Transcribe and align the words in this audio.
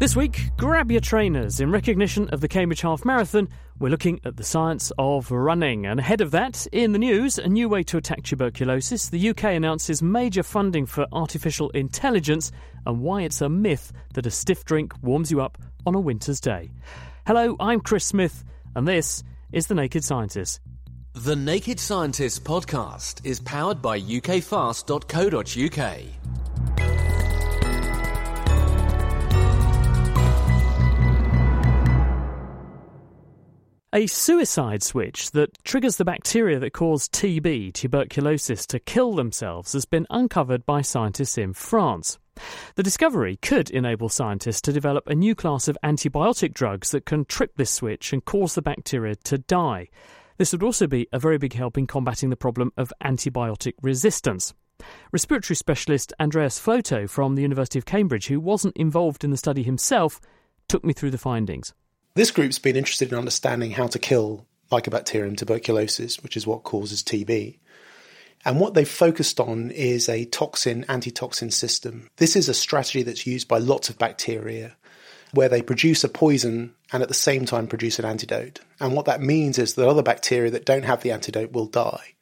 This 0.00 0.16
week, 0.16 0.50
grab 0.56 0.90
your 0.90 1.00
trainers. 1.00 1.60
In 1.60 1.70
recognition 1.70 2.28
of 2.30 2.40
the 2.40 2.48
Cambridge 2.48 2.80
Half 2.80 3.04
Marathon, 3.04 3.48
we're 3.78 3.90
looking 3.90 4.20
at 4.24 4.36
the 4.36 4.42
science 4.42 4.90
of 4.98 5.30
running. 5.30 5.86
And 5.86 6.00
ahead 6.00 6.20
of 6.20 6.32
that, 6.32 6.66
in 6.72 6.90
the 6.90 6.98
news, 6.98 7.38
a 7.38 7.46
new 7.46 7.68
way 7.68 7.84
to 7.84 7.98
attack 7.98 8.24
tuberculosis. 8.24 9.08
The 9.08 9.30
UK 9.30 9.44
announces 9.44 10.02
major 10.02 10.42
funding 10.42 10.86
for 10.86 11.06
artificial 11.12 11.70
intelligence 11.70 12.50
and 12.84 13.02
why 13.02 13.22
it's 13.22 13.40
a 13.40 13.48
myth 13.48 13.92
that 14.14 14.26
a 14.26 14.32
stiff 14.32 14.64
drink 14.64 14.92
warms 15.00 15.30
you 15.30 15.40
up 15.40 15.58
on 15.86 15.94
a 15.94 16.00
winter's 16.00 16.40
day. 16.40 16.72
Hello, 17.24 17.54
I'm 17.60 17.78
Chris 17.80 18.04
Smith, 18.04 18.42
and 18.74 18.88
this 18.88 19.22
is 19.52 19.68
The 19.68 19.76
Naked 19.76 20.02
Scientist. 20.02 20.58
The 21.14 21.36
Naked 21.36 21.78
Scientist 21.78 22.42
podcast 22.42 23.24
is 23.24 23.38
powered 23.38 23.80
by 23.80 24.00
ukfast.co.uk. 24.00 24.84
A 33.94 34.08
suicide 34.08 34.82
switch 34.82 35.30
that 35.30 35.56
triggers 35.62 35.98
the 35.98 36.04
bacteria 36.04 36.58
that 36.58 36.72
cause 36.72 37.08
TB, 37.08 37.74
tuberculosis, 37.74 38.66
to 38.66 38.80
kill 38.80 39.14
themselves 39.14 39.72
has 39.72 39.84
been 39.84 40.04
uncovered 40.10 40.66
by 40.66 40.82
scientists 40.82 41.38
in 41.38 41.52
France. 41.52 42.18
The 42.74 42.82
discovery 42.82 43.36
could 43.36 43.70
enable 43.70 44.08
scientists 44.08 44.60
to 44.62 44.72
develop 44.72 45.06
a 45.06 45.14
new 45.14 45.36
class 45.36 45.68
of 45.68 45.78
antibiotic 45.84 46.54
drugs 46.54 46.90
that 46.90 47.06
can 47.06 47.24
trip 47.24 47.52
this 47.54 47.70
switch 47.70 48.12
and 48.12 48.24
cause 48.24 48.56
the 48.56 48.62
bacteria 48.62 49.14
to 49.14 49.38
die. 49.38 49.90
This 50.38 50.50
would 50.50 50.64
also 50.64 50.88
be 50.88 51.06
a 51.12 51.20
very 51.20 51.38
big 51.38 51.52
help 51.52 51.78
in 51.78 51.86
combating 51.86 52.30
the 52.30 52.36
problem 52.36 52.72
of 52.76 52.92
antibiotic 53.00 53.74
resistance. 53.80 54.54
Respiratory 55.12 55.54
specialist 55.54 56.12
Andreas 56.18 56.58
Floto 56.58 57.08
from 57.08 57.36
the 57.36 57.42
University 57.42 57.78
of 57.78 57.86
Cambridge, 57.86 58.26
who 58.26 58.40
wasn't 58.40 58.76
involved 58.76 59.22
in 59.22 59.30
the 59.30 59.36
study 59.36 59.62
himself, 59.62 60.20
took 60.66 60.84
me 60.84 60.92
through 60.92 61.12
the 61.12 61.16
findings. 61.16 61.72
This 62.16 62.30
group's 62.30 62.60
been 62.60 62.76
interested 62.76 63.10
in 63.10 63.18
understanding 63.18 63.72
how 63.72 63.88
to 63.88 63.98
kill 63.98 64.46
Mycobacterium 64.70 65.36
tuberculosis, 65.36 66.22
which 66.22 66.36
is 66.36 66.46
what 66.46 66.62
causes 66.62 67.02
TB. 67.02 67.58
And 68.44 68.60
what 68.60 68.74
they've 68.74 68.88
focused 68.88 69.40
on 69.40 69.72
is 69.72 70.08
a 70.08 70.26
toxin 70.26 70.84
antitoxin 70.88 71.50
system. 71.50 72.08
This 72.18 72.36
is 72.36 72.48
a 72.48 72.54
strategy 72.54 73.02
that's 73.02 73.26
used 73.26 73.48
by 73.48 73.58
lots 73.58 73.88
of 73.88 73.98
bacteria 73.98 74.76
where 75.32 75.48
they 75.48 75.60
produce 75.60 76.04
a 76.04 76.08
poison 76.08 76.74
and 76.92 77.02
at 77.02 77.08
the 77.08 77.14
same 77.14 77.46
time 77.46 77.66
produce 77.66 77.98
an 77.98 78.04
antidote. 78.04 78.60
And 78.78 78.94
what 78.94 79.06
that 79.06 79.20
means 79.20 79.58
is 79.58 79.74
that 79.74 79.88
other 79.88 80.02
bacteria 80.02 80.52
that 80.52 80.66
don't 80.66 80.84
have 80.84 81.02
the 81.02 81.10
antidote 81.10 81.50
will 81.50 81.66
die. 81.66 82.14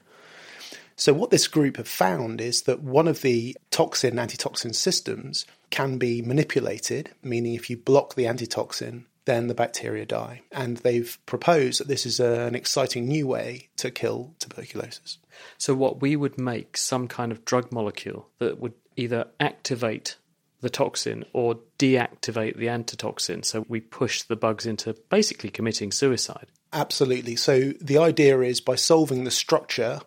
So, 0.96 1.12
what 1.12 1.28
this 1.28 1.48
group 1.48 1.76
have 1.76 1.88
found 1.88 2.40
is 2.40 2.62
that 2.62 2.80
one 2.80 3.08
of 3.08 3.20
the 3.20 3.58
toxin 3.70 4.18
antitoxin 4.18 4.72
systems 4.72 5.44
can 5.68 5.98
be 5.98 6.22
manipulated, 6.22 7.10
meaning 7.22 7.52
if 7.52 7.68
you 7.68 7.76
block 7.76 8.14
the 8.14 8.26
antitoxin, 8.26 9.04
then 9.24 9.46
the 9.46 9.54
bacteria 9.54 10.04
die. 10.04 10.42
And 10.50 10.78
they've 10.78 11.18
proposed 11.26 11.80
that 11.80 11.88
this 11.88 12.06
is 12.06 12.20
a, 12.20 12.42
an 12.42 12.54
exciting 12.54 13.06
new 13.06 13.26
way 13.26 13.68
to 13.76 13.90
kill 13.90 14.34
tuberculosis. 14.38 15.18
So, 15.58 15.74
what 15.74 16.00
we 16.00 16.16
would 16.16 16.38
make 16.38 16.76
some 16.76 17.08
kind 17.08 17.32
of 17.32 17.44
drug 17.44 17.72
molecule 17.72 18.28
that 18.38 18.58
would 18.58 18.74
either 18.96 19.28
activate 19.40 20.16
the 20.60 20.70
toxin 20.70 21.24
or 21.32 21.58
deactivate 21.78 22.56
the 22.56 22.68
antitoxin. 22.68 23.42
So, 23.42 23.64
we 23.68 23.80
push 23.80 24.22
the 24.22 24.36
bugs 24.36 24.66
into 24.66 24.96
basically 25.08 25.50
committing 25.50 25.92
suicide. 25.92 26.48
Absolutely. 26.72 27.36
So, 27.36 27.72
the 27.80 27.98
idea 27.98 28.40
is 28.40 28.60
by 28.60 28.74
solving 28.74 29.24
the 29.24 29.30
structure 29.30 30.00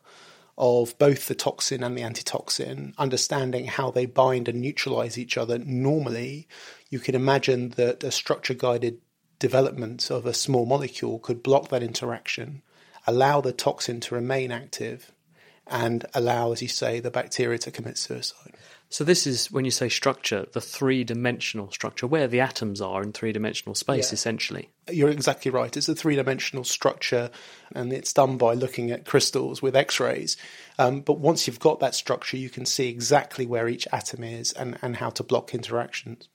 of 0.58 0.97
both 0.97 1.28
the 1.28 1.36
toxin 1.36 1.84
and 1.84 1.97
the 1.97 2.03
antitoxin, 2.03 2.94
understanding 2.97 3.66
how 3.66 3.92
they 3.92 4.06
bind 4.06 4.47
and 4.47 4.62
neutralize 4.62 5.18
each 5.18 5.38
other 5.38 5.58
normally, 5.59 6.47
you 6.90 7.00
can 7.00 7.16
imagine 7.16 7.70
that 7.72 8.03
a 8.03 8.12
structure 8.12 8.53
guided 8.53 9.02
development 9.40 10.09
of 10.09 10.25
a 10.25 10.34
small 10.34 10.66
molecule 10.66 11.19
could 11.19 11.44
block 11.44 11.69
that 11.69 11.84
interaction, 11.84 12.62
allow 13.07 13.41
the 13.41 13.53
toxin 13.53 14.00
to 14.01 14.16
remain 14.16 14.51
active, 14.51 15.12
and 15.68 16.06
allow, 16.13 16.51
as 16.51 16.62
you 16.62 16.68
say, 16.68 17.00
the 17.00 17.12
bacteria 17.12 17.57
to 17.57 17.72
commit 17.72 17.97
suicide. 17.97 18.53
So, 18.90 19.03
this 19.03 19.25
is 19.25 19.51
when 19.51 19.66
you 19.66 19.72
say 19.72 19.90
structure, 19.90 20.46
the 20.53 20.62
three 20.62 21.03
dimensional 21.03 21.72
structure, 21.72 22.06
where 22.06 22.28
the 22.28 22.40
atoms 22.40 22.81
are 22.81 23.01
in 23.01 23.13
three 23.13 23.31
dimensional 23.31 23.73
space, 23.73 24.12
yeah. 24.12 24.13
essentially. 24.13 24.69
You're 24.90 25.09
exactly 25.09 25.50
right. 25.50 25.75
It's 25.75 25.90
a 25.90 25.96
three 25.96 26.16
dimensional 26.16 26.63
structure, 26.63 27.31
and 27.73 27.91
it's 27.91 28.13
done 28.13 28.38
by 28.38 28.53
looking 28.53 28.91
at 28.91 29.06
crystals 29.06 29.62
with 29.62 29.75
X 29.75 30.00
rays. 30.00 30.38
Um, 30.78 31.02
but 31.02 31.19
once 31.19 31.47
you've 31.47 31.59
got 31.59 31.79
that 31.79 31.96
structure, 31.96 32.38
you 32.38 32.50
can 32.50 32.66
see 32.66 32.88
exactly 32.88 33.47
where 33.47 33.67
each 33.67 33.88
atom 33.91 34.23
is 34.23 34.53
and, 34.53 34.78
and 34.84 34.97
how 34.97 35.09
to 35.12 35.23
block 35.23 35.56
interactions. 35.56 36.29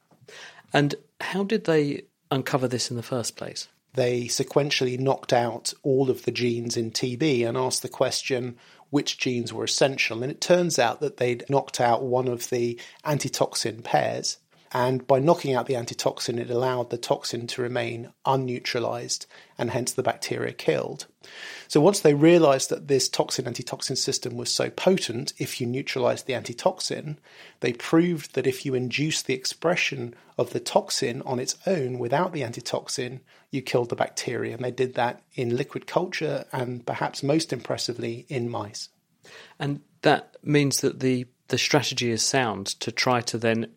And 0.72 0.96
how 1.20 1.44
did 1.44 1.64
they 1.64 2.02
uncover 2.30 2.68
this 2.68 2.90
in 2.90 2.96
the 2.96 3.02
first 3.02 3.36
place? 3.36 3.68
They 3.94 4.24
sequentially 4.24 4.98
knocked 4.98 5.32
out 5.32 5.72
all 5.82 6.10
of 6.10 6.24
the 6.24 6.30
genes 6.30 6.76
in 6.76 6.90
TB 6.92 7.46
and 7.46 7.56
asked 7.56 7.82
the 7.82 7.88
question 7.88 8.56
which 8.90 9.18
genes 9.18 9.52
were 9.52 9.64
essential. 9.64 10.22
And 10.22 10.30
it 10.30 10.40
turns 10.40 10.78
out 10.78 11.00
that 11.00 11.16
they'd 11.16 11.48
knocked 11.48 11.80
out 11.80 12.02
one 12.02 12.28
of 12.28 12.50
the 12.50 12.78
antitoxin 13.04 13.82
pairs. 13.82 14.38
And 14.72 15.04
by 15.04 15.18
knocking 15.18 15.54
out 15.54 15.66
the 15.66 15.74
antitoxin, 15.74 16.38
it 16.38 16.48
allowed 16.48 16.90
the 16.90 16.98
toxin 16.98 17.48
to 17.48 17.62
remain 17.62 18.12
unneutralized 18.24 19.26
and 19.58 19.70
hence 19.70 19.92
the 19.92 20.02
bacteria 20.02 20.52
killed. 20.52 21.06
So 21.66 21.80
once 21.80 22.00
they 22.00 22.14
realized 22.14 22.70
that 22.70 22.86
this 22.86 23.08
toxin 23.08 23.48
antitoxin 23.48 23.96
system 23.96 24.36
was 24.36 24.50
so 24.50 24.70
potent, 24.70 25.32
if 25.38 25.60
you 25.60 25.66
neutralized 25.66 26.26
the 26.26 26.34
antitoxin, 26.34 27.18
they 27.60 27.72
proved 27.72 28.34
that 28.34 28.46
if 28.46 28.64
you 28.64 28.74
induce 28.74 29.22
the 29.22 29.34
expression 29.34 30.14
of 30.38 30.50
the 30.50 30.60
toxin 30.60 31.20
on 31.22 31.40
its 31.40 31.56
own 31.66 31.98
without 31.98 32.32
the 32.32 32.44
antitoxin, 32.44 33.20
you 33.50 33.62
killed 33.62 33.88
the 33.88 33.96
bacteria. 33.96 34.54
And 34.54 34.64
they 34.64 34.70
did 34.70 34.94
that 34.94 35.22
in 35.34 35.56
liquid 35.56 35.88
culture 35.88 36.44
and 36.52 36.86
perhaps 36.86 37.24
most 37.24 37.52
impressively 37.52 38.24
in 38.28 38.48
mice. 38.48 38.88
And 39.58 39.80
that 40.02 40.36
means 40.44 40.80
that 40.80 41.00
the, 41.00 41.26
the 41.48 41.58
strategy 41.58 42.10
is 42.10 42.22
sound 42.22 42.66
to 42.80 42.92
try 42.92 43.20
to 43.22 43.36
then 43.36 43.72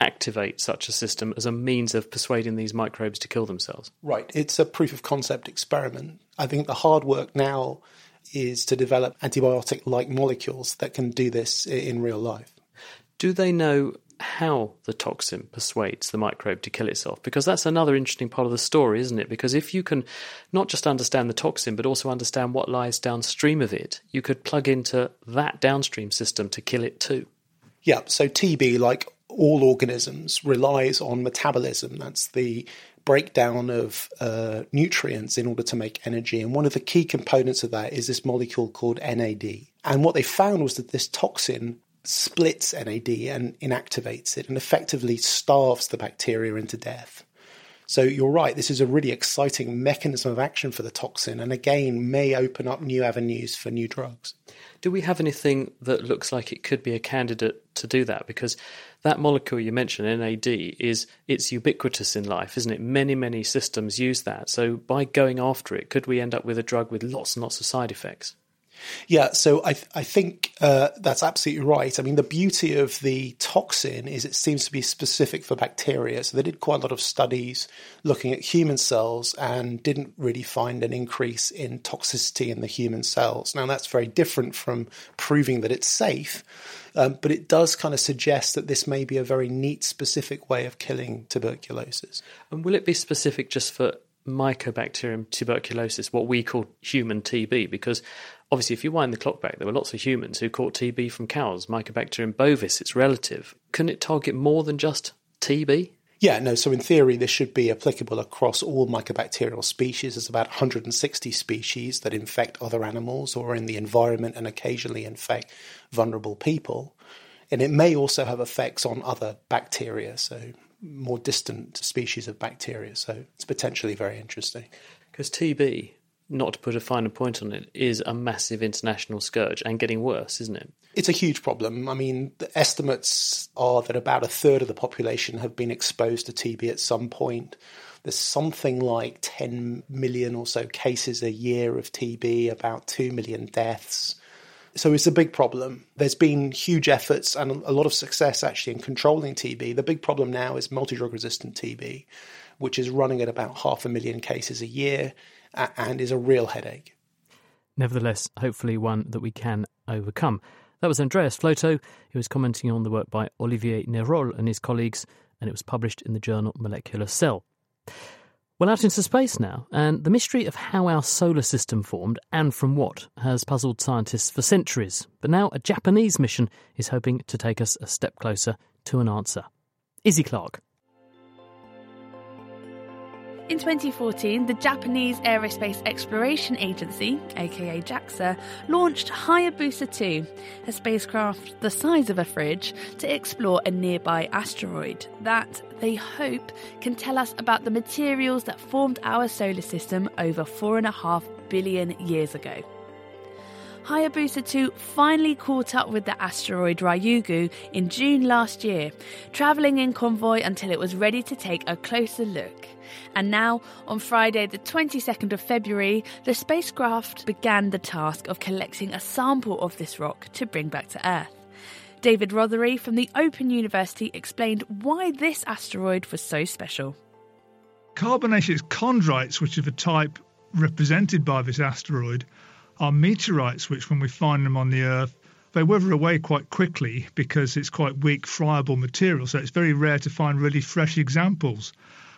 activate 0.00 0.60
such 0.60 0.88
a 0.88 0.92
system 0.92 1.32
as 1.36 1.46
a 1.46 1.52
means 1.52 1.94
of 1.94 2.10
persuading 2.10 2.56
these 2.56 2.74
microbes 2.74 3.18
to 3.20 3.28
kill 3.28 3.46
themselves. 3.46 3.90
Right. 4.02 4.30
It's 4.34 4.58
a 4.58 4.66
proof 4.66 4.92
of 4.92 5.02
concept 5.02 5.48
experiment. 5.48 6.20
I 6.38 6.46
think 6.46 6.66
the 6.66 6.74
hard 6.74 7.04
work 7.04 7.34
now 7.34 7.80
is 8.32 8.66
to 8.66 8.76
develop 8.76 9.18
antibiotic 9.20 9.82
like 9.86 10.08
molecules 10.08 10.74
that 10.76 10.94
can 10.94 11.10
do 11.10 11.30
this 11.30 11.66
in 11.66 12.02
real 12.02 12.18
life. 12.18 12.52
Do 13.18 13.32
they 13.32 13.52
know 13.52 13.94
how 14.18 14.72
the 14.84 14.94
toxin 14.94 15.48
persuades 15.52 16.10
the 16.10 16.18
microbe 16.18 16.62
to 16.62 16.70
kill 16.70 16.88
itself? 16.88 17.22
Because 17.22 17.44
that's 17.44 17.66
another 17.66 17.94
interesting 17.94 18.28
part 18.28 18.46
of 18.46 18.52
the 18.52 18.58
story, 18.58 19.00
isn't 19.00 19.18
it? 19.18 19.28
Because 19.28 19.54
if 19.54 19.74
you 19.74 19.82
can 19.82 20.04
not 20.52 20.68
just 20.68 20.86
understand 20.86 21.30
the 21.30 21.34
toxin, 21.34 21.76
but 21.76 21.86
also 21.86 22.10
understand 22.10 22.54
what 22.54 22.68
lies 22.68 22.98
downstream 22.98 23.62
of 23.62 23.72
it, 23.72 24.00
you 24.10 24.22
could 24.22 24.44
plug 24.44 24.68
into 24.68 25.10
that 25.26 25.60
downstream 25.60 26.10
system 26.10 26.48
to 26.50 26.60
kill 26.60 26.82
it 26.82 27.00
too. 27.00 27.26
Yeah, 27.82 28.00
so 28.06 28.28
TB, 28.28 28.78
like 28.78 29.06
all 29.36 29.62
organisms 29.62 30.44
relies 30.44 31.00
on 31.00 31.22
metabolism. 31.22 31.96
That's 31.96 32.28
the 32.28 32.66
breakdown 33.04 33.70
of 33.70 34.08
uh, 34.20 34.64
nutrients 34.72 35.38
in 35.38 35.46
order 35.46 35.62
to 35.62 35.76
make 35.76 36.04
energy. 36.06 36.40
And 36.40 36.54
one 36.54 36.66
of 36.66 36.72
the 36.72 36.80
key 36.80 37.04
components 37.04 37.62
of 37.62 37.70
that 37.70 37.92
is 37.92 38.06
this 38.06 38.24
molecule 38.24 38.68
called 38.68 38.98
NAD. 39.00 39.66
And 39.84 40.04
what 40.04 40.14
they 40.14 40.22
found 40.22 40.62
was 40.62 40.74
that 40.74 40.88
this 40.88 41.06
toxin 41.06 41.78
splits 42.02 42.72
NAD 42.72 43.08
and 43.08 43.58
inactivates 43.60 44.36
it 44.36 44.48
and 44.48 44.56
effectively 44.56 45.16
starves 45.16 45.88
the 45.88 45.96
bacteria 45.96 46.54
into 46.54 46.76
death. 46.76 47.24
So 47.88 48.02
you're 48.02 48.30
right, 48.30 48.56
this 48.56 48.70
is 48.70 48.80
a 48.80 48.86
really 48.86 49.12
exciting 49.12 49.80
mechanism 49.80 50.32
of 50.32 50.40
action 50.40 50.72
for 50.72 50.82
the 50.82 50.90
toxin, 50.90 51.38
and 51.38 51.52
again, 51.52 52.10
may 52.10 52.34
open 52.34 52.66
up 52.66 52.80
new 52.80 53.04
avenues 53.04 53.54
for 53.54 53.70
new 53.70 53.86
drugs. 53.86 54.34
Do 54.80 54.90
we 54.90 55.02
have 55.02 55.20
anything 55.20 55.70
that 55.82 56.02
looks 56.04 56.32
like 56.32 56.50
it 56.50 56.64
could 56.64 56.82
be 56.82 56.94
a 56.94 56.98
candidate 56.98 57.62
to 57.76 57.86
do 57.86 58.04
that? 58.04 58.26
Because 58.26 58.56
that 59.02 59.20
molecule 59.20 59.60
you 59.60 59.72
mentioned, 59.72 60.20
NAD, 60.20 60.46
is 60.46 61.06
it's 61.28 61.52
ubiquitous 61.52 62.16
in 62.16 62.24
life, 62.24 62.56
isn't 62.56 62.72
it? 62.72 62.80
Many, 62.80 63.14
many 63.14 63.42
systems 63.42 63.98
use 63.98 64.22
that. 64.22 64.50
So 64.50 64.76
by 64.76 65.04
going 65.04 65.38
after 65.38 65.74
it, 65.74 65.90
could 65.90 66.06
we 66.06 66.20
end 66.20 66.34
up 66.34 66.44
with 66.44 66.58
a 66.58 66.62
drug 66.62 66.90
with 66.90 67.02
lots 67.02 67.36
and 67.36 67.42
lots 67.42 67.60
of 67.60 67.66
side 67.66 67.90
effects? 67.90 68.34
Yeah, 69.08 69.32
so 69.32 69.62
I 69.64 69.72
th- 69.72 69.86
I 69.94 70.02
think 70.02 70.52
uh, 70.60 70.88
that's 71.00 71.22
absolutely 71.22 71.64
right. 71.64 71.98
I 71.98 72.02
mean, 72.02 72.16
the 72.16 72.22
beauty 72.22 72.76
of 72.76 72.98
the 73.00 73.32
toxin 73.38 74.08
is 74.08 74.24
it 74.24 74.34
seems 74.34 74.64
to 74.64 74.72
be 74.72 74.82
specific 74.82 75.44
for 75.44 75.56
bacteria. 75.56 76.24
So 76.24 76.36
they 76.36 76.42
did 76.42 76.60
quite 76.60 76.76
a 76.76 76.82
lot 76.82 76.92
of 76.92 77.00
studies 77.00 77.68
looking 78.04 78.32
at 78.32 78.40
human 78.40 78.78
cells 78.78 79.34
and 79.34 79.82
didn't 79.82 80.14
really 80.16 80.42
find 80.42 80.82
an 80.82 80.92
increase 80.92 81.50
in 81.50 81.80
toxicity 81.80 82.48
in 82.48 82.60
the 82.60 82.66
human 82.66 83.02
cells. 83.02 83.54
Now 83.54 83.66
that's 83.66 83.86
very 83.86 84.06
different 84.06 84.54
from 84.54 84.88
proving 85.16 85.60
that 85.62 85.72
it's 85.72 85.86
safe, 85.86 86.42
um, 86.94 87.18
but 87.20 87.30
it 87.30 87.48
does 87.48 87.76
kind 87.76 87.94
of 87.94 88.00
suggest 88.00 88.54
that 88.54 88.66
this 88.66 88.86
may 88.86 89.04
be 89.04 89.16
a 89.16 89.24
very 89.24 89.48
neat, 89.48 89.84
specific 89.84 90.48
way 90.50 90.66
of 90.66 90.78
killing 90.78 91.26
tuberculosis. 91.28 92.22
And 92.50 92.64
will 92.64 92.74
it 92.74 92.84
be 92.84 92.94
specific 92.94 93.50
just 93.50 93.72
for 93.72 93.94
Mycobacterium 94.26 95.30
tuberculosis, 95.30 96.12
what 96.12 96.26
we 96.26 96.42
call 96.42 96.66
human 96.80 97.22
TB, 97.22 97.70
because 97.70 98.02
obviously, 98.50 98.74
if 98.74 98.84
you 98.84 98.92
wind 98.92 99.12
the 99.12 99.18
clock 99.18 99.40
back, 99.40 99.58
there 99.58 99.66
were 99.66 99.72
lots 99.72 99.94
of 99.94 100.00
humans 100.00 100.38
who 100.38 100.50
caught 100.50 100.74
TB 100.74 101.10
from 101.12 101.26
cows, 101.26 101.66
Mycobacterium 101.66 102.36
bovis, 102.36 102.80
its 102.80 102.96
relative. 102.96 103.54
Couldn't 103.72 103.90
it 103.90 104.00
target 104.00 104.34
more 104.34 104.64
than 104.64 104.78
just 104.78 105.12
TB? 105.40 105.90
Yeah, 106.18 106.38
no, 106.38 106.54
so 106.54 106.72
in 106.72 106.80
theory, 106.80 107.16
this 107.16 107.30
should 107.30 107.52
be 107.52 107.70
applicable 107.70 108.18
across 108.18 108.62
all 108.62 108.88
mycobacterial 108.88 109.62
species. 109.62 110.14
There's 110.14 110.30
about 110.30 110.48
160 110.48 111.30
species 111.30 112.00
that 112.00 112.14
infect 112.14 112.56
other 112.62 112.84
animals 112.84 113.36
or 113.36 113.54
in 113.54 113.66
the 113.66 113.76
environment 113.76 114.34
and 114.36 114.46
occasionally 114.46 115.04
infect 115.04 115.52
vulnerable 115.92 116.34
people. 116.34 116.96
And 117.50 117.60
it 117.60 117.70
may 117.70 117.94
also 117.94 118.24
have 118.24 118.40
effects 118.40 118.86
on 118.86 119.02
other 119.04 119.36
bacteria, 119.50 120.16
so 120.16 120.40
more 120.80 121.18
distant 121.18 121.76
species 121.76 122.28
of 122.28 122.38
bacteria. 122.38 122.96
So 122.96 123.24
it's 123.34 123.44
potentially 123.44 123.94
very 123.94 124.18
interesting. 124.18 124.64
Because 125.12 125.28
TB, 125.30 125.92
not 126.28 126.54
to 126.54 126.58
put 126.58 126.74
a 126.74 126.80
finer 126.80 127.08
point 127.08 127.42
on 127.42 127.52
it, 127.52 127.70
is 127.72 128.02
a 128.04 128.14
massive 128.14 128.62
international 128.62 129.20
scourge 129.20 129.62
and 129.64 129.78
getting 129.78 130.02
worse, 130.02 130.40
isn't 130.40 130.56
it? 130.56 130.72
It's 130.94 131.08
a 131.08 131.12
huge 131.12 131.42
problem. 131.42 131.88
I 131.88 131.94
mean, 131.94 132.32
the 132.38 132.58
estimates 132.58 133.48
are 133.56 133.82
that 133.82 133.96
about 133.96 134.24
a 134.24 134.28
third 134.28 134.62
of 134.62 134.68
the 134.68 134.74
population 134.74 135.38
have 135.38 135.54
been 135.54 135.70
exposed 135.70 136.26
to 136.26 136.32
TB 136.32 136.68
at 136.70 136.80
some 136.80 137.08
point. 137.08 137.56
There's 138.02 138.18
something 138.18 138.80
like 138.80 139.18
10 139.20 139.84
million 139.88 140.34
or 140.34 140.46
so 140.46 140.66
cases 140.66 141.22
a 141.22 141.30
year 141.30 141.76
of 141.78 141.92
TB, 141.92 142.50
about 142.50 142.86
2 142.86 143.12
million 143.12 143.46
deaths. 143.46 144.16
So 144.74 144.92
it's 144.92 145.06
a 145.06 145.12
big 145.12 145.32
problem. 145.32 145.86
There's 145.96 146.14
been 146.14 146.52
huge 146.52 146.88
efforts 146.88 147.34
and 147.34 147.50
a 147.50 147.72
lot 147.72 147.86
of 147.86 147.94
success 147.94 148.44
actually 148.44 148.74
in 148.74 148.80
controlling 148.80 149.34
TB. 149.34 149.74
The 149.74 149.82
big 149.82 150.02
problem 150.02 150.30
now 150.30 150.56
is 150.56 150.70
multi 150.70 150.96
drug 150.96 151.12
resistant 151.12 151.54
TB, 151.56 152.04
which 152.58 152.78
is 152.78 152.90
running 152.90 153.22
at 153.22 153.28
about 153.28 153.58
half 153.58 153.84
a 153.84 153.88
million 153.88 154.20
cases 154.20 154.60
a 154.60 154.66
year 154.66 155.14
and 155.56 156.00
is 156.00 156.10
a 156.10 156.18
real 156.18 156.46
headache. 156.46 156.96
Nevertheless, 157.76 158.28
hopefully 158.38 158.76
one 158.78 159.04
that 159.08 159.20
we 159.20 159.30
can 159.30 159.66
overcome. 159.88 160.40
That 160.80 160.88
was 160.88 161.00
Andreas 161.00 161.36
Floto, 161.36 161.80
who 162.10 162.18
was 162.18 162.28
commenting 162.28 162.70
on 162.70 162.82
the 162.82 162.90
work 162.90 163.10
by 163.10 163.28
Olivier 163.40 163.84
Neyrolles 163.84 164.38
and 164.38 164.48
his 164.48 164.58
colleagues, 164.58 165.06
and 165.40 165.48
it 165.48 165.52
was 165.52 165.62
published 165.62 166.02
in 166.02 166.12
the 166.12 166.20
journal 166.20 166.54
Molecular 166.58 167.06
Cell. 167.06 167.44
Well, 168.58 168.70
out 168.70 168.84
into 168.84 169.02
space 169.02 169.38
now, 169.38 169.66
and 169.70 170.02
the 170.04 170.10
mystery 170.10 170.46
of 170.46 170.54
how 170.54 170.88
our 170.88 171.02
solar 171.02 171.42
system 171.42 171.82
formed 171.82 172.18
and 172.32 172.54
from 172.54 172.74
what 172.74 173.06
has 173.18 173.44
puzzled 173.44 173.82
scientists 173.82 174.30
for 174.30 174.40
centuries. 174.40 175.06
But 175.20 175.30
now 175.30 175.50
a 175.52 175.58
Japanese 175.58 176.18
mission 176.18 176.48
is 176.76 176.88
hoping 176.88 177.20
to 177.26 177.36
take 177.36 177.60
us 177.60 177.76
a 177.82 177.86
step 177.86 178.16
closer 178.16 178.56
to 178.86 179.00
an 179.00 179.10
answer. 179.10 179.44
Izzy 180.04 180.22
Clark. 180.22 180.62
In 183.48 183.60
2014, 183.60 184.46
the 184.46 184.54
Japanese 184.54 185.20
Aerospace 185.20 185.80
Exploration 185.86 186.56
Agency, 186.56 187.20
aka 187.36 187.80
JAXA, 187.80 188.36
launched 188.66 189.08
Hayabusa 189.08 189.88
2, 189.88 190.26
a 190.66 190.72
spacecraft 190.72 191.60
the 191.60 191.70
size 191.70 192.10
of 192.10 192.18
a 192.18 192.24
fridge, 192.24 192.74
to 192.98 193.14
explore 193.14 193.62
a 193.64 193.70
nearby 193.70 194.28
asteroid 194.32 195.06
that 195.20 195.62
they 195.78 195.94
hope 195.94 196.50
can 196.80 196.96
tell 196.96 197.18
us 197.18 197.36
about 197.38 197.62
the 197.62 197.70
materials 197.70 198.42
that 198.44 198.58
formed 198.58 198.98
our 199.04 199.28
solar 199.28 199.62
system 199.62 200.10
over 200.18 200.44
four 200.44 200.76
and 200.76 200.86
a 200.86 200.90
half 200.90 201.24
billion 201.48 201.90
years 202.00 202.34
ago. 202.34 202.64
Hayabusa 203.86 204.44
2 204.44 204.72
finally 204.72 205.36
caught 205.36 205.76
up 205.76 205.90
with 205.90 206.06
the 206.06 206.20
asteroid 206.20 206.78
Ryugu 206.78 207.48
in 207.72 207.88
June 207.88 208.22
last 208.22 208.64
year, 208.64 208.90
travelling 209.32 209.78
in 209.78 209.92
convoy 209.92 210.40
until 210.42 210.72
it 210.72 210.78
was 210.80 210.96
ready 210.96 211.22
to 211.22 211.36
take 211.36 211.62
a 211.68 211.76
closer 211.76 212.24
look. 212.24 212.66
And 213.14 213.30
now, 213.30 213.60
on 213.86 214.00
Friday, 214.00 214.46
the 214.46 214.58
22nd 214.58 215.32
of 215.32 215.40
February, 215.40 216.02
the 216.24 216.34
spacecraft 216.34 217.26
began 217.26 217.70
the 217.70 217.78
task 217.78 218.26
of 218.26 218.40
collecting 218.40 218.92
a 218.92 218.98
sample 218.98 219.60
of 219.60 219.76
this 219.76 220.00
rock 220.00 220.26
to 220.32 220.46
bring 220.46 220.66
back 220.66 220.88
to 220.88 221.08
Earth. 221.08 221.46
David 222.00 222.30
Rothery 222.30 222.80
from 222.80 222.96
the 222.96 223.08
Open 223.14 223.50
University 223.50 224.10
explained 224.12 224.64
why 224.82 225.12
this 225.12 225.44
asteroid 225.46 226.06
was 226.06 226.20
so 226.20 226.44
special. 226.44 226.96
Carbonaceous 227.94 228.62
chondrites, 228.62 229.40
which 229.40 229.58
are 229.58 229.62
the 229.62 229.70
type 229.70 230.18
represented 230.54 231.24
by 231.24 231.42
this 231.42 231.60
asteroid, 231.60 232.24
are 232.78 232.92
meteorites, 232.92 233.70
which, 233.70 233.88
when 233.90 234.00
we 234.00 234.08
find 234.08 234.44
them 234.44 234.56
on 234.56 234.70
the 234.70 234.82
Earth, 234.82 235.14
they 235.52 235.62
wither 235.62 235.92
away 235.92 236.18
quite 236.18 236.50
quickly 236.50 237.06
because 237.14 237.56
it's 237.56 237.70
quite 237.70 237.96
weak, 237.98 238.26
friable 238.26 238.76
material. 238.76 239.26
So 239.26 239.38
it's 239.38 239.50
very 239.50 239.72
rare 239.72 239.98
to 240.00 240.10
find 240.10 240.40
really 240.40 240.60
fresh 240.60 240.98
examples. 240.98 241.72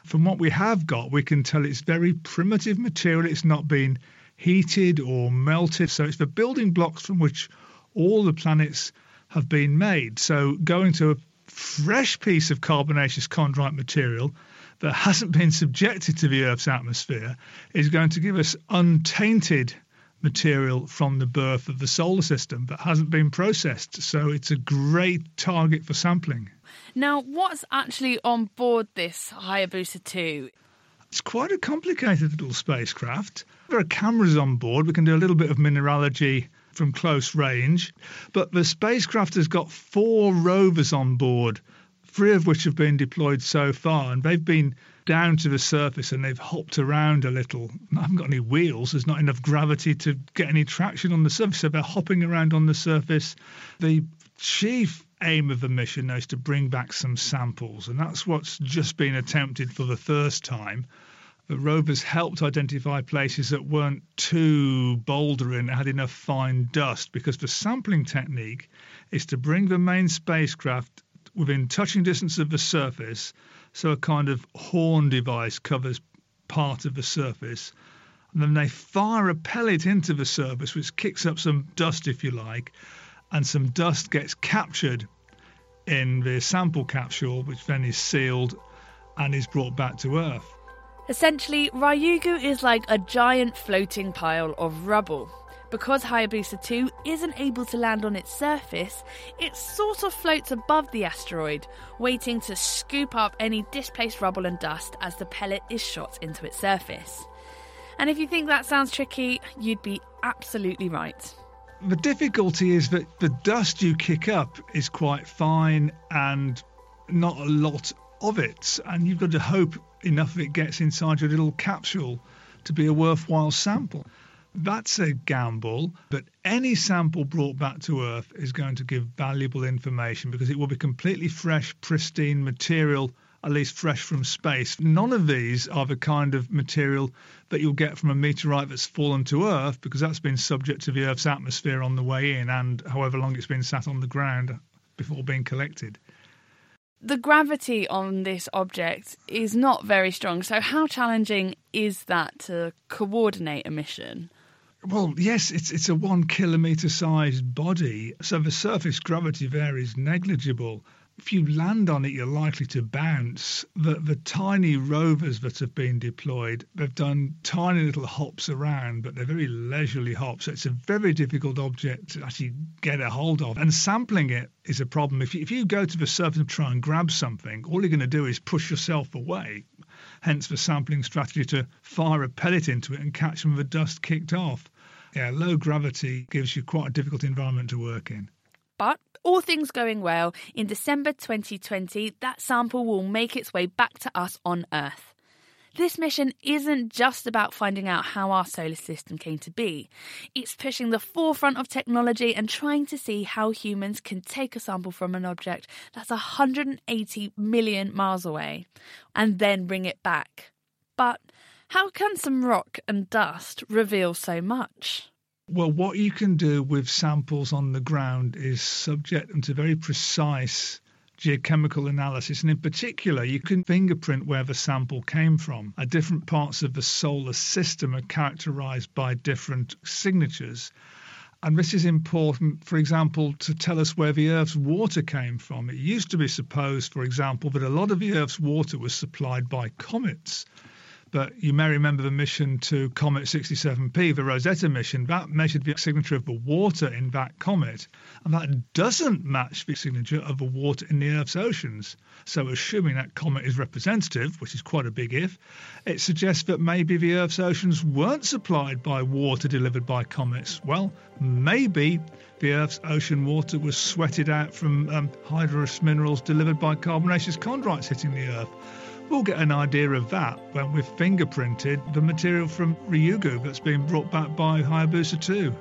From 0.04 0.24
what 0.24 0.38
we 0.38 0.50
have 0.50 0.86
got, 0.86 1.12
we 1.12 1.22
can 1.22 1.44
tell 1.44 1.64
it's 1.64 1.82
very 1.82 2.14
primitive 2.14 2.78
material. 2.78 3.30
It's 3.30 3.44
not 3.44 3.68
been 3.68 3.98
heated 4.36 4.98
or 4.98 5.30
melted. 5.30 5.90
So 5.90 6.04
it's 6.04 6.16
the 6.16 6.26
building 6.26 6.72
blocks 6.72 7.02
from 7.02 7.18
which 7.18 7.48
all 7.94 8.24
the 8.24 8.32
planets 8.32 8.92
have 9.28 9.48
been 9.48 9.78
made. 9.78 10.18
So 10.18 10.52
going 10.52 10.94
to 10.94 11.12
a 11.12 11.16
fresh 11.46 12.18
piece 12.18 12.50
of 12.50 12.60
carbonaceous 12.60 13.28
chondrite 13.28 13.74
material 13.74 14.34
that 14.80 14.92
hasn't 14.92 15.32
been 15.32 15.50
subjected 15.50 16.18
to 16.18 16.28
the 16.28 16.44
Earth's 16.44 16.68
atmosphere 16.68 17.36
is 17.74 17.88
going 17.88 18.10
to 18.10 18.20
give 18.20 18.36
us 18.36 18.56
untainted 18.68 19.74
material 20.22 20.86
from 20.86 21.18
the 21.18 21.26
birth 21.26 21.68
of 21.68 21.78
the 21.78 21.86
solar 21.86 22.22
system 22.22 22.66
that 22.66 22.80
hasn't 22.80 23.10
been 23.10 23.30
processed. 23.30 24.02
So 24.02 24.30
it's 24.30 24.50
a 24.50 24.56
great 24.56 25.36
target 25.36 25.84
for 25.84 25.94
sampling. 25.94 26.50
Now, 26.94 27.20
what's 27.22 27.64
actually 27.70 28.18
on 28.24 28.46
board 28.56 28.88
this 28.94 29.32
Hayabusa 29.34 30.02
2? 30.04 30.50
It's 31.08 31.20
quite 31.20 31.52
a 31.52 31.58
complicated 31.58 32.32
little 32.32 32.52
spacecraft. 32.52 33.44
There 33.68 33.78
are 33.78 33.84
cameras 33.84 34.36
on 34.36 34.56
board. 34.56 34.86
We 34.86 34.92
can 34.92 35.04
do 35.04 35.16
a 35.16 35.18
little 35.18 35.36
bit 35.36 35.50
of 35.50 35.58
mineralogy 35.58 36.48
from 36.72 36.92
close 36.92 37.34
range. 37.34 37.94
But 38.32 38.52
the 38.52 38.64
spacecraft 38.64 39.34
has 39.34 39.48
got 39.48 39.70
four 39.70 40.34
rovers 40.34 40.92
on 40.92 41.16
board, 41.16 41.60
three 42.06 42.32
of 42.32 42.46
which 42.46 42.64
have 42.64 42.76
been 42.76 42.96
deployed 42.96 43.42
so 43.42 43.72
far, 43.72 44.12
and 44.12 44.22
they've 44.22 44.44
been 44.44 44.74
down 45.08 45.38
to 45.38 45.48
the 45.48 45.58
surface 45.58 46.12
and 46.12 46.22
they've 46.22 46.38
hopped 46.38 46.78
around 46.78 47.24
a 47.24 47.30
little. 47.30 47.70
I 47.96 48.02
haven't 48.02 48.16
got 48.16 48.26
any 48.26 48.40
wheels. 48.40 48.92
There's 48.92 49.06
not 49.06 49.18
enough 49.18 49.40
gravity 49.40 49.94
to 49.94 50.18
get 50.34 50.50
any 50.50 50.66
traction 50.66 51.14
on 51.14 51.22
the 51.22 51.30
surface. 51.30 51.60
So 51.60 51.70
they're 51.70 51.80
hopping 51.80 52.22
around 52.22 52.52
on 52.52 52.66
the 52.66 52.74
surface. 52.74 53.34
The 53.80 54.04
chief 54.36 55.06
aim 55.22 55.50
of 55.50 55.62
the 55.62 55.70
mission 55.70 56.10
is 56.10 56.26
to 56.26 56.36
bring 56.36 56.68
back 56.68 56.92
some 56.92 57.16
samples, 57.16 57.88
and 57.88 57.98
that's 57.98 58.26
what's 58.26 58.58
just 58.58 58.98
been 58.98 59.14
attempted 59.14 59.72
for 59.72 59.84
the 59.84 59.96
first 59.96 60.44
time. 60.44 60.84
The 61.46 61.56
rovers 61.56 62.02
helped 62.02 62.42
identify 62.42 63.00
places 63.00 63.48
that 63.48 63.64
weren't 63.64 64.02
too 64.18 64.98
bouldering, 64.98 65.74
had 65.74 65.88
enough 65.88 66.10
fine 66.10 66.68
dust, 66.70 67.12
because 67.12 67.38
the 67.38 67.48
sampling 67.48 68.04
technique 68.04 68.68
is 69.10 69.24
to 69.26 69.38
bring 69.38 69.68
the 69.68 69.78
main 69.78 70.08
spacecraft 70.08 71.02
within 71.34 71.66
touching 71.66 72.02
distance 72.02 72.36
of 72.36 72.50
the 72.50 72.58
surface 72.58 73.32
so 73.72 73.90
a 73.90 73.96
kind 73.96 74.28
of 74.28 74.46
horn 74.54 75.08
device 75.08 75.58
covers 75.58 76.00
part 76.48 76.84
of 76.84 76.94
the 76.94 77.02
surface. 77.02 77.72
And 78.32 78.42
then 78.42 78.54
they 78.54 78.68
fire 78.68 79.28
a 79.28 79.34
pellet 79.34 79.86
into 79.86 80.14
the 80.14 80.24
surface, 80.24 80.74
which 80.74 80.96
kicks 80.96 81.26
up 81.26 81.38
some 81.38 81.68
dust, 81.76 82.08
if 82.08 82.24
you 82.24 82.30
like, 82.30 82.72
and 83.32 83.46
some 83.46 83.68
dust 83.68 84.10
gets 84.10 84.34
captured 84.34 85.06
in 85.86 86.20
the 86.20 86.40
sample 86.40 86.84
capsule, 86.84 87.42
which 87.42 87.64
then 87.66 87.84
is 87.84 87.96
sealed 87.96 88.56
and 89.16 89.34
is 89.34 89.46
brought 89.46 89.76
back 89.76 89.96
to 89.98 90.18
Earth. 90.18 90.54
Essentially, 91.08 91.70
Ryugu 91.70 92.42
is 92.42 92.62
like 92.62 92.84
a 92.88 92.98
giant 92.98 93.56
floating 93.56 94.12
pile 94.12 94.54
of 94.58 94.86
rubble. 94.86 95.30
Because 95.70 96.02
Hayabusa 96.02 96.62
2 96.62 96.90
isn't 97.04 97.38
able 97.38 97.64
to 97.66 97.76
land 97.76 98.04
on 98.04 98.16
its 98.16 98.32
surface, 98.32 99.04
it 99.38 99.54
sort 99.54 100.02
of 100.02 100.14
floats 100.14 100.50
above 100.50 100.90
the 100.92 101.04
asteroid, 101.04 101.66
waiting 101.98 102.40
to 102.42 102.56
scoop 102.56 103.14
up 103.14 103.36
any 103.38 103.66
displaced 103.70 104.20
rubble 104.22 104.46
and 104.46 104.58
dust 104.58 104.96
as 105.02 105.16
the 105.16 105.26
pellet 105.26 105.62
is 105.68 105.82
shot 105.82 106.18
into 106.22 106.46
its 106.46 106.58
surface. 106.58 107.24
And 107.98 108.08
if 108.08 108.18
you 108.18 108.26
think 108.26 108.46
that 108.46 108.64
sounds 108.64 108.90
tricky, 108.90 109.40
you'd 109.60 109.82
be 109.82 110.00
absolutely 110.22 110.88
right. 110.88 111.34
The 111.86 111.96
difficulty 111.96 112.74
is 112.74 112.88
that 112.90 113.20
the 113.20 113.28
dust 113.28 113.82
you 113.82 113.94
kick 113.94 114.28
up 114.28 114.58
is 114.74 114.88
quite 114.88 115.28
fine 115.28 115.92
and 116.10 116.62
not 117.08 117.36
a 117.36 117.44
lot 117.44 117.92
of 118.20 118.38
it, 118.38 118.80
and 118.86 119.06
you've 119.06 119.18
got 119.18 119.32
to 119.32 119.38
hope 119.38 119.74
enough 120.02 120.34
of 120.34 120.40
it 120.40 120.52
gets 120.52 120.80
inside 120.80 121.20
your 121.20 121.30
little 121.30 121.52
capsule 121.52 122.20
to 122.64 122.72
be 122.72 122.86
a 122.86 122.92
worthwhile 122.92 123.50
sample. 123.50 124.04
That's 124.60 124.98
a 124.98 125.12
gamble, 125.12 125.94
but 126.10 126.24
any 126.44 126.74
sample 126.74 127.24
brought 127.24 127.56
back 127.56 127.78
to 127.82 128.02
Earth 128.02 128.32
is 128.34 128.50
going 128.50 128.74
to 128.74 128.84
give 128.84 129.04
valuable 129.04 129.62
information 129.62 130.32
because 130.32 130.50
it 130.50 130.58
will 130.58 130.66
be 130.66 130.74
completely 130.74 131.28
fresh, 131.28 131.80
pristine 131.80 132.42
material, 132.42 133.12
at 133.44 133.52
least 133.52 133.78
fresh 133.78 134.02
from 134.02 134.24
space. 134.24 134.80
None 134.80 135.12
of 135.12 135.28
these 135.28 135.68
are 135.68 135.86
the 135.86 135.94
kind 135.94 136.34
of 136.34 136.50
material 136.50 137.12
that 137.50 137.60
you'll 137.60 137.72
get 137.72 137.98
from 137.98 138.10
a 138.10 138.16
meteorite 138.16 138.68
that's 138.68 138.84
fallen 138.84 139.22
to 139.26 139.46
Earth 139.46 139.80
because 139.80 140.00
that's 140.00 140.18
been 140.18 140.36
subject 140.36 140.82
to 140.82 140.90
the 140.90 141.04
Earth's 141.04 141.26
atmosphere 141.26 141.80
on 141.80 141.94
the 141.94 142.02
way 142.02 142.32
in 142.32 142.50
and 142.50 142.82
however 142.84 143.16
long 143.16 143.36
it's 143.36 143.46
been 143.46 143.62
sat 143.62 143.86
on 143.86 144.00
the 144.00 144.08
ground 144.08 144.58
before 144.96 145.22
being 145.22 145.44
collected 145.44 146.00
the 147.00 147.16
gravity 147.16 147.86
on 147.86 148.24
this 148.24 148.48
object 148.52 149.16
is 149.28 149.54
not 149.54 149.84
very 149.84 150.10
strong. 150.10 150.42
So, 150.42 150.60
how 150.60 150.88
challenging 150.88 151.54
is 151.72 152.02
that 152.06 152.36
to 152.40 152.72
coordinate 152.88 153.68
a 153.68 153.70
mission? 153.70 154.30
Well, 154.86 155.14
yes, 155.16 155.50
it's 155.50 155.70
it's 155.70 155.88
a 155.88 155.94
one 155.94 156.24
kilometre 156.24 156.88
sized 156.88 157.54
body, 157.54 158.14
so 158.22 158.38
the 158.38 158.50
surface 158.50 159.00
gravity 159.00 159.46
there 159.46 159.76
is 159.76 159.96
negligible 159.96 160.84
if 161.18 161.32
you 161.32 161.44
land 161.46 161.90
on 161.90 162.04
it, 162.04 162.12
you're 162.12 162.26
likely 162.26 162.66
to 162.66 162.82
bounce. 162.82 163.64
The, 163.74 163.94
the 163.94 164.14
tiny 164.14 164.76
rovers 164.76 165.40
that 165.40 165.58
have 165.58 165.74
been 165.74 165.98
deployed, 165.98 166.64
they've 166.76 166.94
done 166.94 167.34
tiny 167.42 167.82
little 167.82 168.06
hops 168.06 168.48
around, 168.48 169.02
but 169.02 169.14
they're 169.14 169.24
very 169.24 169.48
leisurely 169.48 170.14
hops. 170.14 170.44
So 170.44 170.52
it's 170.52 170.66
a 170.66 170.70
very 170.70 171.12
difficult 171.12 171.58
object 171.58 172.10
to 172.10 172.24
actually 172.24 172.52
get 172.80 173.00
a 173.00 173.10
hold 173.10 173.42
of. 173.42 173.58
And 173.58 173.74
sampling 173.74 174.30
it 174.30 174.50
is 174.64 174.80
a 174.80 174.86
problem. 174.86 175.20
If 175.20 175.34
you, 175.34 175.42
if 175.42 175.50
you 175.50 175.66
go 175.66 175.84
to 175.84 175.98
the 175.98 176.06
surface 176.06 176.38
and 176.38 176.48
try 176.48 176.70
and 176.70 176.80
grab 176.80 177.10
something, 177.10 177.64
all 177.64 177.80
you're 177.80 177.90
going 177.90 178.00
to 178.00 178.06
do 178.06 178.26
is 178.26 178.38
push 178.38 178.70
yourself 178.70 179.14
away. 179.14 179.64
Hence 180.20 180.46
the 180.46 180.56
sampling 180.56 181.02
strategy 181.02 181.44
to 181.46 181.66
fire 181.82 182.22
a 182.22 182.28
pellet 182.28 182.68
into 182.68 182.94
it 182.94 183.00
and 183.00 183.14
catch 183.14 183.42
some 183.42 183.52
of 183.52 183.56
the 183.56 183.64
dust 183.64 184.02
kicked 184.02 184.32
off. 184.32 184.64
Yeah, 185.14 185.30
low 185.32 185.56
gravity 185.56 186.26
gives 186.30 186.54
you 186.54 186.62
quite 186.62 186.88
a 186.88 186.92
difficult 186.92 187.24
environment 187.24 187.70
to 187.70 187.80
work 187.80 188.10
in. 188.10 188.30
But 188.78 189.00
all 189.24 189.40
things 189.40 189.70
going 189.70 190.00
well, 190.00 190.34
in 190.54 190.66
December 190.66 191.12
2020, 191.12 192.14
that 192.20 192.40
sample 192.40 192.86
will 192.86 193.02
make 193.02 193.36
its 193.36 193.52
way 193.52 193.66
back 193.66 193.98
to 194.00 194.10
us 194.14 194.38
on 194.44 194.66
Earth. 194.72 195.07
This 195.78 195.96
mission 195.96 196.32
isn't 196.42 196.92
just 196.92 197.28
about 197.28 197.54
finding 197.54 197.86
out 197.86 198.04
how 198.04 198.32
our 198.32 198.44
solar 198.44 198.74
system 198.74 199.16
came 199.16 199.38
to 199.38 199.50
be. 199.52 199.88
It's 200.34 200.56
pushing 200.56 200.90
the 200.90 200.98
forefront 200.98 201.56
of 201.56 201.68
technology 201.68 202.34
and 202.34 202.48
trying 202.48 202.84
to 202.86 202.98
see 202.98 203.22
how 203.22 203.52
humans 203.52 204.00
can 204.00 204.20
take 204.20 204.56
a 204.56 204.60
sample 204.60 204.90
from 204.90 205.14
an 205.14 205.24
object 205.24 205.68
that's 205.94 206.10
180 206.10 207.32
million 207.36 207.94
miles 207.94 208.26
away 208.26 208.66
and 209.14 209.38
then 209.38 209.68
bring 209.68 209.84
it 209.84 210.02
back. 210.02 210.50
But 210.96 211.20
how 211.68 211.90
can 211.90 212.16
some 212.16 212.44
rock 212.44 212.80
and 212.88 213.08
dust 213.08 213.62
reveal 213.68 214.14
so 214.14 214.40
much? 214.40 215.12
Well, 215.48 215.70
what 215.70 215.96
you 215.96 216.10
can 216.10 216.36
do 216.36 216.60
with 216.60 216.88
samples 216.88 217.52
on 217.52 217.70
the 217.70 217.80
ground 217.80 218.34
is 218.34 218.60
subject 218.62 219.28
them 219.28 219.42
to 219.42 219.54
very 219.54 219.76
precise 219.76 220.80
geochemical 221.18 221.88
analysis. 221.88 222.42
And 222.42 222.50
in 222.50 222.58
particular, 222.58 223.24
you 223.24 223.40
can 223.40 223.64
fingerprint 223.64 224.26
where 224.26 224.44
the 224.44 224.54
sample 224.54 225.02
came 225.02 225.36
from. 225.36 225.74
Different 225.88 226.26
parts 226.26 226.62
of 226.62 226.72
the 226.74 226.82
solar 226.82 227.32
system 227.32 227.94
are 227.94 228.02
characterized 228.02 228.94
by 228.94 229.14
different 229.14 229.76
signatures. 229.84 230.72
And 231.42 231.56
this 231.56 231.72
is 231.72 231.84
important, 231.84 232.64
for 232.64 232.78
example, 232.78 233.32
to 233.40 233.54
tell 233.54 233.78
us 233.78 233.96
where 233.96 234.12
the 234.12 234.30
Earth's 234.30 234.56
water 234.56 235.02
came 235.02 235.38
from. 235.38 235.70
It 235.70 235.76
used 235.76 236.10
to 236.10 236.18
be 236.18 236.26
supposed, 236.26 236.92
for 236.92 237.04
example, 237.04 237.50
that 237.50 237.62
a 237.62 237.68
lot 237.68 237.92
of 237.92 238.00
the 238.00 238.14
Earth's 238.14 238.40
water 238.40 238.76
was 238.76 238.92
supplied 238.92 239.48
by 239.48 239.68
comets. 239.78 240.46
But 241.10 241.42
you 241.42 241.52
may 241.52 241.70
remember 241.70 242.02
the 242.02 242.10
mission 242.10 242.58
to 242.58 242.90
Comet 242.90 243.24
67P, 243.24 244.14
the 244.14 244.24
Rosetta 244.24 244.68
mission, 244.68 245.06
that 245.06 245.30
measured 245.30 245.64
the 245.64 245.76
signature 245.78 246.16
of 246.16 246.26
the 246.26 246.32
water 246.32 246.86
in 246.86 247.10
that 247.10 247.38
comet, 247.38 247.88
and 248.24 248.34
that 248.34 248.72
doesn't 248.74 249.24
match 249.24 249.64
the 249.64 249.74
signature 249.74 250.20
of 250.20 250.38
the 250.38 250.44
water 250.44 250.86
in 250.90 250.98
the 250.98 251.10
Earth's 251.10 251.36
oceans. 251.36 251.96
So, 252.26 252.48
assuming 252.48 252.96
that 252.96 253.14
comet 253.14 253.46
is 253.46 253.58
representative, 253.58 254.40
which 254.40 254.54
is 254.54 254.60
quite 254.60 254.86
a 254.86 254.90
big 254.90 255.14
if, 255.14 255.38
it 255.86 256.00
suggests 256.00 256.44
that 256.44 256.60
maybe 256.60 256.98
the 256.98 257.14
Earth's 257.14 257.38
oceans 257.38 257.82
weren't 257.82 258.26
supplied 258.26 258.82
by 258.82 259.02
water 259.02 259.48
delivered 259.48 259.86
by 259.86 260.04
comets. 260.04 260.60
Well, 260.64 260.92
maybe 261.20 262.00
the 262.40 262.52
Earth's 262.52 262.80
ocean 262.84 263.24
water 263.24 263.58
was 263.58 263.76
sweated 263.76 264.28
out 264.28 264.54
from 264.54 264.90
um, 264.90 265.10
hydrous 265.24 265.82
minerals 265.82 266.20
delivered 266.20 266.60
by 266.60 266.74
carbonaceous 266.74 267.36
chondrites 267.36 267.88
hitting 267.88 268.12
the 268.12 268.28
Earth. 268.28 268.48
We'll 269.10 269.22
get 269.22 269.38
an 269.38 269.52
idea 269.52 269.90
of 269.90 270.10
that 270.10 270.38
when 270.52 270.72
we've 270.72 270.84
fingerprinted 270.96 271.94
the 271.94 272.02
material 272.02 272.46
from 272.46 272.76
Ryugu 272.90 273.42
that's 273.42 273.60
been 273.60 273.86
brought 273.86 274.10
back 274.10 274.36
by 274.36 274.62
Hayabusa 274.62 275.20
2. 275.20 275.54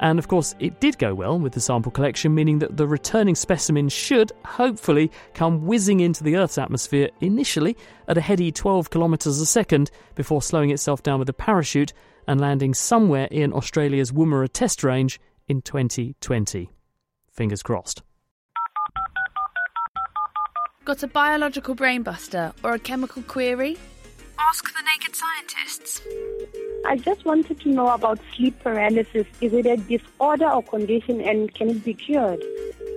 And 0.00 0.18
of 0.18 0.26
course, 0.26 0.54
it 0.58 0.80
did 0.80 0.98
go 0.98 1.14
well 1.14 1.38
with 1.38 1.52
the 1.52 1.60
sample 1.60 1.92
collection, 1.92 2.34
meaning 2.34 2.58
that 2.58 2.76
the 2.76 2.88
returning 2.88 3.36
specimen 3.36 3.88
should 3.88 4.32
hopefully 4.44 5.12
come 5.32 5.64
whizzing 5.64 6.00
into 6.00 6.24
the 6.24 6.36
Earth's 6.36 6.58
atmosphere 6.58 7.08
initially 7.20 7.76
at 8.08 8.18
a 8.18 8.20
heady 8.20 8.50
12 8.50 8.90
kilometres 8.90 9.40
a 9.40 9.46
second 9.46 9.92
before 10.16 10.42
slowing 10.42 10.70
itself 10.70 11.04
down 11.04 11.20
with 11.20 11.28
a 11.28 11.34
parachute 11.34 11.92
and 12.26 12.40
landing 12.40 12.74
somewhere 12.74 13.28
in 13.30 13.52
Australia's 13.52 14.10
Woomera 14.12 14.48
test 14.52 14.82
range 14.82 15.20
in 15.46 15.62
2020. 15.62 16.70
Fingers 17.30 17.62
crossed. 17.62 18.02
Got 20.84 21.04
a 21.04 21.06
biological 21.06 21.76
brainbuster 21.76 22.52
or 22.64 22.74
a 22.74 22.78
chemical 22.78 23.22
query? 23.22 23.78
Ask 24.36 24.64
the 24.74 24.82
naked 24.82 25.14
scientists. 25.14 26.02
I 26.84 26.96
just 26.96 27.24
wanted 27.24 27.60
to 27.60 27.68
know 27.68 27.90
about 27.90 28.18
sleep 28.34 28.58
paralysis. 28.64 29.28
Is 29.40 29.52
it 29.52 29.66
a 29.66 29.76
disorder 29.76 30.48
or 30.48 30.60
condition 30.64 31.20
and 31.20 31.54
can 31.54 31.70
it 31.70 31.84
be 31.84 31.94
cured? 31.94 32.42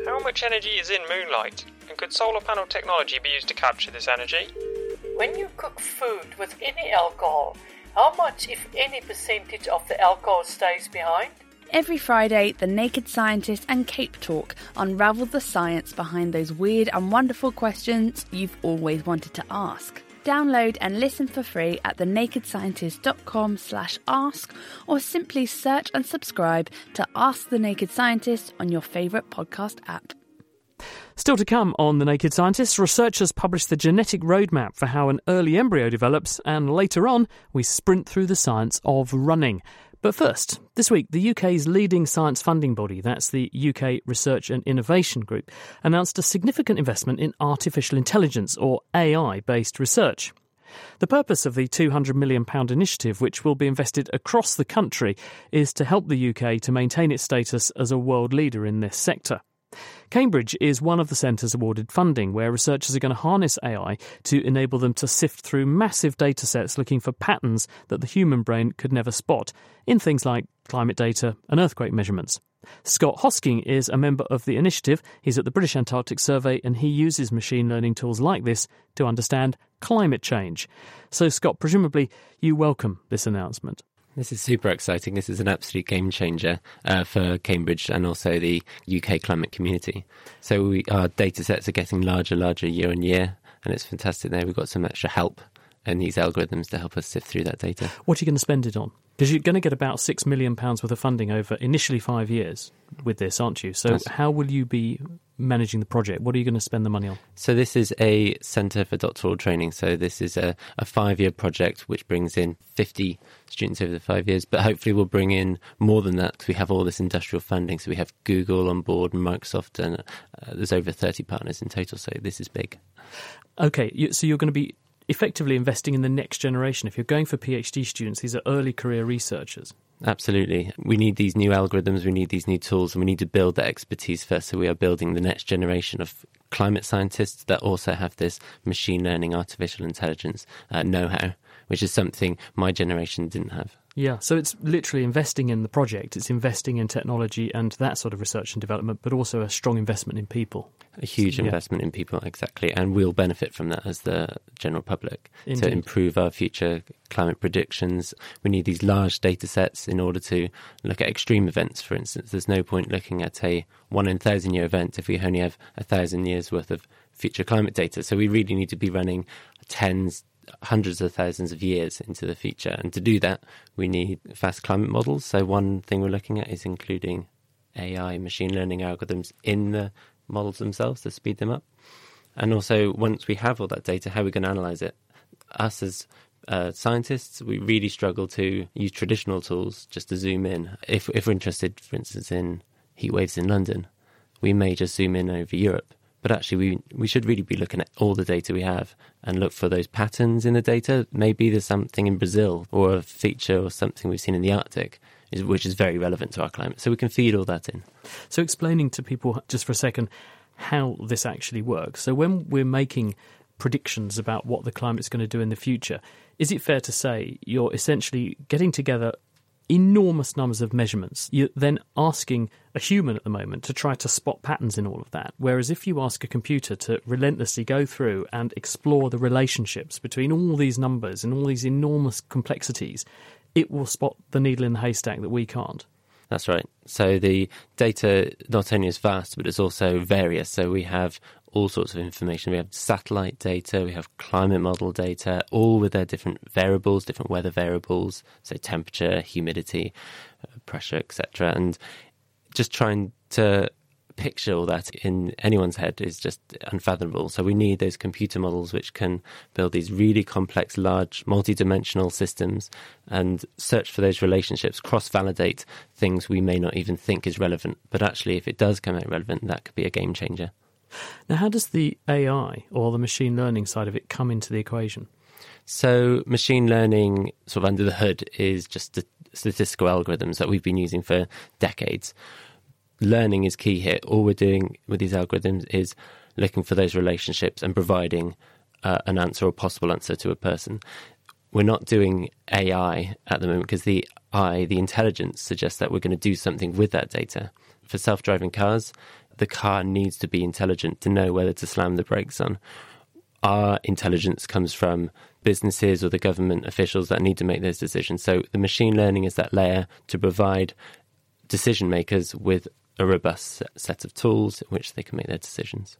How 0.04 0.18
much 0.20 0.42
energy 0.42 0.70
is 0.70 0.90
in 0.90 1.02
moonlight? 1.08 1.66
And 1.88 1.96
could 1.96 2.12
solar 2.12 2.42
panel 2.42 2.66
technology 2.66 3.20
be 3.22 3.30
used 3.30 3.48
to 3.50 3.54
capture 3.54 3.92
this 3.92 4.08
energy? 4.08 4.48
When 5.18 5.38
you 5.38 5.48
cook 5.56 5.80
food 5.80 6.40
with 6.40 6.56
any 6.64 6.90
alcohol, 6.90 7.56
how 7.94 8.16
much, 8.16 8.50
if 8.50 8.68
any, 8.76 9.00
percentage 9.02 9.68
of 9.68 9.88
the 9.88 10.02
alcohol 10.02 10.44
stays 10.44 10.88
behind? 10.88 11.30
Every 11.72 11.98
Friday, 11.98 12.54
The 12.54 12.68
Naked 12.68 13.08
Scientist 13.08 13.66
and 13.68 13.86
Cape 13.86 14.20
Talk 14.22 14.56
unravel 14.78 15.26
the 15.26 15.42
science 15.42 15.92
behind 15.92 16.32
those 16.34 16.54
weird 16.54 16.90
and 16.94 17.12
wonderful 17.12 17.52
questions 17.52 18.26
you've 18.32 18.56
always 18.62 19.06
wanted 19.06 19.34
to 19.34 19.44
ask. 19.50 20.02
Download 20.24 20.78
and 20.82 21.00
listen 21.00 21.28
for 21.28 21.44
free 21.44 21.80
at 21.84 21.98
thenakedscientist.com 21.98 23.58
slash 23.58 24.00
ask 24.08 24.54
or 24.88 25.00
simply 25.00 25.46
search 25.46 25.92
and 25.94 26.06
subscribe 26.06 26.70
to 26.94 27.06
Ask 27.16 27.50
the 27.50 27.60
Naked 27.60 27.92
Scientist 27.92 28.54
on 28.60 28.70
your 28.70 28.82
favourite 28.82 29.30
podcast 29.30 29.80
app. 29.88 30.14
Still 31.18 31.38
to 31.38 31.46
come 31.46 31.74
on 31.80 32.00
The 32.00 32.06
Naked 32.06 32.34
Scientist, 32.34 32.78
researchers 32.78 33.32
publish 33.32 33.66
the 33.66 33.78
genetic 33.78 34.22
roadmap 34.22 34.76
for 34.76 34.88
how 34.88 35.08
an 35.08 35.22
early 35.30 35.58
embryo 35.58 35.90
develops, 35.90 36.42
and 36.44 36.70
later 36.70 37.08
on, 37.08 37.28
we 37.54 37.64
sprint 37.64 38.10
through 38.10 38.26
the 38.26 38.36
science 38.36 38.82
of 38.84 39.14
running. 39.14 39.62
But 40.06 40.14
first, 40.14 40.60
this 40.76 40.92
week, 40.92 41.08
the 41.10 41.32
UK's 41.32 41.68
leading 41.68 42.06
science 42.06 42.40
funding 42.40 42.76
body, 42.76 43.02
that's 43.02 43.32
the 43.32 43.50
UK 43.52 44.02
Research 44.06 44.52
and 44.52 44.62
Innovation 44.68 45.24
Group, 45.24 45.50
announced 45.84 46.20
a 46.20 46.22
significant 46.22 46.78
investment 46.78 47.20
in 47.20 47.34
artificial 47.40 47.98
intelligence 47.98 48.56
or 48.56 48.82
AI 48.94 49.40
based 49.40 49.80
research. 49.80 50.32
The 51.00 51.08
purpose 51.08 51.48
of 51.48 51.56
the 51.56 51.68
£200 51.68 52.14
million 52.14 52.46
initiative, 52.70 53.20
which 53.20 53.44
will 53.44 53.56
be 53.56 53.66
invested 53.66 54.08
across 54.14 54.54
the 54.54 54.64
country, 54.64 55.18
is 55.52 55.74
to 55.74 55.84
help 55.84 56.08
the 56.08 56.30
UK 56.30 56.62
to 56.62 56.72
maintain 56.72 57.12
its 57.12 57.24
status 57.24 57.72
as 57.72 57.92
a 57.92 57.98
world 57.98 58.32
leader 58.32 58.64
in 58.64 58.82
this 58.82 58.98
sector. 58.98 59.42
Cambridge 60.10 60.56
is 60.62 60.82
one 60.82 61.00
of 61.00 61.10
the 61.10 61.16
centres 61.16 61.54
awarded 61.54 61.92
funding 61.92 62.34
where 62.34 62.52
researchers 62.52 62.96
are 62.96 63.00
going 63.00 63.14
to 63.14 63.16
harness 63.16 63.60
AI 63.64 63.98
to 64.24 64.46
enable 64.46 64.80
them 64.80 64.94
to 64.96 65.08
sift 65.08 65.42
through 65.42 65.66
massive 65.66 66.18
data 66.18 66.46
sets 66.46 66.78
looking 66.78 67.00
for 67.00 67.12
patterns 67.12 67.68
that 67.88 68.02
the 68.02 68.08
human 68.08 68.42
brain 68.42 68.72
could 68.72 68.94
never 68.94 69.12
spot 69.12 69.52
in 69.88 70.00
things 70.00 70.26
like 70.26 70.46
climate 70.68 70.98
data 70.98 71.36
and 71.50 71.60
earthquake 71.60 71.94
measurements. 71.94 72.40
Scott 72.84 73.18
Hosking 73.18 73.64
is 73.64 73.90
a 73.90 73.98
member 73.98 74.26
of 74.30 74.46
the 74.46 74.58
initiative. 74.58 75.02
He's 75.22 75.38
at 75.38 75.46
the 75.46 75.52
British 75.52 75.76
Antarctic 75.76 76.20
Survey 76.20 76.60
and 76.64 76.78
he 76.78 76.88
uses 76.88 77.32
machine 77.32 77.70
learning 77.70 77.96
tools 77.96 78.20
like 78.20 78.44
this 78.44 78.68
to 78.96 79.06
understand 79.06 79.58
climate 79.82 80.22
change. 80.22 80.68
So, 81.12 81.30
Scott, 81.30 81.60
presumably 81.60 82.10
you 82.40 82.56
welcome 82.56 83.00
this 83.10 83.28
announcement. 83.28 83.84
This 84.16 84.32
is 84.32 84.42
super 84.42 84.70
exciting. 84.70 85.14
This 85.14 85.30
is 85.30 85.42
an 85.42 85.50
absolute 85.50 85.88
game 85.88 86.10
changer 86.10 86.62
uh, 86.86 87.04
for 87.04 87.38
Cambridge 87.40 87.90
and 87.90 88.06
also 88.06 88.40
the 88.40 88.64
UK 88.94 89.22
climate 89.22 89.52
community. 89.52 90.06
So 90.40 90.64
we, 90.70 90.84
our 90.90 91.10
data 91.10 91.44
sets 91.44 91.68
are 91.68 91.74
getting 91.74 92.02
larger, 92.02 92.36
larger 92.36 92.68
year 92.68 92.92
on 92.92 93.02
year, 93.02 93.36
and 93.66 93.74
it's 93.74 93.86
fantastic 93.86 94.32
there. 94.32 94.46
We've 94.46 94.56
got 94.56 94.70
some 94.70 94.86
extra 94.86 95.10
help 95.10 95.42
and 95.86 96.02
these 96.02 96.16
algorithms 96.16 96.70
to 96.70 96.78
help 96.78 96.98
us 96.98 97.06
sift 97.08 97.28
through 97.28 97.44
that 97.44 97.60
data. 97.60 97.92
What 98.06 98.20
are 98.20 98.24
you 98.24 98.26
going 98.26 98.36
to 98.36 98.40
spend 98.40 98.66
it 98.66 98.78
on? 98.78 98.92
Because 99.16 99.32
you're 99.32 99.42
going 99.42 99.56
to 99.56 99.62
get 99.62 99.74
about 99.74 99.98
£6 99.98 100.26
million 100.26 100.56
worth 100.56 100.92
of 100.92 101.00
funding 101.00 101.32
over 101.32 101.56
initially 101.56 102.00
five 102.00 102.30
years 102.30 102.72
with 103.04 103.18
this, 103.18 103.40
aren't 103.40 103.64
you? 103.64 103.74
So, 103.74 103.98
how 104.08 104.30
will 104.30 104.52
you 104.52 104.66
be 104.66 105.00
managing 105.38 105.80
the 105.80 105.86
project? 105.86 106.22
What 106.22 106.36
are 106.36 106.38
you 106.38 106.44
going 106.44 106.56
to 106.56 106.62
spend 106.62 106.86
the 106.86 106.90
money 106.90 107.08
on? 107.08 107.18
So 107.36 107.54
this 107.54 107.76
is 107.76 107.94
a 108.00 108.38
centre 108.42 108.86
for 108.86 108.98
doctoral 108.98 109.38
training. 109.38 109.72
So 109.72 109.96
this 109.96 110.22
is 110.22 110.38
a, 110.38 110.56
a 110.78 110.86
five-year 110.86 111.32
project 111.32 111.82
which 111.82 112.08
brings 112.08 112.38
in 112.38 112.56
50 112.76 113.20
students 113.50 113.82
over 113.82 113.92
the 113.92 114.00
five 114.00 114.28
years, 114.28 114.46
but 114.46 114.62
hopefully 114.62 114.94
we'll 114.94 115.06
bring 115.06 115.32
in 115.32 115.60
more 115.80 116.02
than 116.02 116.18
that 116.18 116.34
because 116.34 116.48
we 116.48 116.54
have 116.54 116.72
all 116.72 116.84
this 116.84 117.00
industrial 117.00 117.42
funding. 117.42 117.80
So 117.80 117.90
we 117.90 117.96
have 117.98 118.14
Google 118.24 118.70
on 118.70 118.82
board, 118.82 119.14
and 119.14 119.26
Microsoft, 119.26 119.84
and 119.84 119.98
uh, 119.98 120.54
there's 120.54 120.74
over 120.74 120.92
30 120.92 121.24
partners 121.24 121.62
in 121.62 121.70
total. 121.70 121.98
So 121.98 122.12
this 122.22 122.40
is 122.40 122.48
big. 122.48 122.80
Okay, 123.60 123.92
you, 123.94 124.12
so 124.12 124.28
you're 124.28 124.38
going 124.38 124.48
to 124.48 124.54
be 124.54 124.76
effectively 125.08 125.56
investing 125.56 125.94
in 125.94 126.02
the 126.02 126.10
next 126.10 126.40
generation. 126.40 126.88
If 126.88 126.98
you're 126.98 127.04
going 127.04 127.26
for 127.26 127.38
PhD 127.38 127.86
students, 127.86 128.22
these 128.22 128.36
are 128.36 128.42
early 128.46 128.74
career 128.74 129.06
researchers. 129.06 129.74
Absolutely. 130.04 130.72
We 130.78 130.98
need 130.98 131.16
these 131.16 131.38
new 131.38 131.52
algorithms, 131.52 132.04
we 132.04 132.12
need 132.12 132.30
these 132.30 132.48
new 132.48 132.58
tools, 132.58 132.94
and 132.94 133.02
we 133.02 133.06
need 133.06 133.20
to 133.20 133.26
build 133.26 133.56
that 133.56 133.68
expertise 133.68 134.24
first. 134.24 134.50
So 134.50 134.58
we 134.58 134.68
are 134.68 134.76
building 134.76 135.14
the 135.14 135.22
next 135.22 135.44
generation 135.44 136.02
of 136.02 136.26
climate 136.52 136.86
scientists 136.86 137.46
that 137.46 137.62
also 137.62 137.94
have 137.94 138.16
this 138.18 138.40
machine 138.66 139.04
learning, 139.04 139.34
artificial 139.34 139.86
intelligence 139.86 140.46
uh, 140.70 140.84
know 140.84 141.08
how, 141.08 141.34
which 141.68 141.82
is 141.82 141.92
something 141.92 142.38
my 142.56 142.72
generation 142.72 143.30
didn't 143.30 143.50
have. 143.50 143.76
Yeah, 143.98 144.20
so 144.20 144.36
it's 144.36 144.58
literally 144.62 145.06
investing 145.06 145.48
in 145.48 145.64
the 145.64 145.70
project, 145.70 146.18
it's 146.18 146.30
investing 146.30 146.78
in 146.78 146.90
technology 146.90 147.54
and 147.54 147.72
that 147.74 147.98
sort 147.98 148.14
of 148.14 148.20
research 148.20 148.54
and 148.54 148.60
development, 148.60 149.00
but 149.02 149.14
also 149.14 149.40
a 149.40 149.50
strong 149.50 149.78
investment 149.78 150.20
in 150.20 150.28
people. 150.28 150.70
A 151.02 151.06
huge 151.06 151.40
Yeah. 151.40 151.46
investment 151.46 151.82
in 151.82 151.92
people, 151.92 152.20
exactly, 152.20 152.74
and 152.74 152.94
we'll 152.94 153.14
benefit 153.14 153.54
from 153.54 153.70
that 153.70 153.86
as 153.86 154.02
the 154.02 154.36
general 154.60 154.82
public 154.82 155.32
to 155.46 155.70
improve 155.70 156.18
our 156.18 156.30
future 156.30 156.84
climate 157.10 157.40
predictions. 157.40 158.14
We 158.44 158.52
need 158.52 158.66
these 158.66 158.84
large 158.84 159.22
data 159.22 159.48
sets 159.48 159.88
in 159.88 160.02
order 160.02 160.20
to 160.22 160.50
look 160.84 161.00
at 161.00 161.08
extreme 161.08 161.48
events, 161.48 161.82
for 161.82 161.96
instance. 161.96 162.32
There's 162.32 162.50
no 162.50 162.64
point 162.64 162.92
looking 162.92 163.22
at 163.22 163.42
a 163.46 163.66
one 163.88 164.08
in 164.08 164.18
thousand 164.18 164.54
year 164.56 164.66
event 164.66 165.00
if 165.00 165.08
we 165.08 165.18
only 165.20 165.40
have 165.40 165.58
a 165.78 165.84
thousand 165.86 166.26
years 166.26 166.52
worth 166.52 166.70
of 166.70 166.86
future 167.14 167.46
climate 167.46 167.74
data. 167.74 168.04
So 168.04 168.18
we 168.18 168.28
really 168.28 168.56
need 168.56 168.70
to 168.70 168.76
be 168.76 168.90
running 168.90 169.26
tens, 169.70 170.26
hundreds 170.64 171.02
of 171.02 171.14
thousands 171.14 171.52
of 171.52 171.64
years 171.64 172.02
into 172.02 172.26
the 172.26 172.36
future. 172.36 172.76
And 172.80 172.92
to 172.94 173.02
do 173.02 173.20
that, 173.20 173.44
we 173.76 173.88
need 173.88 174.20
fast 174.34 174.64
climate 174.64 174.90
models. 174.90 175.26
So 175.26 175.46
one 175.46 175.82
thing 175.82 176.02
we're 176.02 176.10
looking 176.10 176.40
at 176.40 176.50
is 176.50 176.66
including 176.66 177.28
AI, 177.76 178.18
machine 178.18 178.54
learning 178.54 178.80
algorithms 178.80 179.32
in 179.44 179.72
the 179.72 179.92
models 180.28 180.58
themselves 180.58 181.02
to 181.02 181.12
speed 181.12 181.38
them 181.38 181.50
up. 181.50 181.64
And 182.36 182.54
also, 182.54 182.94
once 182.94 183.28
we 183.28 183.36
have 183.36 183.62
all 183.62 183.68
that 183.68 183.84
data, 183.84 184.10
how 184.10 184.22
are 184.22 184.26
we 184.26 184.32
going 184.32 184.44
to 184.44 184.50
analyze 184.50 184.82
it? 184.82 184.96
Us 185.58 185.82
as 185.82 186.08
uh, 186.48 186.72
scientists, 186.72 187.42
we 187.42 187.58
really 187.60 187.90
struggle 187.90 188.28
to 188.28 188.68
use 188.74 188.92
traditional 188.92 189.42
tools 189.42 189.86
just 189.88 190.10
to 190.10 190.18
zoom 190.18 190.46
in. 190.46 190.78
If, 190.88 191.10
if 191.10 191.28
we're 191.28 191.34
interested, 191.34 191.80
for 191.80 191.96
instance, 191.96 192.32
in 192.32 192.62
heat 192.94 193.14
waves 193.14 193.38
in 193.38 193.48
London, 193.48 193.88
we 194.42 194.54
may 194.54 194.76
just 194.76 194.96
zoom 194.96 195.16
in 195.16 195.30
over 195.30 195.56
Europe. 195.56 195.94
But 196.26 196.32
actually, 196.32 196.58
we, 196.58 196.80
we 196.96 197.06
should 197.06 197.24
really 197.28 197.44
be 197.44 197.56
looking 197.56 197.80
at 197.82 197.90
all 197.98 198.16
the 198.16 198.26
data 198.26 198.52
we 198.52 198.64
have 198.64 198.96
and 199.22 199.40
look 199.40 199.52
for 199.52 199.70
those 199.70 199.86
patterns 199.86 200.44
in 200.44 200.56
the 200.56 200.62
data. 200.64 201.06
Maybe 201.12 201.52
there's 201.52 201.66
something 201.66 202.08
in 202.08 202.18
Brazil 202.18 202.66
or 202.72 202.96
a 202.96 203.04
feature 203.04 203.60
or 203.60 203.70
something 203.70 204.10
we've 204.10 204.20
seen 204.20 204.34
in 204.34 204.42
the 204.42 204.52
Arctic, 204.52 205.00
which 205.32 205.68
is 205.68 205.76
very 205.76 206.00
relevant 206.00 206.32
to 206.32 206.42
our 206.42 206.50
climate. 206.50 206.82
So 206.82 206.90
we 206.90 206.98
can 206.98 207.10
feed 207.10 207.36
all 207.36 207.46
that 207.46 207.70
in. 207.70 207.84
So, 208.30 208.42
explaining 208.42 208.90
to 208.90 209.04
people 209.04 209.40
just 209.50 209.66
for 209.66 209.72
a 209.72 209.76
second 209.76 210.10
how 210.56 210.98
this 211.06 211.28
actually 211.28 211.62
works. 211.62 212.02
So, 212.02 212.16
when 212.16 212.50
we're 212.50 212.66
making 212.66 213.14
predictions 213.60 214.18
about 214.18 214.48
what 214.48 214.64
the 214.64 214.72
climate's 214.72 215.10
going 215.10 215.20
to 215.20 215.28
do 215.28 215.42
in 215.42 215.50
the 215.50 215.56
future, 215.56 216.02
is 216.40 216.52
it 216.52 216.60
fair 216.60 216.80
to 216.80 216.92
say 216.92 217.38
you're 217.46 217.72
essentially 217.72 218.36
getting 218.48 218.72
together 218.72 219.14
enormous 219.70 220.36
numbers 220.38 220.62
of 220.62 220.74
measurements? 220.74 221.30
You're 221.32 221.50
then 221.56 221.80
asking 221.98 222.50
a 222.74 222.80
human 222.80 223.16
at 223.16 223.24
the 223.24 223.30
moment 223.30 223.64
to 223.64 223.74
try 223.74 223.96
to 223.96 224.08
spot 224.08 224.42
patterns 224.42 224.78
in 224.78 224.86
all 224.88 225.02
of 225.02 225.12
that. 225.12 225.34
Whereas 225.38 225.70
if 225.70 225.88
you 225.88 226.02
ask 226.02 226.24
a 226.24 226.28
computer 226.28 226.76
to 226.76 227.02
relentlessly 227.06 227.64
go 227.64 227.86
through 227.86 228.26
and 228.32 228.54
explore 228.58 229.10
the 229.10 229.18
relationships 229.18 230.00
between 230.00 230.32
all 230.32 230.56
these 230.56 230.78
numbers 230.78 231.24
and 231.24 231.34
all 231.34 231.46
these 231.46 231.66
enormous 231.66 232.22
complexities, 232.22 233.06
it 233.54 233.72
will 233.72 233.86
spot 233.86 234.16
the 234.32 234.40
needle 234.40 234.66
in 234.66 234.74
the 234.74 234.80
haystack 234.80 235.22
that 235.22 235.30
we 235.30 235.46
can't. 235.46 235.86
That's 236.30 236.48
right. 236.48 236.66
So 236.86 237.20
the 237.20 237.50
data 237.78 238.32
not 238.50 238.74
only 238.74 238.88
is 238.88 238.98
vast, 238.98 239.38
but 239.38 239.48
it's 239.48 239.60
also 239.60 240.00
various. 240.00 240.50
So 240.50 240.72
we 240.72 240.84
have 240.84 241.20
all 241.56 241.70
sorts 241.70 241.94
of 241.94 242.02
information. 242.02 242.52
We 242.52 242.58
have 242.58 242.68
satellite 242.72 243.40
data, 243.40 243.84
we 243.84 243.94
have 243.94 244.16
climate 244.18 244.62
model 244.62 244.92
data, 244.92 245.42
all 245.52 245.80
with 245.80 245.94
their 245.94 246.06
different 246.06 246.38
variables, 246.52 247.06
different 247.06 247.32
weather 247.32 247.50
variables, 247.50 248.24
so 248.44 248.58
temperature, 248.58 249.22
humidity, 249.22 249.94
uh, 250.44 250.58
pressure, 250.66 250.98
etc. 250.98 251.54
And 251.56 251.78
just 252.54 252.74
trying 252.74 253.14
to 253.32 253.70
picture 254.18 254.54
all 254.54 254.66
that 254.66 254.90
in 254.96 255.34
anyone's 255.40 255.78
head 255.78 256.02
is 256.02 256.20
just 256.20 256.40
unfathomable. 256.68 257.30
So 257.30 257.42
we 257.42 257.54
need 257.54 257.80
those 257.80 257.98
computer 257.98 258.40
models 258.40 258.74
which 258.74 258.94
can 258.94 259.22
build 259.54 259.72
these 259.72 259.92
really 259.92 260.24
complex, 260.24 260.78
large, 260.78 261.26
multi-dimensional 261.26 262.10
systems 262.10 262.70
and 263.08 263.46
search 263.58 263.92
for 263.92 264.02
those 264.02 264.22
relationships, 264.22 264.80
cross-validate 264.80 265.66
things 265.96 266.30
we 266.30 266.42
may 266.42 266.60
not 266.60 266.76
even 266.76 266.98
think 266.98 267.26
is 267.26 267.40
relevant. 267.40 267.78
But 267.90 268.02
actually, 268.02 268.38
if 268.38 268.48
it 268.48 268.58
does 268.58 268.80
come 268.80 268.96
out 268.96 269.10
relevant, 269.10 269.48
that 269.48 269.66
could 269.66 269.76
be 269.76 269.86
a 269.86 269.90
game 269.90 270.14
changer. 270.14 270.52
Now, 271.30 271.38
how 271.38 271.50
does 271.50 271.68
the 271.68 271.98
AI 272.08 272.66
or 272.72 272.92
the 272.92 272.98
machine 272.98 273.36
learning 273.36 273.66
side 273.66 273.88
of 273.88 273.96
it 273.96 274.10
come 274.10 274.32
into 274.32 274.52
the 274.52 274.60
equation? 274.60 275.08
So, 275.66 276.24
machine 276.26 276.68
learning, 276.68 277.32
sort 277.48 277.64
of 277.64 277.70
under 277.70 277.84
the 277.84 277.94
hood, 277.94 278.30
is 278.38 278.68
just 278.68 279.00
statistical 279.34 279.88
algorithms 279.88 280.38
that 280.38 280.48
we've 280.48 280.64
been 280.64 280.78
using 280.78 281.02
for 281.02 281.28
decades. 281.60 282.14
Learning 283.02 283.44
is 283.44 283.56
key 283.56 283.80
here. 283.80 284.00
All 284.08 284.24
we're 284.24 284.34
doing 284.34 284.78
with 284.88 285.00
these 285.00 285.14
algorithms 285.14 285.66
is 285.74 285.96
looking 286.38 286.64
for 286.64 286.76
those 286.76 286.96
relationships 286.96 287.64
and 287.64 287.74
providing 287.74 288.36
uh, 288.84 289.00
an 289.06 289.18
answer 289.18 289.46
or 289.46 289.52
possible 289.52 289.92
answer 289.92 290.16
to 290.16 290.32
a 290.32 290.36
person. 290.36 290.80
We're 291.52 291.64
not 291.64 291.86
doing 291.86 292.30
AI 292.52 293.16
at 293.28 293.40
the 293.40 293.48
moment 293.48 293.64
because 293.64 293.84
the 293.84 294.08
I, 294.34 294.66
the 294.66 294.78
intelligence, 294.78 295.42
suggests 295.42 295.80
that 295.80 295.92
we're 295.92 296.00
going 296.00 296.12
to 296.12 296.18
do 296.18 296.36
something 296.36 296.74
with 296.74 296.92
that 296.92 297.10
data. 297.10 297.52
For 297.84 297.98
self 297.98 298.24
driving 298.24 298.50
cars, 298.50 298.94
the 299.38 299.48
car 299.48 299.84
needs 299.84 300.18
to 300.18 300.28
be 300.28 300.44
intelligent 300.44 301.02
to 301.02 301.10
know 301.10 301.34
whether 301.34 301.54
to 301.54 301.68
slam 301.68 301.96
the 301.96 302.04
brakes 302.04 302.40
on 302.42 302.58
our 303.46 303.80
intelligence 303.84 304.48
comes 304.48 304.74
from 304.74 305.12
businesses 305.44 306.04
or 306.04 306.10
the 306.10 306.18
government 306.18 306.66
officials 306.66 307.10
that 307.10 307.22
need 307.22 307.38
to 307.38 307.44
make 307.44 307.62
those 307.62 307.78
decisions. 307.78 308.24
So 308.24 308.42
the 308.52 308.58
machine 308.58 308.98
learning 308.98 309.26
is 309.26 309.36
that 309.36 309.54
layer 309.54 309.88
to 310.08 310.18
provide 310.18 310.74
decision 311.48 311.88
makers 311.88 312.36
with 312.36 312.68
a 312.98 313.06
robust 313.06 313.62
set 313.76 314.04
of 314.04 314.16
tools 314.16 314.64
in 314.64 314.68
which 314.70 314.94
they 314.94 315.04
can 315.04 315.18
make 315.18 315.28
their 315.28 315.38
decisions. 315.38 315.98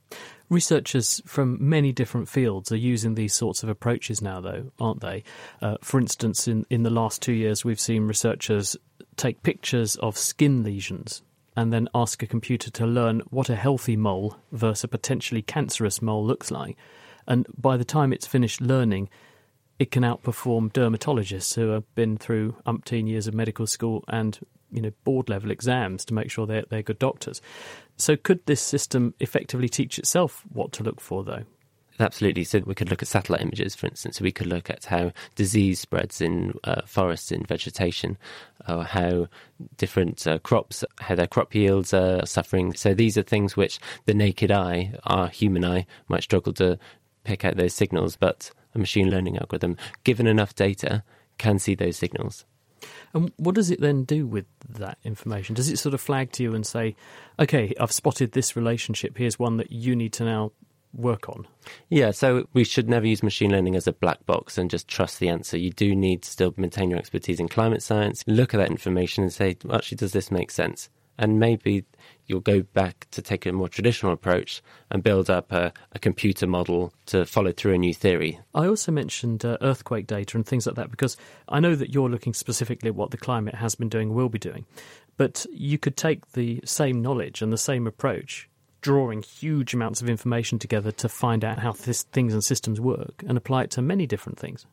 Researchers 0.50 1.22
from 1.28 1.58
many 1.60 1.92
different 1.92 2.28
fields 2.30 2.72
are 2.72 2.78
using 2.78 3.14
these 3.14 3.34
sorts 3.36 3.62
of 3.62 3.70
approaches 3.70 4.24
now, 4.24 4.42
though, 4.42 4.72
aren't 4.80 5.02
they? 5.02 5.24
Uh, 5.62 5.76
for 5.84 6.00
instance, 6.00 6.48
in, 6.48 6.66
in 6.72 6.82
the 6.82 6.90
last 6.90 7.22
two 7.22 7.34
years, 7.34 7.64
we've 7.64 7.80
seen 7.80 8.08
researchers 8.08 8.76
take 9.18 9.44
pictures 9.44 9.98
of 9.98 10.18
skin 10.18 10.64
lesions 10.64 11.22
and 11.56 11.72
then 11.72 11.90
ask 11.96 12.22
a 12.22 12.28
computer 12.28 12.70
to 12.70 12.86
learn 12.86 13.22
what 13.30 13.50
a 13.50 13.56
healthy 13.56 13.96
mole 13.96 14.38
versus 14.52 14.84
a 14.84 14.88
potentially 14.88 15.42
cancerous 15.42 16.02
mole 16.02 16.26
looks 16.26 16.52
like. 16.52 16.78
And 17.28 17.48
by 17.58 17.78
the 17.78 17.86
time 17.86 18.14
it's 18.14 18.28
finished 18.28 18.62
learning, 18.62 19.10
it 19.80 19.92
can 19.92 20.04
outperform 20.04 20.72
dermatologists 20.72 21.56
who 21.56 21.70
have 21.70 21.96
been 21.96 22.18
through 22.18 22.56
umpteen 22.66 23.08
years 23.08 23.28
of 23.28 23.34
medical 23.34 23.68
school 23.68 24.04
and 24.08 24.40
you 24.72 24.82
know 24.82 24.92
board 25.04 25.30
level 25.30 25.52
exams 25.52 26.06
to 26.06 26.14
make 26.14 26.30
sure 26.30 26.46
they're, 26.46 26.66
they're 26.70 26.84
good 26.84 27.00
doctors. 27.00 27.42
So 27.98 28.16
could 28.16 28.46
this 28.46 28.62
system 28.62 29.14
effectively 29.20 29.70
teach 29.70 29.98
itself 29.98 30.44
what 30.52 30.72
to 30.74 30.84
look 30.84 31.00
for, 31.00 31.24
though? 31.24 31.44
Absolutely. 32.00 32.44
So 32.44 32.60
we 32.66 32.76
could 32.76 32.90
look 32.90 33.02
at 33.02 33.08
satellite 33.08 33.42
images, 33.42 33.74
for 33.74 33.88
instance. 33.88 34.20
We 34.20 34.32
could 34.32 34.48
look 34.48 34.70
at 34.70 34.86
how 34.86 35.14
disease 35.36 35.80
spreads 35.80 36.20
in 36.20 36.54
uh, 36.66 36.82
forests, 36.86 37.32
in 37.32 37.44
vegetation, 37.46 38.18
or 38.68 38.84
how 38.84 39.28
different 39.78 40.28
uh, 40.28 40.40
crops, 40.40 40.84
how 41.00 41.16
their 41.16 41.28
crop 41.28 41.56
yields 41.56 41.94
are 41.94 42.26
suffering. 42.26 42.74
So 42.74 42.94
these 42.94 43.18
are 43.18 43.24
things 43.24 43.56
which 43.56 43.80
the 44.06 44.14
naked 44.14 44.52
eye, 44.52 44.94
our 45.06 45.30
human 45.30 45.64
eye, 45.64 45.86
might 46.10 46.24
struggle 46.24 46.52
to 46.54 46.78
pick 47.24 47.46
out 47.46 47.56
those 47.56 47.74
signals, 47.74 48.18
but 48.18 48.52
a 48.74 48.80
machine 48.80 49.10
learning 49.10 49.38
algorithm, 49.38 49.78
given 50.04 50.28
enough 50.28 50.54
data, 50.54 51.02
can 51.38 51.60
see 51.60 51.76
those 51.76 51.96
signals. 51.96 52.46
And 53.14 53.32
what 53.38 53.56
does 53.56 53.72
it 53.72 53.80
then 53.80 54.04
do 54.04 54.28
with 54.28 54.46
that 54.70 54.98
information? 55.04 55.56
Does 55.56 55.70
it 55.70 55.80
sort 55.80 55.94
of 55.94 56.02
flag 56.02 56.34
to 56.34 56.44
you 56.44 56.54
and 56.54 56.68
say, 56.68 56.96
okay, 57.40 57.74
I've 57.80 57.92
spotted 57.92 58.34
this 58.34 58.56
relationship, 58.56 59.18
here's 59.18 59.40
one 59.40 59.58
that 59.58 59.72
you 59.72 59.96
need 59.96 60.14
to 60.14 60.26
now 60.26 60.52
work 60.96 61.30
on. 61.30 61.48
Yeah, 61.90 62.12
so 62.12 62.48
we 62.54 62.64
should 62.64 62.90
never 62.90 63.08
use 63.08 63.24
machine 63.24 63.52
learning 63.52 63.76
as 63.76 63.88
a 63.88 63.94
black 63.94 64.26
box 64.26 64.58
and 64.58 64.70
just 64.70 64.88
trust 64.88 65.20
the 65.20 65.30
answer. 65.30 65.58
You 65.58 65.72
do 65.72 65.96
need 65.96 66.24
to 66.24 66.30
still 66.30 66.54
maintain 66.58 66.90
your 66.90 67.00
expertise 67.00 67.40
in 67.40 67.48
climate 67.48 67.84
science, 67.84 68.24
look 68.28 68.54
at 68.54 68.58
that 68.58 68.72
information 68.72 69.24
and 69.24 69.34
say, 69.34 69.58
actually, 69.72 69.98
does 69.98 70.14
this 70.14 70.32
make 70.32 70.52
sense? 70.52 70.90
And 71.18 71.40
maybe 71.40 71.86
you'll 72.28 72.42
go 72.42 72.62
back 72.62 73.08
to 73.12 73.22
take 73.22 73.46
a 73.46 73.52
more 73.54 73.70
traditional 73.70 74.12
approach 74.12 74.62
and 74.92 75.02
build 75.02 75.30
up 75.30 75.52
a, 75.52 75.72
a 75.94 76.00
computer 76.00 76.46
model 76.46 76.94
to 77.06 77.26
follow 77.26 77.54
through 77.54 77.74
a 77.74 77.78
new 77.78 77.94
theory. 77.94 78.40
I 78.54 78.68
also 78.68 78.92
mentioned 78.92 79.46
uh, 79.46 79.58
earthquake 79.62 80.08
data 80.08 80.36
and 80.36 80.46
things 80.46 80.66
like 80.66 80.76
that 80.76 80.92
because 80.92 81.16
I 81.48 81.62
know 81.62 81.76
that 81.76 81.94
you're 81.94 82.10
looking 82.10 82.34
specifically 82.34 82.90
at 82.90 82.96
what 82.96 83.12
the 83.12 83.18
climate 83.18 83.56
has 83.56 83.76
been 83.76 83.90
doing, 83.90 84.14
will 84.14 84.30
be 84.30 84.40
doing. 84.40 84.66
But 85.18 85.46
you 85.52 85.78
could 85.78 85.96
take 85.96 86.34
the 86.34 86.62
same 86.66 87.02
knowledge 87.02 87.42
and 87.42 87.54
the 87.54 87.58
same 87.58 87.88
approach, 87.88 88.50
drawing 88.86 89.24
huge 89.24 89.74
amounts 89.74 90.00
of 90.00 90.08
information 90.08 90.60
together 90.60 90.92
to 90.92 91.10
find 91.10 91.44
out 91.44 91.58
how 91.58 91.74
things 91.74 92.34
and 92.34 92.44
systems 92.44 92.80
work, 92.80 93.24
and 93.28 93.36
apply 93.36 93.64
it 93.64 93.72
to 93.72 93.82
many 93.82 94.06
different 94.06 94.38
things. 94.38 94.68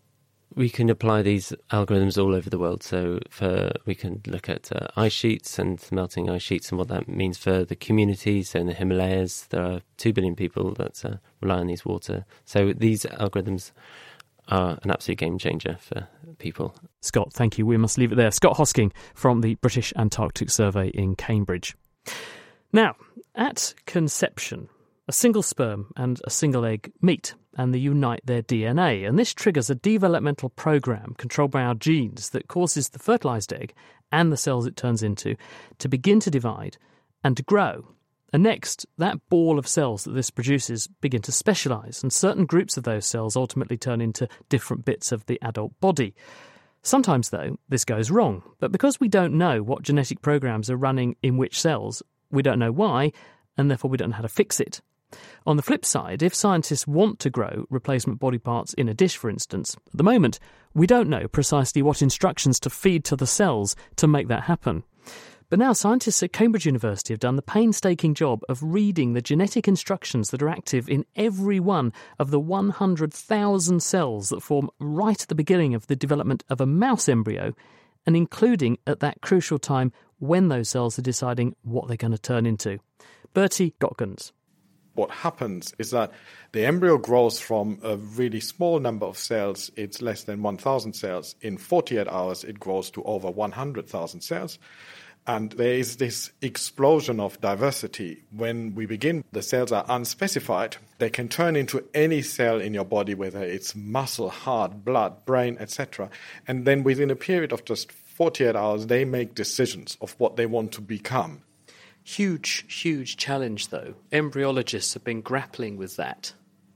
We 0.55 0.69
can 0.69 0.91
apply 0.91 1.23
these 1.23 1.55
algorithms 1.71 2.23
all 2.23 2.35
over 2.35 2.51
the 2.51 2.59
world. 2.59 2.83
So, 2.83 3.21
for 3.31 3.73
we 3.87 3.95
can 3.95 4.21
look 4.27 4.51
at 4.51 4.71
uh, 4.71 4.89
ice 4.97 5.15
sheets 5.15 5.59
and 5.59 5.83
melting 5.91 6.29
ice 6.29 6.43
sheets 6.43 6.69
and 6.69 6.79
what 6.79 6.89
that 6.89 7.09
means 7.09 7.39
for 7.39 7.65
the 7.65 7.75
communities. 7.75 8.51
So, 8.51 8.61
in 8.61 8.67
the 8.67 8.75
Himalayas, 8.75 9.47
there 9.49 9.63
are 9.63 9.81
two 9.97 10.13
billion 10.13 10.37
people 10.37 10.75
that 10.75 11.03
uh, 11.07 11.17
rely 11.41 11.61
on 11.61 11.69
these 11.69 11.87
water. 11.87 12.27
So, 12.45 12.75
these 12.75 13.05
algorithms 13.05 13.73
are 14.49 14.79
an 14.83 14.91
absolute 14.91 15.17
game 15.17 15.39
changer 15.39 15.79
for 15.81 16.07
people. 16.37 16.75
Scott, 17.01 17.33
thank 17.33 17.57
you. 17.57 17.65
We 17.65 17.79
must 17.79 17.97
leave 17.97 18.13
it 18.13 18.17
there. 18.17 18.31
Scott 18.31 18.59
Hosking 18.59 18.93
from 19.15 19.41
the 19.41 19.55
British 19.55 19.95
Antarctic 19.97 20.51
Survey 20.51 20.89
in 20.89 21.17
Cambridge. 21.17 21.75
Now, 22.73 22.97
at 23.35 23.75
conception, 23.87 24.69
a 25.09 25.13
single 25.13 25.43
sperm 25.43 25.93
and 25.97 26.21
a 26.25 26.31
single 26.31 26.65
egg 26.65 26.93
meet 27.01 27.35
and 27.57 27.75
they 27.75 27.79
unite 27.79 28.23
their 28.25 28.43
DNA. 28.43 29.07
And 29.07 29.19
this 29.19 29.35
triggers 29.35 29.71
a 29.71 29.75
developmental 29.75 30.49
program 30.49 31.15
controlled 31.19 31.51
by 31.51 31.63
our 31.63 31.75
genes 31.75 32.31
that 32.31 32.49
causes 32.49 32.89
the 32.89 32.99
fertilized 32.99 33.53
egg 33.53 33.75
and 34.11 34.33
the 34.33 34.37
cells 34.37 34.67
it 34.67 34.77
turns 34.77 35.03
into 35.03 35.37
to 35.79 35.89
begin 35.89 36.21
to 36.21 36.31
divide 36.31 36.79
and 37.23 37.37
to 37.37 37.43
grow. 37.43 37.89
And 38.33 38.43
next, 38.43 38.87
that 38.97 39.19
ball 39.29 39.59
of 39.59 39.69
cells 39.69 40.05
that 40.05 40.13
this 40.13 40.31
produces 40.31 40.87
begin 40.87 41.21
to 41.23 41.33
specialize, 41.33 42.03
and 42.03 42.11
certain 42.11 42.47
groups 42.47 42.79
of 42.79 42.85
those 42.85 43.05
cells 43.05 43.37
ultimately 43.37 43.77
turn 43.77 44.01
into 44.01 44.27
different 44.49 44.87
bits 44.87 45.13
of 45.13 45.27
the 45.27 45.39
adult 45.43 45.79
body. 45.81 46.15
Sometimes, 46.83 47.29
though, 47.29 47.59
this 47.69 47.85
goes 47.85 48.11
wrong, 48.11 48.43
but 48.59 48.73
because 48.73 48.99
we 48.99 49.09
don't 49.09 49.35
know 49.35 49.63
what 49.63 49.83
genetic 49.83 50.23
programs 50.23 50.71
are 50.71 50.79
running 50.79 51.15
in 51.23 51.37
which 51.37 51.61
cells, 51.61 52.03
we 52.33 52.43
don't 52.43 52.59
know 52.59 52.73
why, 52.73 53.13
and 53.57 53.71
therefore 53.71 53.91
we 53.91 53.97
don't 53.97 54.11
know 54.11 54.17
how 54.17 54.23
to 54.23 54.29
fix 54.29 54.59
it. 54.59 54.81
On 55.47 55.57
the 55.57 55.63
flip 55.63 55.85
side, 55.85 56.23
if 56.23 56.35
scientists 56.35 56.87
want 56.87 57.19
to 57.19 57.31
grow 57.31 57.67
replacement 57.69 58.19
body 58.19 58.39
parts 58.39 58.73
in 58.75 58.89
a 58.89 58.95
dish, 58.95 59.17
for 59.17 59.29
instance, 59.29 59.77
at 59.89 59.97
the 59.97 60.03
moment, 60.03 60.39
we 60.75 60.87
don't 60.87 61.09
know 61.09 61.29
precisely 61.29 61.83
what 61.83 62.01
instructions 62.01 62.59
to 62.61 62.71
feed 62.71 63.05
to 63.05 63.17
the 63.17 63.27
cells 63.27 63.77
to 63.97 64.07
make 64.07 64.29
that 64.29 64.45
happen. 64.45 64.85
But 65.51 65.59
now 65.59 65.75
scientists 65.75 66.23
at 66.23 66.33
Cambridge 66.33 66.65
University 66.65 67.13
have 67.13 67.21
done 67.21 67.37
the 67.37 67.43
painstaking 67.43 68.15
job 68.15 68.41
of 68.49 68.63
reading 68.63 69.13
the 69.13 69.21
genetic 69.21 69.69
instructions 69.69 70.31
that 70.31 70.41
are 70.41 70.49
active 70.49 70.89
in 70.89 71.05
every 71.15 71.61
one 71.61 71.93
of 72.19 72.31
the 72.31 72.41
100,000 72.41 73.83
cells 73.83 74.31
that 74.31 74.43
form 74.43 74.71
right 74.79 75.21
at 75.21 75.29
the 75.29 75.35
beginning 75.35 75.75
of 75.75 75.89
the 75.89 75.97
development 75.97 76.43
of 76.49 76.63
a 76.63 76.67
mouse 76.67 77.07
embryo, 77.07 77.53
and 78.07 78.17
including 78.17 78.79
at 78.87 79.01
that 79.01 79.21
crucial 79.21 79.59
time 79.59 79.93
when 80.23 80.49
those 80.49 80.69
cells 80.69 80.99
are 80.99 81.03
deciding 81.03 81.57
what 81.63 81.89
they're 81.89 81.97
going 81.97 82.13
to 82.13 82.19
turn 82.19 82.47
into. 82.47 82.79
Bertie 83.35 83.75
Göttgens 83.81 84.33
what 84.95 85.11
happens 85.11 85.75
is 85.79 85.91
that 85.91 86.13
the 86.53 86.67
embryo 86.67 86.99
grows 86.99 87.41
from 87.41 87.79
a 87.83 87.97
really 87.97 88.41
small 88.41 88.79
number 88.79 89.07
of 89.07 89.17
cells, 89.17 89.71
it's 89.75 90.03
less 90.03 90.25
than 90.25 90.43
1,000 90.43 90.93
cells. 90.93 91.35
In 91.41 91.57
48 91.57 92.09
hours, 92.09 92.45
it 92.45 92.61
grows 92.61 92.91
to 92.91 93.03
over 93.05 93.31
100,000 93.31 94.21
cells. 94.21 94.59
And 95.27 95.53
there 95.53 95.75
is 95.75 95.97
this 95.97 96.33
explosion 96.43 97.21
of 97.21 97.41
diversity. 97.41 98.25
When 98.33 98.75
we 98.75 98.87
begin, 98.87 99.25
the 99.31 99.43
cells 99.43 99.71
are 99.71 99.85
unspecified. 99.89 100.79
They 100.99 101.11
can 101.11 101.29
turn 101.29 101.55
into 101.55 101.85
any 101.95 102.23
cell 102.23 102.61
in 102.61 102.75
your 102.75 102.85
body, 102.85 103.15
whether 103.15 103.43
it's 103.43 103.77
muscle, 103.77 104.31
heart, 104.31 104.85
blood, 104.85 105.25
brain, 105.25 105.57
etc. 105.61 106.11
And 106.49 106.65
then 106.65 106.83
within 106.83 107.11
a 107.11 107.17
period 107.17 107.53
of 107.53 107.65
just 107.65 107.93
48 108.15 108.55
hours, 108.55 108.87
they 108.87 109.05
make 109.05 109.35
decisions 109.35 109.97
of 110.01 110.15
what 110.19 110.37
they 110.37 110.47
want 110.47 110.73
to 110.73 110.81
become. 110.81 111.43
Huge, 112.05 112.65
huge 112.69 113.17
challenge, 113.17 113.69
though. 113.69 113.95
Embryologists 114.11 114.93
have 114.95 115.05
been 115.05 115.21
grappling 115.21 115.77
with 115.77 115.97
that 115.97 116.33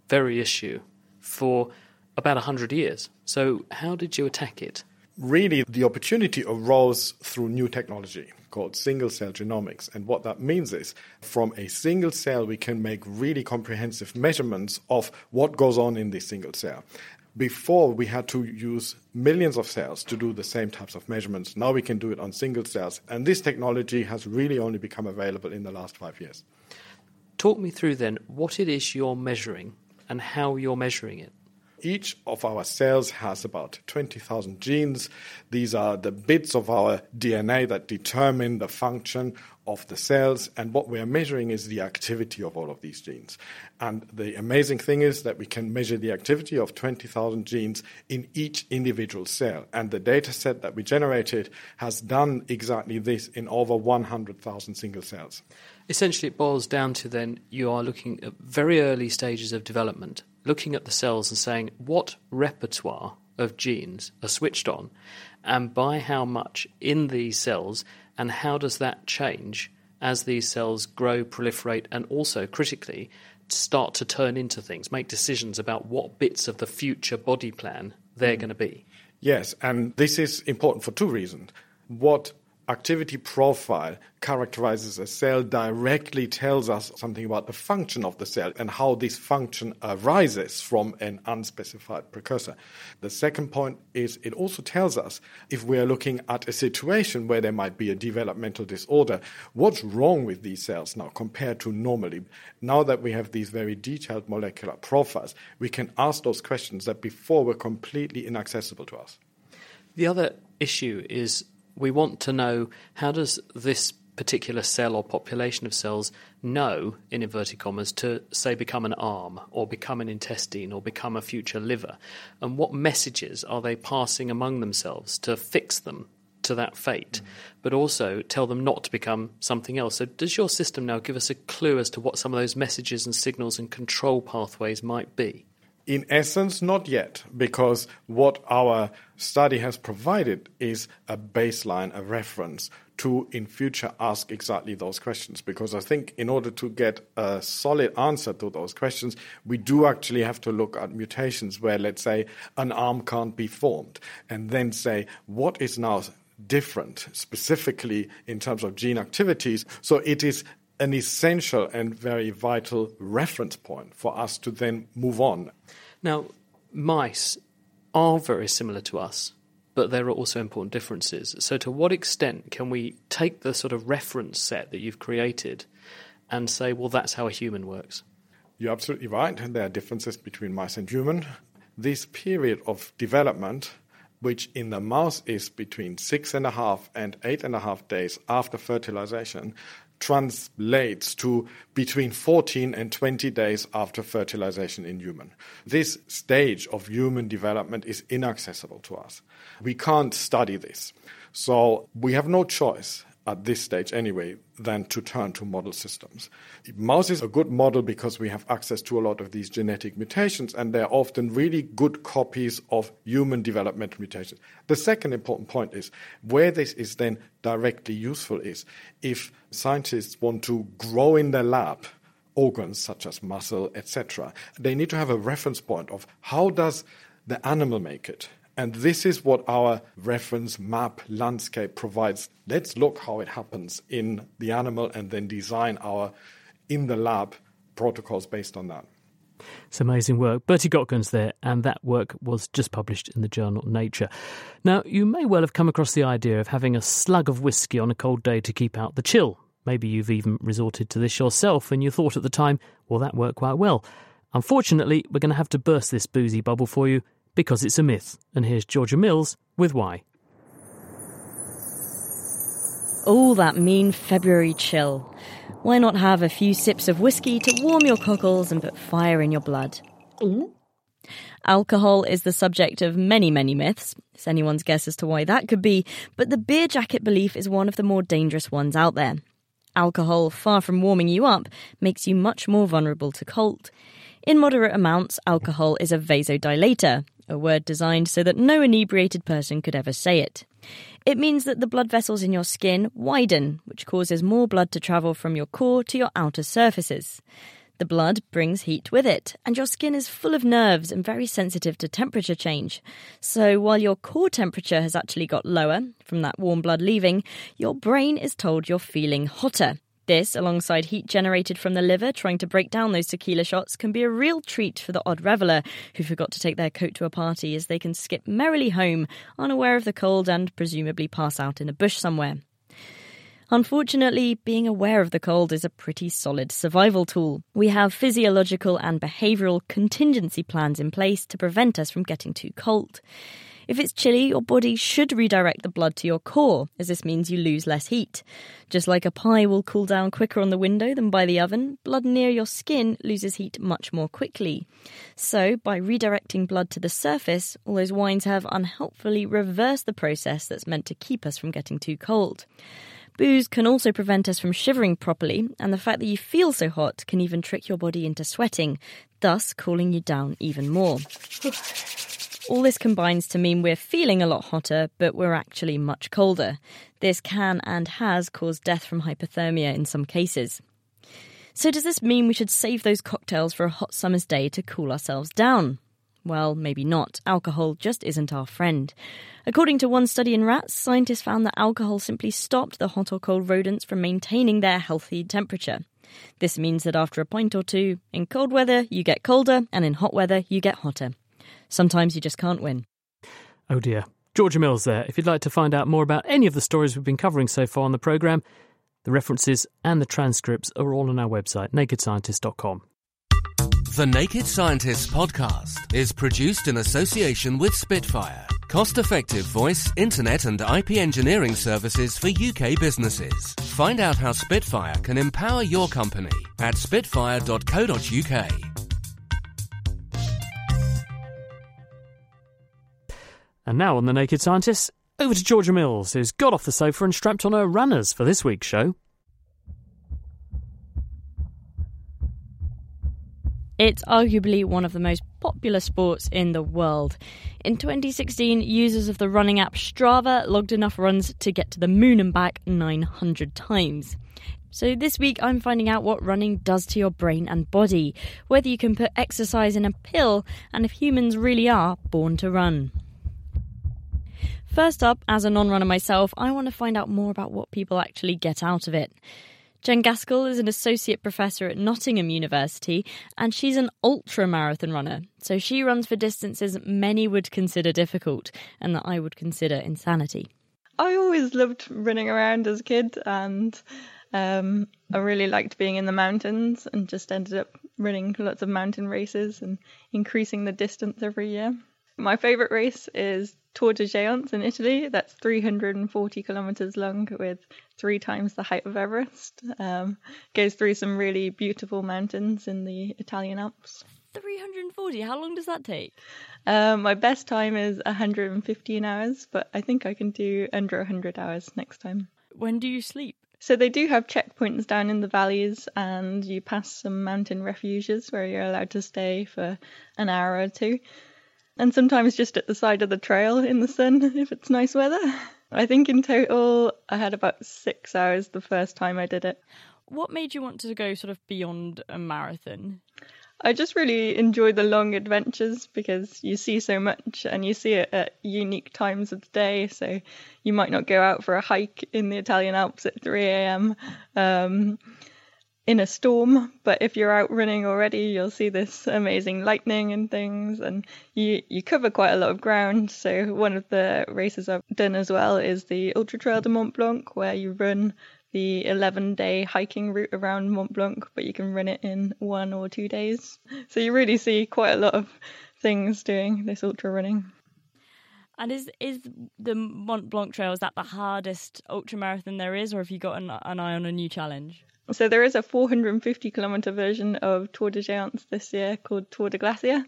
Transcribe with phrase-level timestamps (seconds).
[0.09, 0.81] very issue
[1.21, 1.71] for
[2.17, 3.11] about 100 years.
[3.25, 4.85] So, how did you attack it?
[5.19, 9.95] Really, the opportunity arose through new technology called single cell genomics.
[9.95, 14.81] And what that means is from a single cell, we can make really comprehensive measurements
[14.89, 16.85] of what goes on in this single cell.
[17.37, 21.57] Before, we had to use millions of cells to do the same types of measurements.
[21.57, 23.03] Now we can do it on single cells.
[23.09, 26.45] And this technology has really only become available in the last five years.
[27.37, 29.75] Talk me through then what it is you're measuring
[30.09, 31.33] and how you're measuring it.
[31.83, 35.11] Each of our cells has about 20,000 genes.
[35.51, 39.35] These are the bits of our DNA that determine the function
[39.67, 43.01] of the cells, and what we are measuring is the activity of all of these
[43.01, 43.39] genes.
[43.81, 48.29] And the amazing thing is that we can measure the activity of 20,000 genes in
[48.35, 49.67] each individual cell.
[49.73, 55.03] And the data set that we generated has done exactly this in over 100,000 single
[55.03, 55.43] cells.
[55.89, 60.23] Essentially, it boils down to then you are looking at very early stages of development
[60.47, 64.91] looking at the cells and saying what repertoire of genes are switched on
[65.45, 67.85] and by how much in these cells,
[68.19, 73.11] and how does that change as these cells grow, proliferate, and also critically
[73.49, 77.95] start to turn into things, make decisions about what bits of the future body plan
[78.17, 78.41] they're mm.
[78.41, 78.85] going to be.
[79.21, 81.51] Yes, and this is important for two reasons.
[81.89, 82.33] What
[82.69, 88.53] activity profile characterizes a cell directly tells us something about the function of the cell
[88.59, 92.57] and how this function arises from an unspecified precursor.
[93.03, 97.29] The second point is it also tells us if we are looking at a situation
[97.29, 99.21] where there might be a developmental disorder,
[99.53, 102.25] what's wrong with these cells now compared to normally.
[102.61, 107.01] Now that we have these very detailed molecular profiles, we can ask those questions that
[107.01, 109.19] before were completely inaccessible to us.
[109.95, 111.45] The other issue is
[111.77, 116.11] we want to know how does this particular cell or population of cells
[116.43, 121.17] know, in inverted commas, to say become an arm or become an intestine or become
[121.17, 121.99] a future liver?
[122.41, 126.09] And what messages are they passing among themselves to fix them
[126.43, 127.27] to that fate, mm.
[127.63, 129.97] but also tell them not to become something else?
[129.97, 132.57] So, does your system now give us a clue as to what some of those
[132.57, 135.45] messages and signals and control pathways might be?
[135.87, 142.71] In essence, not yet, because what our study has provided is a baseline, a reference
[142.97, 145.41] to in future ask exactly those questions.
[145.41, 149.87] Because I think in order to get a solid answer to those questions, we do
[149.87, 154.51] actually have to look at mutations where, let's say, an arm can't be formed, and
[154.51, 156.03] then say, what is now
[156.49, 159.65] different, specifically in terms of gene activities?
[159.83, 160.43] So it is
[160.79, 165.51] an essential and very vital reference point for us to then move on.
[166.03, 166.27] Now,
[166.73, 167.39] mice
[167.95, 169.33] are very similar to us,
[169.75, 171.35] but there are also important differences.
[171.39, 175.65] So, to what extent can we take the sort of reference set that you've created
[176.31, 178.03] and say, well, that's how a human works?
[178.59, 179.37] You're absolutely right.
[179.37, 181.27] There are differences between mice and human.
[181.77, 183.71] This period of development,
[184.21, 187.87] which in the mouse is between six and a half and eight and a half
[187.87, 189.55] days after fertilization,
[190.01, 195.33] translates to between 14 and 20 days after fertilization in human.
[195.67, 199.23] This stage of human development is inaccessible to us.
[199.63, 200.93] We can't study this.
[201.33, 206.31] So we have no choice at this stage anyway, than to turn to model systems.
[206.77, 209.97] Mouse is a good model because we have access to a lot of these genetic
[209.97, 214.41] mutations, and they're often really good copies of human developmental mutations.
[214.69, 215.91] The second important point is
[216.23, 218.65] where this is then directly useful is
[219.03, 221.87] if scientists want to grow in their lab
[222.35, 226.85] organs such as muscle, etc., they need to have a reference point of how does
[227.27, 232.29] the animal make it and this is what our reference map landscape provides.
[232.47, 236.13] Let's look how it happens in the animal and then design our
[236.69, 237.35] in the lab
[237.75, 238.87] protocols based on that.
[239.67, 240.47] It's amazing work.
[240.47, 244.09] Bertie Göttgens there, and that work was just published in the journal Nature.
[244.65, 247.79] Now, you may well have come across the idea of having a slug of whiskey
[247.79, 249.39] on a cold day to keep out the chill.
[249.67, 253.15] Maybe you've even resorted to this yourself, and you thought at the time, well, that
[253.15, 253.85] worked quite well.
[254.33, 257.03] Unfortunately, we're going to have to burst this boozy bubble for you
[257.37, 258.19] because it's a myth.
[258.35, 260.03] And here's Georgia Mills with why.
[263.07, 265.15] Oh, that mean February chill.
[265.63, 269.23] Why not have a few sips of whiskey to warm your cockles and put fire
[269.23, 269.81] in your blood?
[270.21, 270.53] Ooh.
[271.47, 273.95] Alcohol is the subject of many, many myths.
[274.13, 275.85] It's anyone's guess as to why that could be,
[276.17, 279.15] but the beer jacket belief is one of the more dangerous ones out there.
[279.77, 281.49] Alcohol, far from warming you up,
[281.81, 283.71] makes you much more vulnerable to cold.
[284.27, 289.63] In moderate amounts, alcohol is a vasodilator, a word designed so that no inebriated person
[289.63, 290.45] could ever say it.
[291.05, 294.81] It means that the blood vessels in your skin widen, which causes more blood to
[294.81, 297.23] travel from your core to your outer surfaces.
[297.79, 301.27] The blood brings heat with it, and your skin is full of nerves and very
[301.27, 302.83] sensitive to temperature change.
[303.21, 307.23] So, while your core temperature has actually got lower from that warm blood leaving,
[307.59, 309.79] your brain is told you're feeling hotter.
[310.07, 313.91] This, alongside heat generated from the liver trying to break down those tequila shots, can
[313.91, 315.63] be a real treat for the odd reveller
[315.97, 319.09] who forgot to take their coat to a party as they can skip merrily home,
[319.37, 322.37] unaware of the cold and presumably pass out in a bush somewhere.
[323.51, 327.43] Unfortunately, being aware of the cold is a pretty solid survival tool.
[327.55, 332.51] We have physiological and behavioural contingency plans in place to prevent us from getting too
[332.57, 333.01] cold.
[333.69, 337.31] If it's chilly, your body should redirect the blood to your core, as this means
[337.31, 338.23] you lose less heat.
[338.71, 341.79] Just like a pie will cool down quicker on the window than by the oven,
[341.83, 344.67] blood near your skin loses heat much more quickly.
[345.17, 350.47] So, by redirecting blood to the surface, all those wines have unhelpfully reversed the process
[350.47, 352.47] that's meant to keep us from getting too cold.
[353.19, 356.69] Booze can also prevent us from shivering properly, and the fact that you feel so
[356.69, 358.79] hot can even trick your body into sweating,
[359.21, 360.99] thus cooling you down even more.
[362.49, 366.59] All this combines to mean we're feeling a lot hotter, but we're actually much colder.
[367.01, 370.63] This can and has caused death from hypothermia in some cases.
[371.55, 374.63] So, does this mean we should save those cocktails for a hot summer's day to
[374.63, 375.79] cool ourselves down?
[376.25, 377.21] Well, maybe not.
[377.27, 378.95] Alcohol just isn't our friend.
[379.45, 383.19] According to one study in rats, scientists found that alcohol simply stopped the hot or
[383.19, 385.81] cold rodents from maintaining their healthy temperature.
[386.39, 389.85] This means that after a pint or two, in cold weather you get colder, and
[389.85, 391.11] in hot weather you get hotter.
[391.69, 392.87] Sometimes you just can't win.
[393.69, 394.05] Oh dear.
[394.35, 395.05] Georgia Mills there.
[395.09, 397.49] If you'd like to find out more about any of the stories we've been covering
[397.49, 398.43] so far on the programme,
[399.05, 402.83] the references and the transcripts are all on our website, nakedscientist.com.
[403.97, 410.61] The Naked Scientists podcast is produced in association with Spitfire, cost effective voice, internet, and
[410.61, 413.55] IP engineering services for UK businesses.
[413.61, 418.86] Find out how Spitfire can empower your company at spitfire.co.uk.
[423.67, 427.05] And now on The Naked Scientists, over to Georgia Mills, who's got off the sofa
[427.05, 428.95] and strapped on her runners for this week's show.
[433.79, 437.19] It's arguably one of the most popular sports in the world.
[437.65, 441.89] In 2016, users of the running app Strava logged enough runs to get to the
[441.89, 444.17] moon and back 900 times.
[444.71, 448.15] So, this week I'm finding out what running does to your brain and body,
[448.49, 452.51] whether you can put exercise in a pill, and if humans really are born to
[452.51, 452.93] run.
[454.67, 457.71] First up, as a non runner myself, I want to find out more about what
[457.71, 459.13] people actually get out of it.
[459.87, 463.07] Jen Gaskell is an associate professor at Nottingham University
[463.39, 465.23] and she's an ultra marathon runner.
[465.39, 468.51] So she runs for distances many would consider difficult
[468.81, 470.49] and that I would consider insanity.
[470.99, 473.81] I always loved running around as a kid and
[474.33, 478.69] um, I really liked being in the mountains and just ended up running lots of
[478.69, 479.79] mountain races and
[480.13, 481.77] increasing the distance every year.
[482.19, 485.09] My favourite race is Tor des Géants in Italy.
[485.09, 487.59] That's 340 kilometres long with
[487.99, 489.63] three times the height of Everest.
[489.79, 490.17] Um,
[490.55, 494.03] goes through some really beautiful mountains in the Italian Alps.
[494.33, 495.21] 340?
[495.21, 496.15] How long does that take?
[496.67, 501.39] Um, my best time is 115 hours, but I think I can do under 100
[501.39, 502.29] hours next time.
[502.53, 503.37] When do you sleep?
[503.59, 508.31] So they do have checkpoints down in the valleys, and you pass some mountain refuges
[508.31, 509.79] where you're allowed to stay for
[510.17, 510.99] an hour or two.
[511.77, 514.95] And sometimes just at the side of the trail in the sun if it's nice
[514.95, 515.21] weather.
[515.71, 519.61] I think in total I had about six hours the first time I did it.
[520.07, 523.01] What made you want to go sort of beyond a marathon?
[523.61, 527.95] I just really enjoy the long adventures because you see so much and you see
[527.95, 529.87] it at unique times of the day.
[529.89, 530.21] So
[530.63, 533.97] you might not go out for a hike in the Italian Alps at 3 a.m.
[534.37, 534.99] Um,
[535.87, 540.31] in a storm, but if you're out running already, you'll see this amazing lightning and
[540.31, 543.11] things, and you you cover quite a lot of ground.
[543.11, 546.95] So one of the races I've done as well is the Ultra Trail de Mont
[546.95, 548.15] Blanc, where you run
[548.53, 552.73] the 11 day hiking route around Mont Blanc, but you can run it in one
[552.73, 553.59] or two days.
[553.89, 555.29] So you really see quite a lot of
[555.83, 557.45] things doing this ultra running.
[558.59, 559.21] And is is
[559.59, 563.21] the Mont Blanc Trail is that the hardest ultra marathon there is, or have you
[563.21, 564.85] got an, an eye on a new challenge?
[565.13, 569.51] So there is a 450 kilometer version of Tor des Géants this year called Tor
[569.51, 570.03] des Glaciers,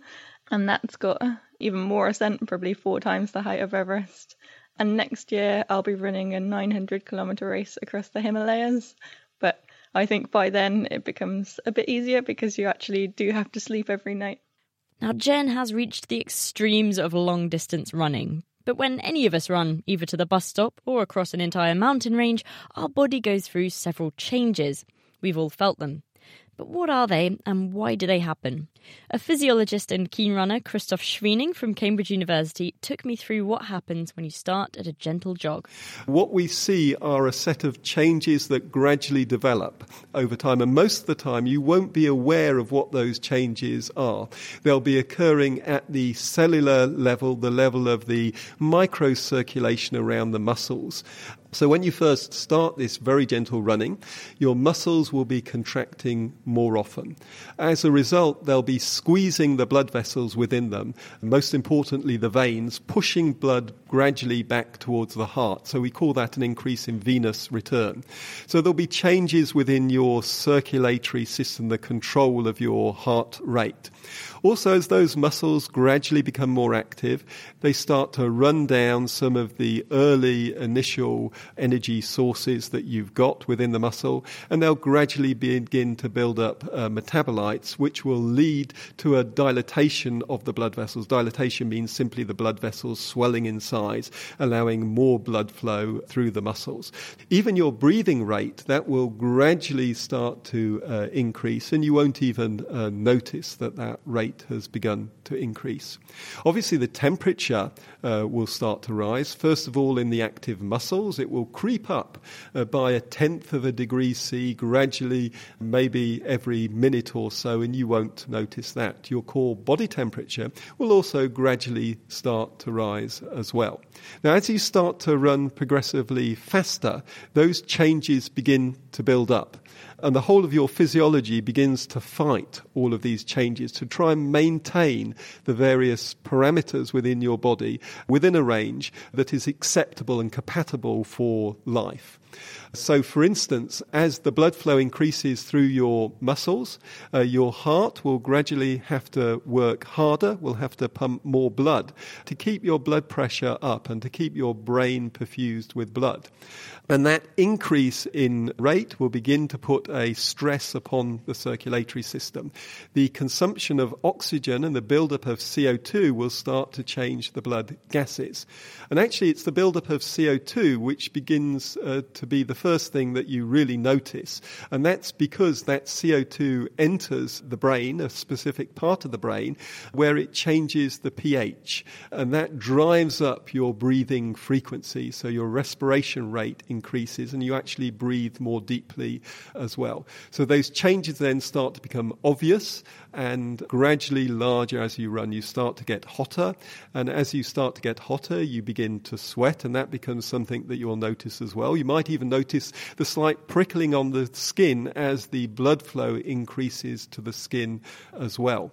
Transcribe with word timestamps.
and 0.51 0.69
that's 0.69 0.97
got 0.97 1.23
even 1.61 1.81
more 1.81 2.09
ascent, 2.09 2.47
probably 2.47 2.75
four 2.75 2.99
times 2.99 3.31
the 3.31 3.43
height 3.43 3.61
of 3.61 3.75
Everest. 3.75 4.37
And 4.79 4.97
next 4.97 5.31
year 5.31 5.65
I'll 5.69 5.83
be 5.83 5.95
running 5.95 6.35
a 6.35 6.41
900 6.41 7.05
kilometer 7.05 7.49
race 7.49 7.79
across 7.81 8.09
the 8.09 8.21
Himalayas, 8.21 8.95
but 9.39 9.65
I 9.95 10.07
think 10.07 10.31
by 10.31 10.51
then 10.51 10.89
it 10.91 11.05
becomes 11.05 11.61
a 11.65 11.73
bit 11.73 11.89
easier 11.89 12.23
because 12.23 12.59
you 12.59 12.67
actually 12.67 13.07
do 13.07 13.31
have 13.31 13.51
to 13.53 13.61
sleep 13.61 13.91
every 13.91 14.15
night. 14.15 14.41
Now, 15.01 15.13
Jen 15.13 15.49
has 15.49 15.73
reached 15.73 16.09
the 16.09 16.21
extremes 16.21 16.99
of 16.99 17.15
long 17.15 17.49
distance 17.49 17.95
running, 17.95 18.43
but 18.69 18.77
when 18.77 19.01
any 19.01 19.25
of 19.25 19.33
us 19.33 19.49
run, 19.49 19.83
either 19.87 20.05
to 20.05 20.17
the 20.19 20.27
bus 20.27 20.45
stop 20.45 20.79
or 20.85 21.01
across 21.01 21.33
an 21.33 21.41
entire 21.41 21.75
mountain 21.75 22.15
range, 22.15 22.45
our 22.77 22.87
body 22.87 23.19
goes 23.19 23.49
through 23.49 23.71
several 23.71 24.11
changes. 24.19 24.85
We've 25.23 25.39
all 25.39 25.49
felt 25.49 25.79
them. 25.79 26.03
But 26.59 26.69
what 26.69 26.91
are 26.91 27.07
they 27.07 27.39
and 27.47 27.73
why 27.73 27.95
do 27.95 28.07
they 28.07 28.19
happen? 28.19 28.67
A 29.11 29.19
physiologist 29.19 29.93
and 29.93 30.11
keen 30.11 30.35
runner, 30.35 30.61
Christof 30.61 31.01
Schwiening 31.01 31.55
from 31.55 31.75
Cambridge 31.75 32.11
University, 32.11 32.75
took 32.81 33.05
me 33.05 33.17
through 33.17 33.45
what 33.47 33.67
happens 33.67 34.15
when 34.17 34.25
you 34.25 34.31
start 34.31 34.77
at 34.77 34.87
a 34.87 34.93
gentle 34.93 35.35
jog. 35.35 35.69
What 36.07 36.33
we 36.33 36.47
see 36.47 36.95
are 36.97 37.27
a 37.27 37.33
set 37.33 37.65
of 37.65 37.83
changes 37.83 38.49
that 38.49 38.73
gradually 38.73 39.25
develop 39.25 39.85
over 40.15 40.37
time, 40.37 40.61
and 40.61 40.75
most 40.75 41.03
of 41.03 41.07
the 41.07 41.15
time 41.15 41.47
you 41.47 41.61
won't 41.61 41.93
be 41.93 42.07
aware 42.07 42.59
of 42.59 42.73
what 42.73 42.93
those 42.93 43.19
changes 43.19 43.91
are. 43.97 44.29
They'll 44.63 44.81
be 44.81 44.99
occurring 44.99 45.61
at 45.63 45.85
the 45.89 46.15
cellular 46.15 46.87
level, 46.87 47.37
the 47.37 47.51
level 47.51 47.89
of 47.89 48.07
the 48.07 48.33
microcirculation 48.61 49.99
around 49.99 50.33
the 50.33 50.41
muscles. 50.41 51.05
So, 51.51 51.67
when 51.67 51.83
you 51.83 51.91
first 51.91 52.35
start 52.35 52.77
this 52.77 52.99
very 52.99 53.25
gentle 53.25 53.63
running, 53.63 53.97
your 54.37 54.55
muscles 54.55 55.15
will 55.15 55.25
be 55.25 55.41
contracting 55.41 56.35
more 56.45 56.77
often. 56.77 57.17
As 57.59 57.87
a 57.87 57.91
result, 57.91 58.45
they'll 58.45 58.61
be 58.61 58.79
squeezing 58.79 59.57
the 59.57 59.65
blood 59.65 59.91
vessels 59.91 60.37
within 60.37 60.69
them, 60.69 60.95
and 61.23 61.31
most 61.31 61.55
importantly, 61.55 62.19
the 62.19 62.29
veins, 62.29 62.79
pushing 62.81 63.33
blood 63.33 63.73
gradually 63.89 64.43
back 64.43 64.77
towards 64.77 65.15
the 65.15 65.25
heart. 65.25 65.67
So, 65.67 65.81
we 65.81 65.91
call 65.91 66.13
that 66.13 66.37
an 66.37 66.43
increase 66.43 66.87
in 66.87 67.01
venous 67.01 67.51
return. 67.51 68.05
So, 68.47 68.61
there'll 68.61 68.75
be 68.75 68.87
changes 68.87 69.55
within 69.55 69.89
your 69.89 70.23
circulatory 70.23 71.25
system, 71.25 71.71
the 71.71 71.79
control 71.79 72.47
of 72.47 72.61
your 72.61 72.93
heart 72.93 73.41
rate. 73.43 73.89
Also, 74.43 74.75
as 74.75 74.89
those 74.89 75.17
muscles 75.17 75.67
gradually 75.67 76.23
become 76.23 76.51
more 76.51 76.75
active, 76.75 77.25
they 77.61 77.73
start 77.73 78.13
to 78.13 78.31
run 78.31 78.67
down 78.67 79.09
some 79.09 79.35
of 79.35 79.57
the 79.57 79.85
early 79.91 80.55
initial 80.55 81.33
energy 81.57 82.01
sources 82.01 82.71
that 82.71 82.85
you've 82.85 83.15
got 83.15 83.47
within 83.49 83.73
the 83.73 83.79
muscle, 83.79 84.25
and 84.51 84.63
they'll 84.63 84.75
gradually 84.75 85.35
begin 85.35 85.97
to 85.97 86.09
build 86.09 86.39
up 86.39 86.65
uh, 86.73 86.89
metabolites, 86.89 87.73
which 87.73 88.05
will 88.05 88.21
lead 88.21 88.75
to 88.99 89.17
a 89.17 89.25
dilatation 89.25 90.23
of 90.29 90.45
the 90.45 90.53
blood 90.53 90.75
vessels. 90.75 91.07
Dilatation 91.07 91.69
means 91.69 91.91
simply 91.91 92.25
the 92.25 92.35
blood 92.35 92.61
vessels 92.61 93.01
swelling 93.01 93.47
in 93.47 93.61
size, 93.61 94.11
allowing 94.39 94.87
more 94.87 95.19
blood 95.19 95.51
flow 95.51 96.01
through 96.07 96.31
the 96.31 96.43
muscles. 96.43 96.93
Even 97.31 97.57
your 97.57 97.73
breathing 97.73 98.25
rate, 98.25 98.65
that 98.67 98.89
will 98.89 99.09
gradually 99.09 99.95
start 99.95 100.45
to 100.45 100.83
uh, 100.87 101.09
increase, 101.13 101.73
and 101.73 101.85
you 101.85 101.95
won't 101.95 102.23
even 102.23 102.65
uh, 102.71 102.91
notice 102.91 103.57
that 103.57 103.77
that 103.77 104.01
rate 104.07 104.45
has 104.49 104.69
begun 104.69 105.11
to 105.25 105.35
increase. 105.35 105.99
Obviously, 106.45 106.79
the 106.79 106.87
temperature 106.87 107.71
uh, 108.03 108.27
will 108.29 108.47
start 108.47 108.83
to 108.83 108.95
rise. 108.95 109.35
First 109.35 109.69
of 109.69 109.77
all, 109.77 109.99
in 109.99 110.11
the 110.11 110.23
active 110.23 110.61
muscles, 110.61 111.19
it 111.19 111.28
will 111.31 111.47
creep 111.47 111.91
up 111.91 112.19
uh, 112.55 112.65
by 112.65 112.93
a 112.93 113.01
tenth 113.01 113.53
of 113.53 113.65
a 113.65 113.73
degree 113.73 114.15
C 114.15 114.55
gradually, 114.55 115.33
maybe 115.61 116.23
every 116.25 116.69
minute 116.69 117.15
or 117.15 117.31
so, 117.31 117.61
and 117.61 117.75
you 117.75 117.87
won't 117.87 118.29
notice 118.29 118.73
that. 118.73 119.11
Your 119.11 119.23
core 119.23 119.57
body 119.57 119.89
temperature 119.89 120.51
will 120.79 120.93
also 120.93 121.29
gradually 121.29 121.99
start 122.09 122.59
to 122.61 122.73
rise 122.73 123.23
as 123.35 123.53
well. 123.55 123.81
Now, 124.25 124.35
as 124.35 124.49
you 124.49 124.59
start 124.59 125.01
to 125.01 125.17
run 125.17 125.51
progressively 125.51 126.35
faster, 126.35 127.03
those 127.35 127.63
changes 127.63 128.29
begin 128.29 128.77
to 128.93 129.03
build 129.03 129.31
up 129.31 129.57
and 130.01 130.15
the 130.15 130.21
whole 130.21 130.45
of 130.45 130.55
your 130.55 130.69
physiology 130.69 131.41
begins 131.41 131.87
to 131.89 132.01
fight 132.01 132.61
all 132.75 132.95
of 132.95 133.03
these 133.03 133.25
changes 133.25 133.73
to 133.73 133.87
try 133.87 134.13
and 134.13 134.31
maintain 134.31 135.15
the 135.45 135.55
various 135.55 136.15
parameters 136.25 136.93
within 136.93 137.21
your 137.21 137.39
body 137.39 137.81
within 138.07 138.37
a 138.37 138.43
range 138.43 138.93
that 139.13 139.33
is 139.33 139.47
acceptable 139.47 140.21
and 140.21 140.33
compatible 140.33 141.05
for 141.05 141.57
life. 141.65 142.18
So, 142.73 143.03
for 143.03 143.25
instance, 143.25 143.83
as 143.93 144.21
the 144.21 144.33
blood 144.33 144.55
flow 144.55 144.79
increases 144.79 145.43
through 145.43 145.63
your 145.63 146.13
muscles, 146.21 146.79
uh, 147.15 147.21
your 147.21 147.53
heart 147.53 148.05
will 148.05 148.19
gradually 148.19 148.79
have 148.79 149.11
to 149.13 149.43
work 149.47 149.85
harder, 149.85 150.35
will 150.41 150.55
have 150.55 150.77
to 150.77 150.89
pump 150.89 151.25
more 151.25 151.51
blood 151.51 151.93
to 152.27 152.35
keep 152.35 152.65
your 152.65 152.79
blood 152.79 153.09
pressure 153.09 153.59
up 153.63 153.89
and 153.89 154.03
to 154.03 154.11
keep 154.11 154.37
your 154.37 154.55
brain 154.55 155.11
perfused 155.11 155.75
with 155.75 155.95
blood. 155.95 156.29
And 156.91 157.05
that 157.05 157.25
increase 157.37 158.07
in 158.07 158.53
rate 158.59 158.99
will 158.99 159.11
begin 159.11 159.47
to 159.49 159.59
put 159.59 159.89
a 159.91 160.15
stress 160.15 160.75
upon 160.75 161.21
the 161.27 161.35
circulatory 161.35 162.03
system. 162.03 162.51
The 162.95 163.11
consumption 163.11 163.79
of 163.79 163.95
oxygen 164.03 164.65
and 164.65 164.75
the 164.75 164.81
buildup 164.81 165.27
of 165.27 165.41
CO2 165.41 166.13
will 166.13 166.31
start 166.31 166.73
to 166.73 166.83
change 166.83 167.33
the 167.33 167.43
blood 167.43 167.77
gases. 167.91 168.47
And 168.89 168.99
actually, 168.99 169.29
it's 169.29 169.43
the 169.43 169.53
buildup 169.53 169.91
of 169.91 170.01
CO2 170.01 170.79
which 170.79 171.13
begins 171.13 171.77
uh, 171.77 172.03
to 172.15 172.27
be 172.29 172.43
the 172.43 172.55
first 172.55 172.93
thing 172.93 173.15
that 173.15 173.29
you 173.29 173.45
really 173.45 173.77
notice. 173.77 174.41
And 174.71 174.85
that's 174.85 175.13
because 175.13 175.63
that 175.65 175.87
CO2 175.87 176.69
enters 176.79 177.43
the 177.47 177.57
brain, 177.57 178.01
a 178.01 178.11
specific 178.11 178.75
part 178.75 179.05
of 179.05 179.11
the 179.11 179.19
brain, 179.19 179.57
where 179.93 180.17
it 180.17 180.33
changes 180.33 180.99
the 180.99 181.11
pH. 181.11 181.85
And 182.11 182.35
that 182.35 182.59
drives 182.59 183.21
up 183.21 183.55
your 183.55 183.73
breathing 183.73 184.35
frequency, 184.35 185.11
so 185.11 185.29
your 185.29 185.47
respiration 185.47 186.31
rate 186.33 186.63
increases 186.69 187.33
and 187.33 187.43
you 187.43 187.55
actually 187.55 187.91
breathe 187.91 188.41
more 188.41 188.61
deeply 188.61 189.23
as 189.55 189.79
well. 189.79 190.07
So 190.31 190.45
those 190.45 190.71
changes 190.71 191.19
then 191.19 191.41
start 191.41 191.75
to 191.75 191.81
become 191.81 192.13
obvious 192.25 192.83
and 193.13 193.67
gradually 193.69 194.29
larger 194.29 194.81
as 194.83 194.99
you 194.99 195.11
run. 195.11 195.33
You 195.33 195.43
start 195.43 195.77
to 195.77 195.85
get 195.85 196.05
hotter, 196.05 196.55
and 196.95 197.09
as 197.09 197.33
you 197.33 197.43
start 197.43 197.75
to 197.77 197.81
get 197.81 197.99
hotter, 197.99 198.43
you 198.43 198.63
begin 198.63 199.01
to 199.01 199.17
sweat, 199.17 199.65
and 199.65 199.75
that 199.75 199.91
becomes 199.91 200.25
something 200.25 200.67
that 200.67 200.77
you'll 200.77 200.97
notice 200.97 201.41
as 201.41 201.55
well. 201.55 201.77
You 201.77 201.85
might 201.85 202.11
even 202.11 202.18
notice 202.25 202.73
the 202.97 203.05
slight 203.05 203.49
prickling 203.49 203.95
on 203.95 204.11
the 204.11 204.29
skin 204.33 204.89
as 204.89 205.27
the 205.27 205.47
blood 205.49 205.83
flow 205.83 206.17
increases 206.17 207.07
to 207.09 207.21
the 207.21 207.33
skin 207.33 207.81
as 208.19 208.39
well. 208.39 208.73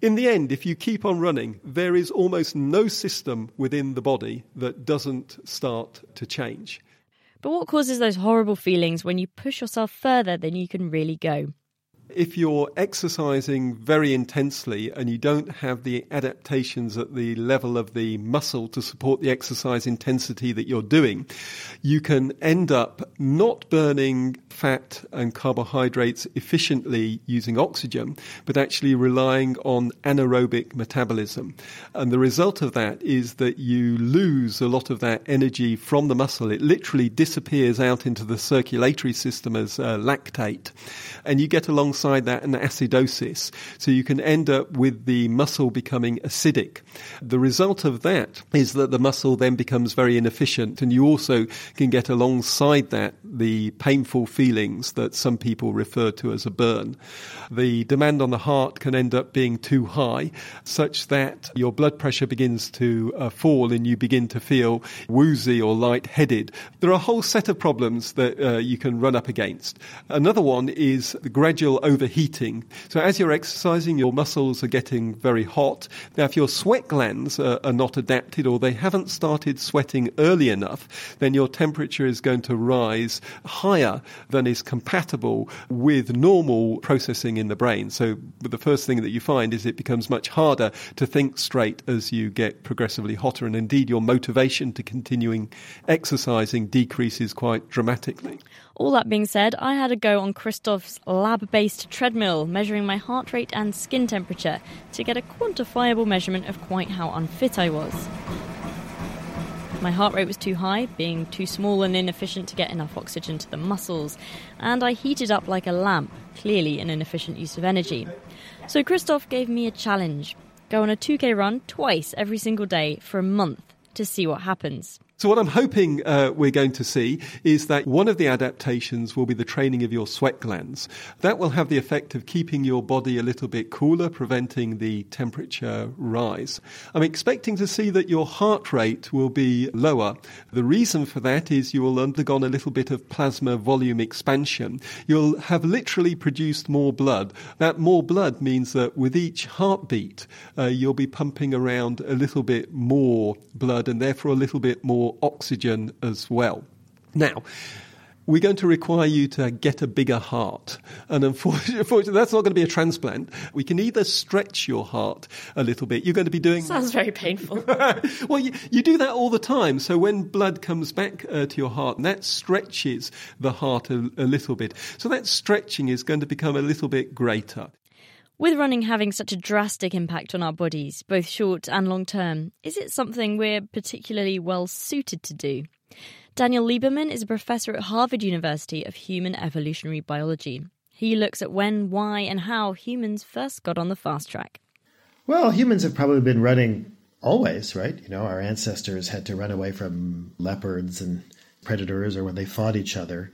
In 0.00 0.14
the 0.14 0.28
end, 0.28 0.52
if 0.52 0.64
you 0.64 0.76
keep 0.76 1.04
on 1.04 1.18
running, 1.18 1.60
there 1.64 1.96
is 1.96 2.10
almost 2.12 2.54
no 2.54 2.86
system 2.86 3.50
within 3.56 3.94
the 3.94 4.02
body 4.02 4.44
that 4.54 4.84
doesn't 4.84 5.38
start 5.48 6.02
to 6.14 6.24
change. 6.24 6.80
But 7.40 7.50
what 7.50 7.68
causes 7.68 7.98
those 7.98 8.16
horrible 8.16 8.56
feelings 8.56 9.04
when 9.04 9.18
you 9.18 9.26
push 9.26 9.60
yourself 9.60 9.90
further 9.90 10.36
than 10.36 10.54
you 10.54 10.68
can 10.68 10.90
really 10.90 11.16
go? 11.16 11.52
If 12.10 12.38
you're 12.38 12.70
exercising 12.76 13.74
very 13.74 14.14
intensely 14.14 14.90
and 14.92 15.10
you 15.10 15.18
don't 15.18 15.50
have 15.56 15.84
the 15.84 16.04
adaptations 16.10 16.96
at 16.96 17.14
the 17.14 17.34
level 17.34 17.76
of 17.76 17.94
the 17.94 18.16
muscle 18.18 18.68
to 18.68 18.82
support 18.82 19.20
the 19.20 19.30
exercise 19.30 19.86
intensity 19.86 20.52
that 20.52 20.66
you're 20.66 20.82
doing, 20.82 21.26
you 21.82 22.00
can 22.00 22.32
end 22.40 22.72
up 22.72 23.02
not 23.18 23.68
burning 23.70 24.36
fat 24.48 25.04
and 25.12 25.34
carbohydrates 25.34 26.26
efficiently 26.34 27.20
using 27.26 27.58
oxygen, 27.58 28.16
but 28.44 28.56
actually 28.56 28.94
relying 28.94 29.56
on 29.58 29.92
anaerobic 30.02 30.74
metabolism. 30.74 31.54
And 31.94 32.10
the 32.10 32.18
result 32.18 32.60
of 32.60 32.72
that 32.72 33.00
is 33.00 33.34
that 33.34 33.58
you 33.58 33.96
lose 33.98 34.60
a 34.60 34.66
lot 34.66 34.90
of 34.90 34.98
that 34.98 35.22
energy 35.26 35.76
from 35.76 36.08
the 36.08 36.16
muscle. 36.16 36.50
It 36.50 36.60
literally 36.60 37.08
disappears 37.08 37.78
out 37.78 38.04
into 38.04 38.24
the 38.24 38.36
circulatory 38.36 39.12
system 39.12 39.54
as 39.54 39.78
uh, 39.78 39.96
lactate. 39.98 40.72
And 41.24 41.40
you 41.40 41.46
get 41.46 41.68
along 41.68 41.92
alongside 42.04 42.26
that 42.26 42.42
an 42.44 42.52
acidosis. 42.52 43.50
So 43.78 43.90
you 43.90 44.04
can 44.04 44.20
end 44.20 44.48
up 44.48 44.72
with 44.72 45.04
the 45.06 45.28
muscle 45.28 45.70
becoming 45.70 46.18
acidic. 46.18 46.82
The 47.20 47.38
result 47.38 47.84
of 47.84 48.02
that 48.02 48.42
is 48.52 48.74
that 48.74 48.90
the 48.90 48.98
muscle 48.98 49.36
then 49.36 49.56
becomes 49.56 49.94
very 49.94 50.16
inefficient 50.16 50.80
and 50.80 50.92
you 50.92 51.04
also 51.04 51.46
can 51.74 51.90
get 51.90 52.08
alongside 52.08 52.90
that 52.90 53.14
the 53.24 53.72
painful 53.72 54.26
feelings 54.26 54.92
that 54.92 55.14
some 55.14 55.38
people 55.38 55.72
refer 55.72 56.10
to 56.12 56.32
as 56.32 56.46
a 56.46 56.50
burn. 56.50 56.96
The 57.50 57.84
demand 57.84 58.22
on 58.22 58.30
the 58.30 58.38
heart 58.38 58.78
can 58.78 58.94
end 58.94 59.14
up 59.14 59.32
being 59.32 59.58
too 59.58 59.86
high 59.86 60.30
such 60.64 61.08
that 61.08 61.50
your 61.56 61.72
blood 61.72 61.98
pressure 61.98 62.26
begins 62.26 62.70
to 62.72 63.12
uh, 63.16 63.30
fall 63.30 63.72
and 63.72 63.86
you 63.86 63.96
begin 63.96 64.28
to 64.28 64.40
feel 64.40 64.82
woozy 65.08 65.60
or 65.60 65.74
lightheaded. 65.74 66.52
There 66.80 66.90
are 66.90 66.92
a 66.92 66.98
whole 66.98 67.22
set 67.22 67.48
of 67.48 67.58
problems 67.58 68.12
that 68.12 68.38
uh, 68.38 68.58
you 68.58 68.78
can 68.78 69.00
run 69.00 69.16
up 69.16 69.28
against. 69.28 69.78
Another 70.08 70.42
one 70.42 70.68
is 70.68 71.16
the 71.22 71.28
gradual 71.28 71.80
overheating. 71.88 72.64
So 72.88 73.00
as 73.00 73.18
you're 73.18 73.32
exercising, 73.32 73.98
your 73.98 74.12
muscles 74.12 74.62
are 74.62 74.68
getting 74.68 75.14
very 75.14 75.42
hot. 75.42 75.88
Now, 76.16 76.24
if 76.24 76.36
your 76.36 76.48
sweat 76.48 76.86
glands 76.86 77.40
are, 77.40 77.58
are 77.64 77.72
not 77.72 77.96
adapted 77.96 78.46
or 78.46 78.58
they 78.58 78.72
haven't 78.72 79.08
started 79.08 79.58
sweating 79.58 80.10
early 80.18 80.50
enough, 80.50 81.16
then 81.18 81.34
your 81.34 81.48
temperature 81.48 82.06
is 82.06 82.20
going 82.20 82.42
to 82.42 82.54
rise 82.54 83.20
higher 83.46 84.02
than 84.30 84.46
is 84.46 84.62
compatible 84.62 85.48
with 85.70 86.14
normal 86.14 86.78
processing 86.78 87.38
in 87.38 87.48
the 87.48 87.56
brain. 87.56 87.90
So 87.90 88.16
the 88.40 88.58
first 88.58 88.86
thing 88.86 89.02
that 89.02 89.10
you 89.10 89.20
find 89.20 89.54
is 89.54 89.64
it 89.64 89.76
becomes 89.76 90.10
much 90.10 90.28
harder 90.28 90.70
to 90.96 91.06
think 91.06 91.38
straight 91.38 91.82
as 91.86 92.12
you 92.12 92.28
get 92.28 92.62
progressively 92.64 93.14
hotter, 93.14 93.46
and 93.46 93.56
indeed 93.56 93.88
your 93.88 94.02
motivation 94.02 94.72
to 94.74 94.82
continuing 94.82 95.50
exercising 95.88 96.66
decreases 96.66 97.32
quite 97.32 97.68
dramatically. 97.70 98.38
All 98.78 98.92
that 98.92 99.08
being 99.08 99.26
said, 99.26 99.56
I 99.58 99.74
had 99.74 99.90
a 99.90 99.96
go 99.96 100.20
on 100.20 100.32
Christof's 100.32 101.00
lab 101.04 101.50
based 101.50 101.90
treadmill, 101.90 102.46
measuring 102.46 102.86
my 102.86 102.96
heart 102.96 103.32
rate 103.32 103.50
and 103.52 103.74
skin 103.74 104.06
temperature 104.06 104.60
to 104.92 105.02
get 105.02 105.16
a 105.16 105.22
quantifiable 105.22 106.06
measurement 106.06 106.48
of 106.48 106.60
quite 106.62 106.88
how 106.88 107.10
unfit 107.10 107.58
I 107.58 107.70
was. 107.70 107.92
My 109.82 109.90
heart 109.90 110.14
rate 110.14 110.28
was 110.28 110.36
too 110.36 110.54
high, 110.54 110.86
being 110.86 111.26
too 111.26 111.44
small 111.44 111.82
and 111.82 111.96
inefficient 111.96 112.48
to 112.50 112.56
get 112.56 112.70
enough 112.70 112.96
oxygen 112.96 113.36
to 113.38 113.50
the 113.50 113.56
muscles, 113.56 114.16
and 114.60 114.84
I 114.84 114.92
heated 114.92 115.32
up 115.32 115.48
like 115.48 115.66
a 115.66 115.72
lamp, 115.72 116.12
clearly 116.36 116.78
an 116.78 116.88
inefficient 116.88 117.36
use 117.36 117.58
of 117.58 117.64
energy. 117.64 118.06
So 118.68 118.84
Christof 118.84 119.28
gave 119.28 119.48
me 119.48 119.66
a 119.66 119.72
challenge 119.72 120.36
go 120.70 120.82
on 120.82 120.90
a 120.90 120.96
2k 120.96 121.36
run 121.36 121.60
twice 121.66 122.14
every 122.16 122.38
single 122.38 122.66
day 122.66 122.98
for 123.00 123.18
a 123.18 123.22
month 123.24 123.62
to 123.94 124.04
see 124.04 124.26
what 124.26 124.42
happens. 124.42 125.00
So, 125.20 125.28
what 125.28 125.40
I'm 125.40 125.48
hoping 125.48 126.06
uh, 126.06 126.30
we're 126.30 126.52
going 126.52 126.70
to 126.70 126.84
see 126.84 127.18
is 127.42 127.66
that 127.66 127.88
one 127.88 128.06
of 128.06 128.18
the 128.18 128.28
adaptations 128.28 129.16
will 129.16 129.26
be 129.26 129.34
the 129.34 129.44
training 129.44 129.82
of 129.82 129.92
your 129.92 130.06
sweat 130.06 130.38
glands. 130.38 130.88
That 131.22 131.40
will 131.40 131.48
have 131.48 131.68
the 131.68 131.76
effect 131.76 132.14
of 132.14 132.26
keeping 132.26 132.62
your 132.62 132.84
body 132.84 133.18
a 133.18 133.24
little 133.24 133.48
bit 133.48 133.70
cooler, 133.70 134.10
preventing 134.10 134.78
the 134.78 135.02
temperature 135.10 135.90
rise. 135.96 136.60
I'm 136.94 137.02
expecting 137.02 137.56
to 137.56 137.66
see 137.66 137.90
that 137.90 138.08
your 138.08 138.26
heart 138.26 138.72
rate 138.72 139.12
will 139.12 139.28
be 139.28 139.68
lower. 139.74 140.14
The 140.52 140.62
reason 140.62 141.04
for 141.04 141.18
that 141.18 141.50
is 141.50 141.74
you 141.74 141.82
will 141.82 141.98
undergone 141.98 142.44
a 142.44 142.48
little 142.48 142.70
bit 142.70 142.92
of 142.92 143.08
plasma 143.08 143.56
volume 143.56 143.98
expansion. 143.98 144.80
You'll 145.08 145.40
have 145.40 145.64
literally 145.64 146.14
produced 146.14 146.68
more 146.68 146.92
blood. 146.92 147.32
That 147.58 147.80
more 147.80 148.04
blood 148.04 148.40
means 148.40 148.72
that 148.74 148.96
with 148.96 149.16
each 149.16 149.46
heartbeat, 149.46 150.28
uh, 150.56 150.66
you'll 150.66 150.94
be 150.94 151.08
pumping 151.08 151.54
around 151.54 152.02
a 152.02 152.14
little 152.14 152.44
bit 152.44 152.72
more 152.72 153.34
blood 153.52 153.88
and 153.88 154.00
therefore 154.00 154.30
a 154.30 154.36
little 154.36 154.60
bit 154.60 154.84
more 154.84 155.07
oxygen 155.22 155.92
as 156.02 156.30
well. 156.30 156.64
Now, 157.14 157.42
we're 158.28 158.42
going 158.42 158.56
to 158.56 158.66
require 158.66 159.06
you 159.06 159.26
to 159.26 159.50
get 159.50 159.80
a 159.80 159.86
bigger 159.86 160.18
heart. 160.18 160.78
And 161.08 161.24
unfortunately, 161.24 162.02
that's 162.12 162.32
not 162.32 162.42
going 162.42 162.50
to 162.50 162.54
be 162.54 162.62
a 162.62 162.66
transplant. 162.66 163.30
We 163.54 163.64
can 163.64 163.78
either 163.78 164.04
stretch 164.04 164.68
your 164.68 164.84
heart 164.84 165.26
a 165.56 165.64
little 165.64 165.86
bit. 165.86 166.04
You're 166.04 166.12
going 166.12 166.26
to 166.26 166.30
be 166.30 166.38
doing. 166.38 166.62
Sounds 166.62 166.92
very 166.92 167.10
painful. 167.10 167.64
well, 168.28 168.38
you, 168.38 168.52
you, 168.70 168.82
do 168.82 168.98
that 168.98 169.08
all 169.08 169.30
the 169.30 169.38
time. 169.38 169.78
So 169.78 169.96
when 169.96 170.24
blood 170.24 170.60
comes 170.60 170.92
back 170.92 171.24
uh, 171.30 171.46
to 171.46 171.56
your 171.56 171.70
heart, 171.70 172.02
that 172.02 172.22
stretches 172.22 173.10
the 173.40 173.50
heart 173.50 173.88
a, 173.88 174.10
a 174.18 174.24
little 174.24 174.56
bit. 174.56 174.74
So 174.98 175.08
that 175.08 175.26
stretching 175.26 175.88
is 175.88 176.02
going 176.02 176.20
to 176.20 176.26
become 176.26 176.54
a 176.54 176.62
little 176.62 176.88
bit 176.88 177.14
greater. 177.14 177.70
With 178.40 178.56
running 178.56 178.82
having 178.82 179.10
such 179.10 179.32
a 179.32 179.36
drastic 179.36 179.96
impact 179.96 180.32
on 180.32 180.44
our 180.44 180.52
bodies, 180.52 181.02
both 181.02 181.26
short 181.26 181.68
and 181.68 181.88
long 181.88 182.04
term, 182.04 182.52
is 182.62 182.76
it 182.76 182.92
something 182.92 183.36
we're 183.36 183.62
particularly 183.62 184.38
well 184.38 184.68
suited 184.68 185.24
to 185.24 185.34
do? 185.34 185.64
Daniel 186.36 186.64
Lieberman 186.64 187.10
is 187.10 187.22
a 187.22 187.26
professor 187.26 187.74
at 187.74 187.82
Harvard 187.82 188.22
University 188.22 188.86
of 188.86 188.94
Human 188.94 189.34
Evolutionary 189.34 189.98
Biology. 189.98 190.64
He 190.88 191.16
looks 191.16 191.42
at 191.42 191.50
when, 191.50 191.90
why, 191.90 192.20
and 192.20 192.38
how 192.38 192.74
humans 192.74 193.24
first 193.24 193.64
got 193.64 193.76
on 193.76 193.88
the 193.88 193.96
fast 193.96 194.30
track. 194.30 194.60
Well, 195.26 195.50
humans 195.50 195.82
have 195.82 195.96
probably 195.96 196.20
been 196.20 196.40
running 196.40 196.96
always, 197.20 197.74
right? 197.74 198.00
You 198.00 198.08
know, 198.08 198.22
our 198.22 198.40
ancestors 198.40 199.08
had 199.08 199.26
to 199.26 199.34
run 199.34 199.50
away 199.50 199.72
from 199.72 200.32
leopards 200.38 201.00
and 201.00 201.24
predators 201.64 202.16
or 202.16 202.22
when 202.22 202.36
they 202.36 202.44
fought 202.44 202.76
each 202.76 202.96
other. 202.96 203.32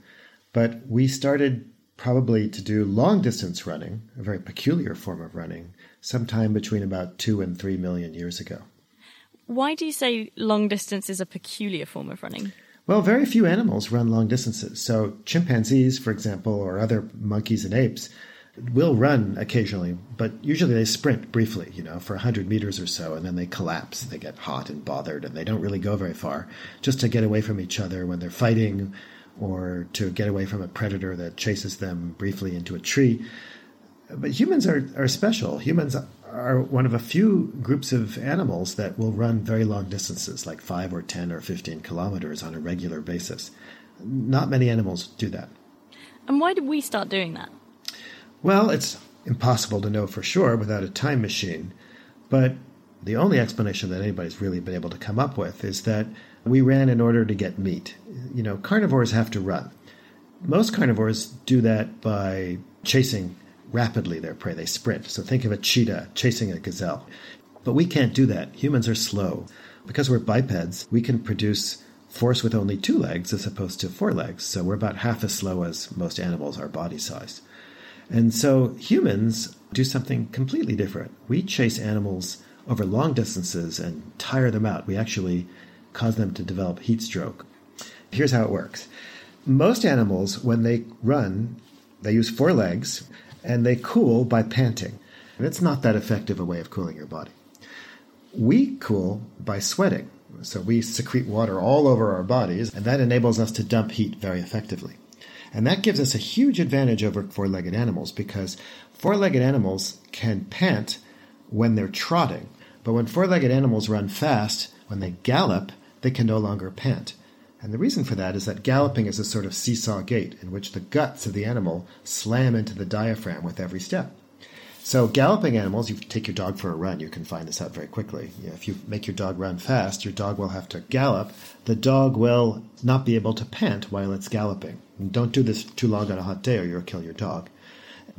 But 0.51 0.87
we 0.87 1.07
started 1.07 1.69
probably 1.97 2.49
to 2.49 2.61
do 2.61 2.85
long 2.85 3.21
distance 3.21 3.65
running, 3.65 4.01
a 4.19 4.23
very 4.23 4.39
peculiar 4.39 4.95
form 4.95 5.21
of 5.21 5.35
running, 5.35 5.73
sometime 6.01 6.53
between 6.53 6.83
about 6.83 7.17
two 7.17 7.41
and 7.41 7.57
three 7.57 7.77
million 7.77 8.13
years 8.13 8.39
ago. 8.39 8.61
Why 9.47 9.75
do 9.75 9.85
you 9.85 9.91
say 9.91 10.31
long 10.35 10.67
distance 10.67 11.09
is 11.09 11.21
a 11.21 11.25
peculiar 11.25 11.85
form 11.85 12.09
of 12.09 12.23
running? 12.23 12.51
Well, 12.87 13.01
very 13.01 13.25
few 13.25 13.45
animals 13.45 13.91
run 13.91 14.09
long 14.09 14.27
distances. 14.27 14.81
So, 14.81 15.17
chimpanzees, 15.25 15.97
for 15.97 16.11
example, 16.11 16.53
or 16.53 16.77
other 16.77 17.09
monkeys 17.19 17.65
and 17.65 17.73
apes, 17.73 18.09
will 18.73 18.95
run 18.95 19.35
occasionally, 19.37 19.97
but 20.17 20.31
usually 20.43 20.73
they 20.73 20.85
sprint 20.85 21.31
briefly, 21.31 21.71
you 21.73 21.83
know, 21.83 21.99
for 21.99 22.13
100 22.13 22.47
meters 22.47 22.79
or 22.79 22.87
so, 22.87 23.13
and 23.13 23.25
then 23.25 23.35
they 23.35 23.47
collapse. 23.47 24.03
They 24.03 24.17
get 24.17 24.37
hot 24.37 24.69
and 24.69 24.85
bothered, 24.85 25.25
and 25.25 25.35
they 25.35 25.43
don't 25.43 25.61
really 25.61 25.79
go 25.79 25.95
very 25.95 26.13
far, 26.13 26.47
just 26.81 26.99
to 27.01 27.09
get 27.09 27.23
away 27.23 27.41
from 27.41 27.59
each 27.59 27.79
other 27.79 28.05
when 28.05 28.19
they're 28.19 28.29
fighting 28.29 28.93
or 29.39 29.87
to 29.93 30.09
get 30.09 30.27
away 30.27 30.45
from 30.45 30.61
a 30.61 30.67
predator 30.67 31.15
that 31.15 31.37
chases 31.37 31.77
them 31.77 32.15
briefly 32.17 32.55
into 32.55 32.75
a 32.75 32.79
tree. 32.79 33.25
But 34.09 34.31
humans 34.31 34.67
are, 34.67 34.89
are 34.95 35.07
special. 35.07 35.57
Humans 35.57 35.95
are 36.31 36.61
one 36.61 36.85
of 36.85 36.93
a 36.93 36.99
few 36.99 37.53
groups 37.61 37.91
of 37.91 38.17
animals 38.17 38.75
that 38.75 38.99
will 38.99 39.11
run 39.11 39.39
very 39.39 39.65
long 39.65 39.89
distances, 39.89 40.45
like 40.45 40.61
5 40.61 40.93
or 40.93 41.01
10 41.01 41.31
or 41.31 41.41
15 41.41 41.81
kilometers 41.81 42.43
on 42.43 42.53
a 42.53 42.59
regular 42.59 43.01
basis. 43.01 43.51
Not 43.99 44.49
many 44.49 44.69
animals 44.69 45.07
do 45.07 45.29
that. 45.29 45.49
And 46.27 46.39
why 46.39 46.53
did 46.53 46.65
we 46.65 46.81
start 46.81 47.09
doing 47.09 47.33
that? 47.33 47.49
Well, 48.43 48.69
it's 48.69 48.97
impossible 49.25 49.81
to 49.81 49.89
know 49.89 50.07
for 50.07 50.21
sure 50.21 50.55
without 50.55 50.83
a 50.83 50.89
time 50.89 51.21
machine, 51.21 51.73
but 52.29 52.53
the 53.01 53.15
only 53.15 53.39
explanation 53.39 53.89
that 53.89 54.01
anybody's 54.01 54.41
really 54.41 54.59
been 54.59 54.75
able 54.75 54.89
to 54.89 54.97
come 54.97 55.19
up 55.19 55.37
with 55.37 55.63
is 55.63 55.83
that 55.83 56.07
we 56.45 56.61
ran 56.61 56.89
in 56.89 57.01
order 57.01 57.25
to 57.25 57.33
get 57.33 57.59
meat. 57.59 57.95
You 58.33 58.43
know, 58.43 58.57
carnivores 58.57 59.11
have 59.11 59.31
to 59.31 59.39
run. 59.39 59.71
Most 60.41 60.73
carnivores 60.73 61.25
do 61.25 61.61
that 61.61 62.01
by 62.01 62.59
chasing 62.83 63.35
rapidly 63.71 64.19
their 64.19 64.35
prey. 64.35 64.53
They 64.53 64.65
sprint. 64.65 65.05
So 65.07 65.23
think 65.23 65.43
of 65.43 65.51
a 65.51 65.57
cheetah 65.57 66.09
chasing 66.13 66.51
a 66.51 66.59
gazelle. 66.59 67.07
But 67.63 67.73
we 67.73 67.85
can't 67.85 68.13
do 68.13 68.25
that. 68.27 68.55
Humans 68.55 68.87
are 68.87 68.95
slow. 68.95 69.47
Because 69.87 70.09
we're 70.09 70.19
bipeds, 70.19 70.87
we 70.91 71.01
can 71.01 71.19
produce 71.19 71.83
force 72.09 72.43
with 72.43 72.55
only 72.55 72.77
two 72.77 72.97
legs 72.97 73.33
as 73.33 73.45
opposed 73.45 73.79
to 73.81 73.89
four 73.89 74.13
legs. 74.13 74.43
So 74.43 74.63
we're 74.63 74.75
about 74.75 74.97
half 74.97 75.23
as 75.23 75.33
slow 75.33 75.63
as 75.63 75.95
most 75.97 76.19
animals 76.19 76.59
our 76.59 76.67
body 76.67 76.97
size. 76.97 77.41
And 78.09 78.33
so 78.33 78.69
humans 78.75 79.55
do 79.73 79.83
something 79.83 80.27
completely 80.27 80.75
different. 80.75 81.11
We 81.27 81.41
chase 81.41 81.79
animals 81.79 82.43
over 82.67 82.85
long 82.85 83.13
distances 83.13 83.79
and 83.79 84.17
tire 84.17 84.51
them 84.51 84.65
out. 84.65 84.87
We 84.87 84.95
actually 84.95 85.47
cause 85.95 86.15
them 86.15 86.33
to 86.35 86.43
develop 86.43 86.79
heat 86.79 87.01
stroke. 87.01 87.45
Here's 88.11 88.31
how 88.31 88.43
it 88.43 88.51
works 88.51 88.87
most 89.45 89.85
animals, 89.85 90.43
when 90.43 90.63
they 90.63 90.83
run, 91.03 91.55
they 92.01 92.11
use 92.11 92.29
four 92.29 92.53
legs 92.53 93.07
and 93.43 93.65
they 93.65 93.75
cool 93.75 94.25
by 94.25 94.43
panting. 94.43 94.99
And 95.37 95.45
it's 95.45 95.61
not 95.61 95.81
that 95.81 95.95
effective 95.95 96.39
a 96.39 96.45
way 96.45 96.59
of 96.59 96.69
cooling 96.69 96.97
your 96.97 97.05
body. 97.05 97.31
We 98.33 98.75
cool 98.77 99.21
by 99.39 99.59
sweating. 99.59 100.09
So 100.41 100.59
we 100.61 100.81
secrete 100.81 101.27
water 101.27 101.59
all 101.59 101.87
over 101.87 102.13
our 102.13 102.23
bodies, 102.23 102.73
and 102.73 102.83
that 102.85 102.99
enables 102.99 103.39
us 103.39 103.51
to 103.53 103.63
dump 103.63 103.91
heat 103.91 104.15
very 104.15 104.39
effectively. 104.41 104.95
And 105.53 105.65
that 105.65 105.81
gives 105.81 105.99
us 105.99 106.13
a 106.13 106.19
huge 106.19 106.59
advantage 106.59 107.03
over 107.03 107.23
four 107.23 107.47
legged 107.47 107.73
animals 107.73 108.11
because 108.11 108.57
four 108.93 109.15
legged 109.15 109.41
animals 109.41 109.99
can 110.11 110.45
pant 110.45 110.97
when 111.49 111.75
they're 111.75 111.87
trotting. 111.87 112.49
But 112.83 112.93
when 112.93 113.05
four 113.05 113.27
legged 113.27 113.51
animals 113.51 113.87
run 113.87 114.09
fast, 114.09 114.73
when 114.87 114.99
they 114.99 115.11
gallop, 115.23 115.71
they 116.05 116.11
can 116.11 116.27
no 116.27 116.37
longer 116.37 116.69
pant. 116.69 117.15
And 117.59 117.73
the 117.73 117.79
reason 117.79 118.03
for 118.03 118.13
that 118.13 118.35
is 118.35 118.45
that 118.45 118.61
galloping 118.61 119.07
is 119.07 119.17
a 119.17 119.25
sort 119.25 119.43
of 119.43 119.55
seesaw 119.55 120.01
gait 120.01 120.35
in 120.39 120.51
which 120.51 120.73
the 120.73 120.79
guts 120.79 121.25
of 121.25 121.33
the 121.33 121.45
animal 121.45 121.87
slam 122.03 122.53
into 122.53 122.75
the 122.75 122.85
diaphragm 122.85 123.43
with 123.43 123.59
every 123.59 123.79
step. 123.79 124.15
So, 124.83 125.07
galloping 125.07 125.57
animals, 125.57 125.89
you 125.89 125.95
take 125.95 126.27
your 126.27 126.35
dog 126.35 126.59
for 126.59 126.69
a 126.69 126.75
run, 126.75 126.99
you 126.99 127.09
can 127.09 127.25
find 127.25 127.47
this 127.47 127.59
out 127.59 127.73
very 127.73 127.87
quickly. 127.87 128.29
If 128.43 128.67
you 128.67 128.75
make 128.85 129.07
your 129.07 129.15
dog 129.15 129.39
run 129.39 129.57
fast, 129.57 130.05
your 130.05 130.13
dog 130.13 130.37
will 130.37 130.49
have 130.49 130.69
to 130.69 130.81
gallop. 130.81 131.31
The 131.63 131.75
dog 131.75 132.15
will 132.15 132.61
not 132.83 133.03
be 133.03 133.15
able 133.15 133.33
to 133.33 133.45
pant 133.45 133.91
while 133.91 134.13
it's 134.13 134.27
galloping. 134.27 134.79
And 134.99 135.11
don't 135.11 135.31
do 135.31 135.41
this 135.41 135.63
too 135.63 135.87
long 135.87 136.11
on 136.11 136.19
a 136.19 136.23
hot 136.23 136.43
day 136.43 136.59
or 136.59 136.65
you'll 136.65 136.83
kill 136.83 137.01
your 137.01 137.13
dog. 137.13 137.49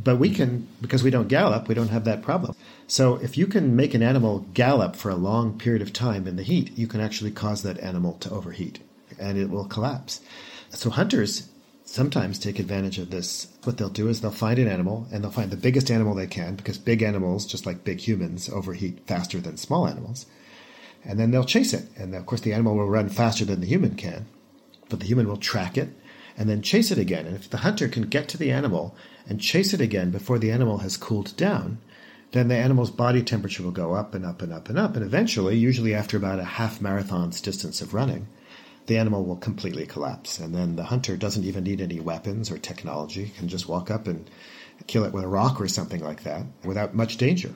But 0.03 0.17
we 0.17 0.31
can, 0.31 0.69
because 0.81 1.03
we 1.03 1.11
don't 1.11 1.29
gallop, 1.29 1.69
we 1.69 1.75
don't 1.75 1.89
have 1.89 2.05
that 2.05 2.23
problem. 2.23 2.55
So, 2.87 3.17
if 3.17 3.39
you 3.39 3.47
can 3.47 3.75
make 3.75 3.95
an 3.95 4.03
animal 4.03 4.41
gallop 4.53 4.95
for 4.95 5.11
a 5.11 5.17
long 5.17 5.59
period 5.59 5.83
of 5.83 5.93
time 5.93 6.27
in 6.27 6.37
the 6.37 6.43
heat, 6.43 6.77
you 6.77 6.87
can 6.87 7.01
actually 7.01 7.31
cause 7.31 7.63
that 7.63 7.81
animal 7.81 8.15
to 8.21 8.31
overheat 8.31 8.81
and 9.19 9.39
it 9.39 9.51
will 9.51 9.65
collapse. 9.65 10.21
So, 10.71 10.91
hunters 10.91 11.49
sometimes 11.87 12.39
take 12.39 12.59
advantage 12.59 12.99
of 12.99 13.11
this. 13.11 13.49
What 13.65 13.79
they'll 13.79 13.89
do 13.89 14.09
is 14.09 14.21
they'll 14.21 14.31
find 14.31 14.59
an 14.59 14.69
animal 14.69 15.07
and 15.11 15.23
they'll 15.23 15.31
find 15.31 15.51
the 15.51 15.57
biggest 15.57 15.91
animal 15.91 16.15
they 16.15 16.27
can 16.27 16.57
because 16.57 16.79
big 16.79 17.03
animals, 17.03 17.47
just 17.47 17.65
like 17.65 17.85
big 17.85 18.01
humans, 18.01 18.49
overheat 18.49 19.07
faster 19.07 19.41
than 19.41 19.57
small 19.57 19.87
animals. 19.87 20.27
And 21.05 21.19
then 21.19 21.31
they'll 21.31 21.45
chase 21.45 21.73
it. 21.73 21.87
And 21.97 22.15
of 22.15 22.27
course, 22.27 22.41
the 22.41 22.53
animal 22.53 22.77
will 22.77 22.89
run 22.89 23.09
faster 23.09 23.45
than 23.45 23.61
the 23.61 23.67
human 23.67 23.95
can, 23.95 24.27
but 24.89 25.01
the 25.01 25.07
human 25.07 25.29
will 25.29 25.37
track 25.37 25.79
it 25.79 25.89
and 26.37 26.51
then 26.51 26.61
chase 26.61 26.91
it 26.91 26.99
again. 26.99 27.27
And 27.27 27.37
if 27.37 27.49
the 27.49 27.59
hunter 27.59 27.89
can 27.89 28.05
get 28.05 28.29
to 28.29 28.39
the 28.39 28.51
animal 28.51 28.95
and 29.29 29.41
chase 29.41 29.74
it 29.74 29.81
again 29.81 30.11
before 30.11 30.39
the 30.39 30.51
animal 30.51 30.79
has 30.79 30.97
cooled 30.97 31.37
down, 31.37 31.79
then 32.33 32.49
the 32.49 32.57
animal's 32.57 32.91
body 32.91 33.22
temperature 33.22 33.62
will 33.62 33.70
go 33.70 33.95
up 33.95 34.14
and 34.14 34.24
up 34.24 34.43
and 34.43 34.53
up 34.53 34.68
and 34.68 34.79
up. 34.79 34.97
And 34.97 35.05
eventually, 35.05 35.57
usually 35.57 35.95
after 35.95 36.16
about 36.16 36.39
a 36.39 36.45
half 36.45 36.81
marathon's 36.81 37.41
distance 37.41 37.81
of 37.81 37.95
running, 37.95 38.27
the 38.87 38.99
animal 38.99 39.24
will 39.24 39.37
completely 39.37 39.87
collapse. 39.87 40.39
And 40.39 40.55
then 40.55 40.77
the 40.77 40.85
hunter 40.85 41.16
doesn't 41.16 41.45
even 41.45 41.64
need 41.64 41.81
any 41.81 42.01
weapons 42.01 42.51
or 42.51 42.59
technology, 42.59 43.33
can 43.37 43.49
just 43.49 43.68
walk 43.68 43.91
up 43.91 44.07
and 44.07 44.29
kill 44.87 45.05
it 45.05 45.12
with 45.12 45.24
a 45.24 45.29
rock 45.29 45.61
or 45.61 45.68
something 45.68 46.03
like 46.03 46.22
that 46.24 46.45
without 46.64 46.95
much 46.95 47.16
danger. 47.16 47.55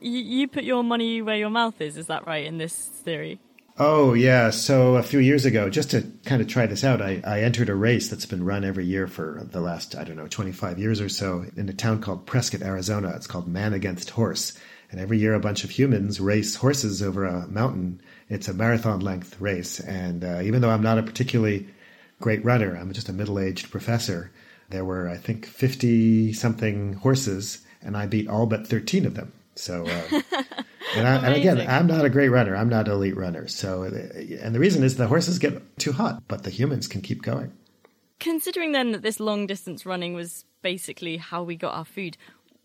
You, 0.00 0.46
put 0.46 0.62
your 0.62 0.84
money 0.84 1.22
where 1.22 1.36
your 1.36 1.50
mouth 1.50 1.80
is, 1.80 1.96
is 1.96 2.06
that 2.06 2.26
right, 2.26 2.46
in 2.46 2.58
this 2.58 2.76
theory? 2.76 3.40
Oh, 3.80 4.14
yeah. 4.14 4.50
So 4.50 4.96
a 4.96 5.02
few 5.04 5.20
years 5.20 5.44
ago, 5.44 5.70
just 5.70 5.92
to 5.92 6.02
kind 6.24 6.42
of 6.42 6.48
try 6.48 6.66
this 6.66 6.82
out, 6.82 7.00
I, 7.00 7.22
I 7.24 7.42
entered 7.42 7.68
a 7.68 7.74
race 7.76 8.08
that's 8.08 8.26
been 8.26 8.44
run 8.44 8.64
every 8.64 8.84
year 8.84 9.06
for 9.06 9.46
the 9.52 9.60
last, 9.60 9.94
I 9.94 10.02
don't 10.02 10.16
know, 10.16 10.26
25 10.26 10.80
years 10.80 11.00
or 11.00 11.08
so 11.08 11.46
in 11.56 11.68
a 11.68 11.72
town 11.72 12.00
called 12.00 12.26
Prescott, 12.26 12.62
Arizona. 12.62 13.12
It's 13.14 13.28
called 13.28 13.46
Man 13.46 13.72
Against 13.72 14.10
Horse. 14.10 14.58
And 14.90 15.00
every 15.00 15.18
year, 15.18 15.34
a 15.34 15.40
bunch 15.40 15.62
of 15.62 15.70
humans 15.70 16.18
race 16.18 16.56
horses 16.56 17.02
over 17.02 17.24
a 17.24 17.46
mountain 17.46 18.00
it's 18.30 18.48
a 18.48 18.54
marathon 18.54 19.00
length 19.00 19.40
race, 19.40 19.80
and 19.80 20.22
uh, 20.22 20.40
even 20.42 20.60
though 20.60 20.70
I'm 20.70 20.82
not 20.82 20.98
a 20.98 21.02
particularly 21.02 21.66
great 22.20 22.44
runner, 22.44 22.76
I'm 22.76 22.92
just 22.92 23.08
a 23.08 23.12
middle 23.12 23.38
aged 23.38 23.70
professor. 23.70 24.30
There 24.68 24.84
were, 24.84 25.08
I 25.08 25.16
think, 25.16 25.46
50 25.46 26.34
something 26.34 26.92
horses, 26.94 27.64
and 27.80 27.96
I 27.96 28.06
beat 28.06 28.28
all 28.28 28.44
but 28.44 28.66
13 28.66 29.06
of 29.06 29.14
them. 29.14 29.32
So, 29.58 29.86
uh, 29.86 30.02
and, 30.96 31.08
I, 31.08 31.26
and, 31.26 31.34
again, 31.34 31.66
I'm 31.68 31.86
not 31.86 32.04
a 32.04 32.10
great 32.10 32.28
runner. 32.28 32.56
I'm 32.56 32.68
not 32.68 32.86
an 32.86 32.94
elite 32.94 33.16
runner. 33.16 33.48
So, 33.48 33.84
uh, 33.84 34.18
and 34.40 34.54
the 34.54 34.60
reason 34.60 34.82
is 34.82 34.96
the 34.96 35.06
horses 35.06 35.38
get 35.38 35.78
too 35.78 35.92
hot, 35.92 36.22
but 36.28 36.44
the 36.44 36.50
humans 36.50 36.86
can 36.86 37.00
keep 37.00 37.22
going. 37.22 37.52
Considering 38.20 38.72
then 38.72 38.92
that 38.92 39.02
this 39.02 39.20
long 39.20 39.46
distance 39.46 39.86
running 39.86 40.14
was 40.14 40.44
basically 40.62 41.16
how 41.16 41.42
we 41.42 41.56
got 41.56 41.74
our 41.74 41.84
food, 41.84 42.16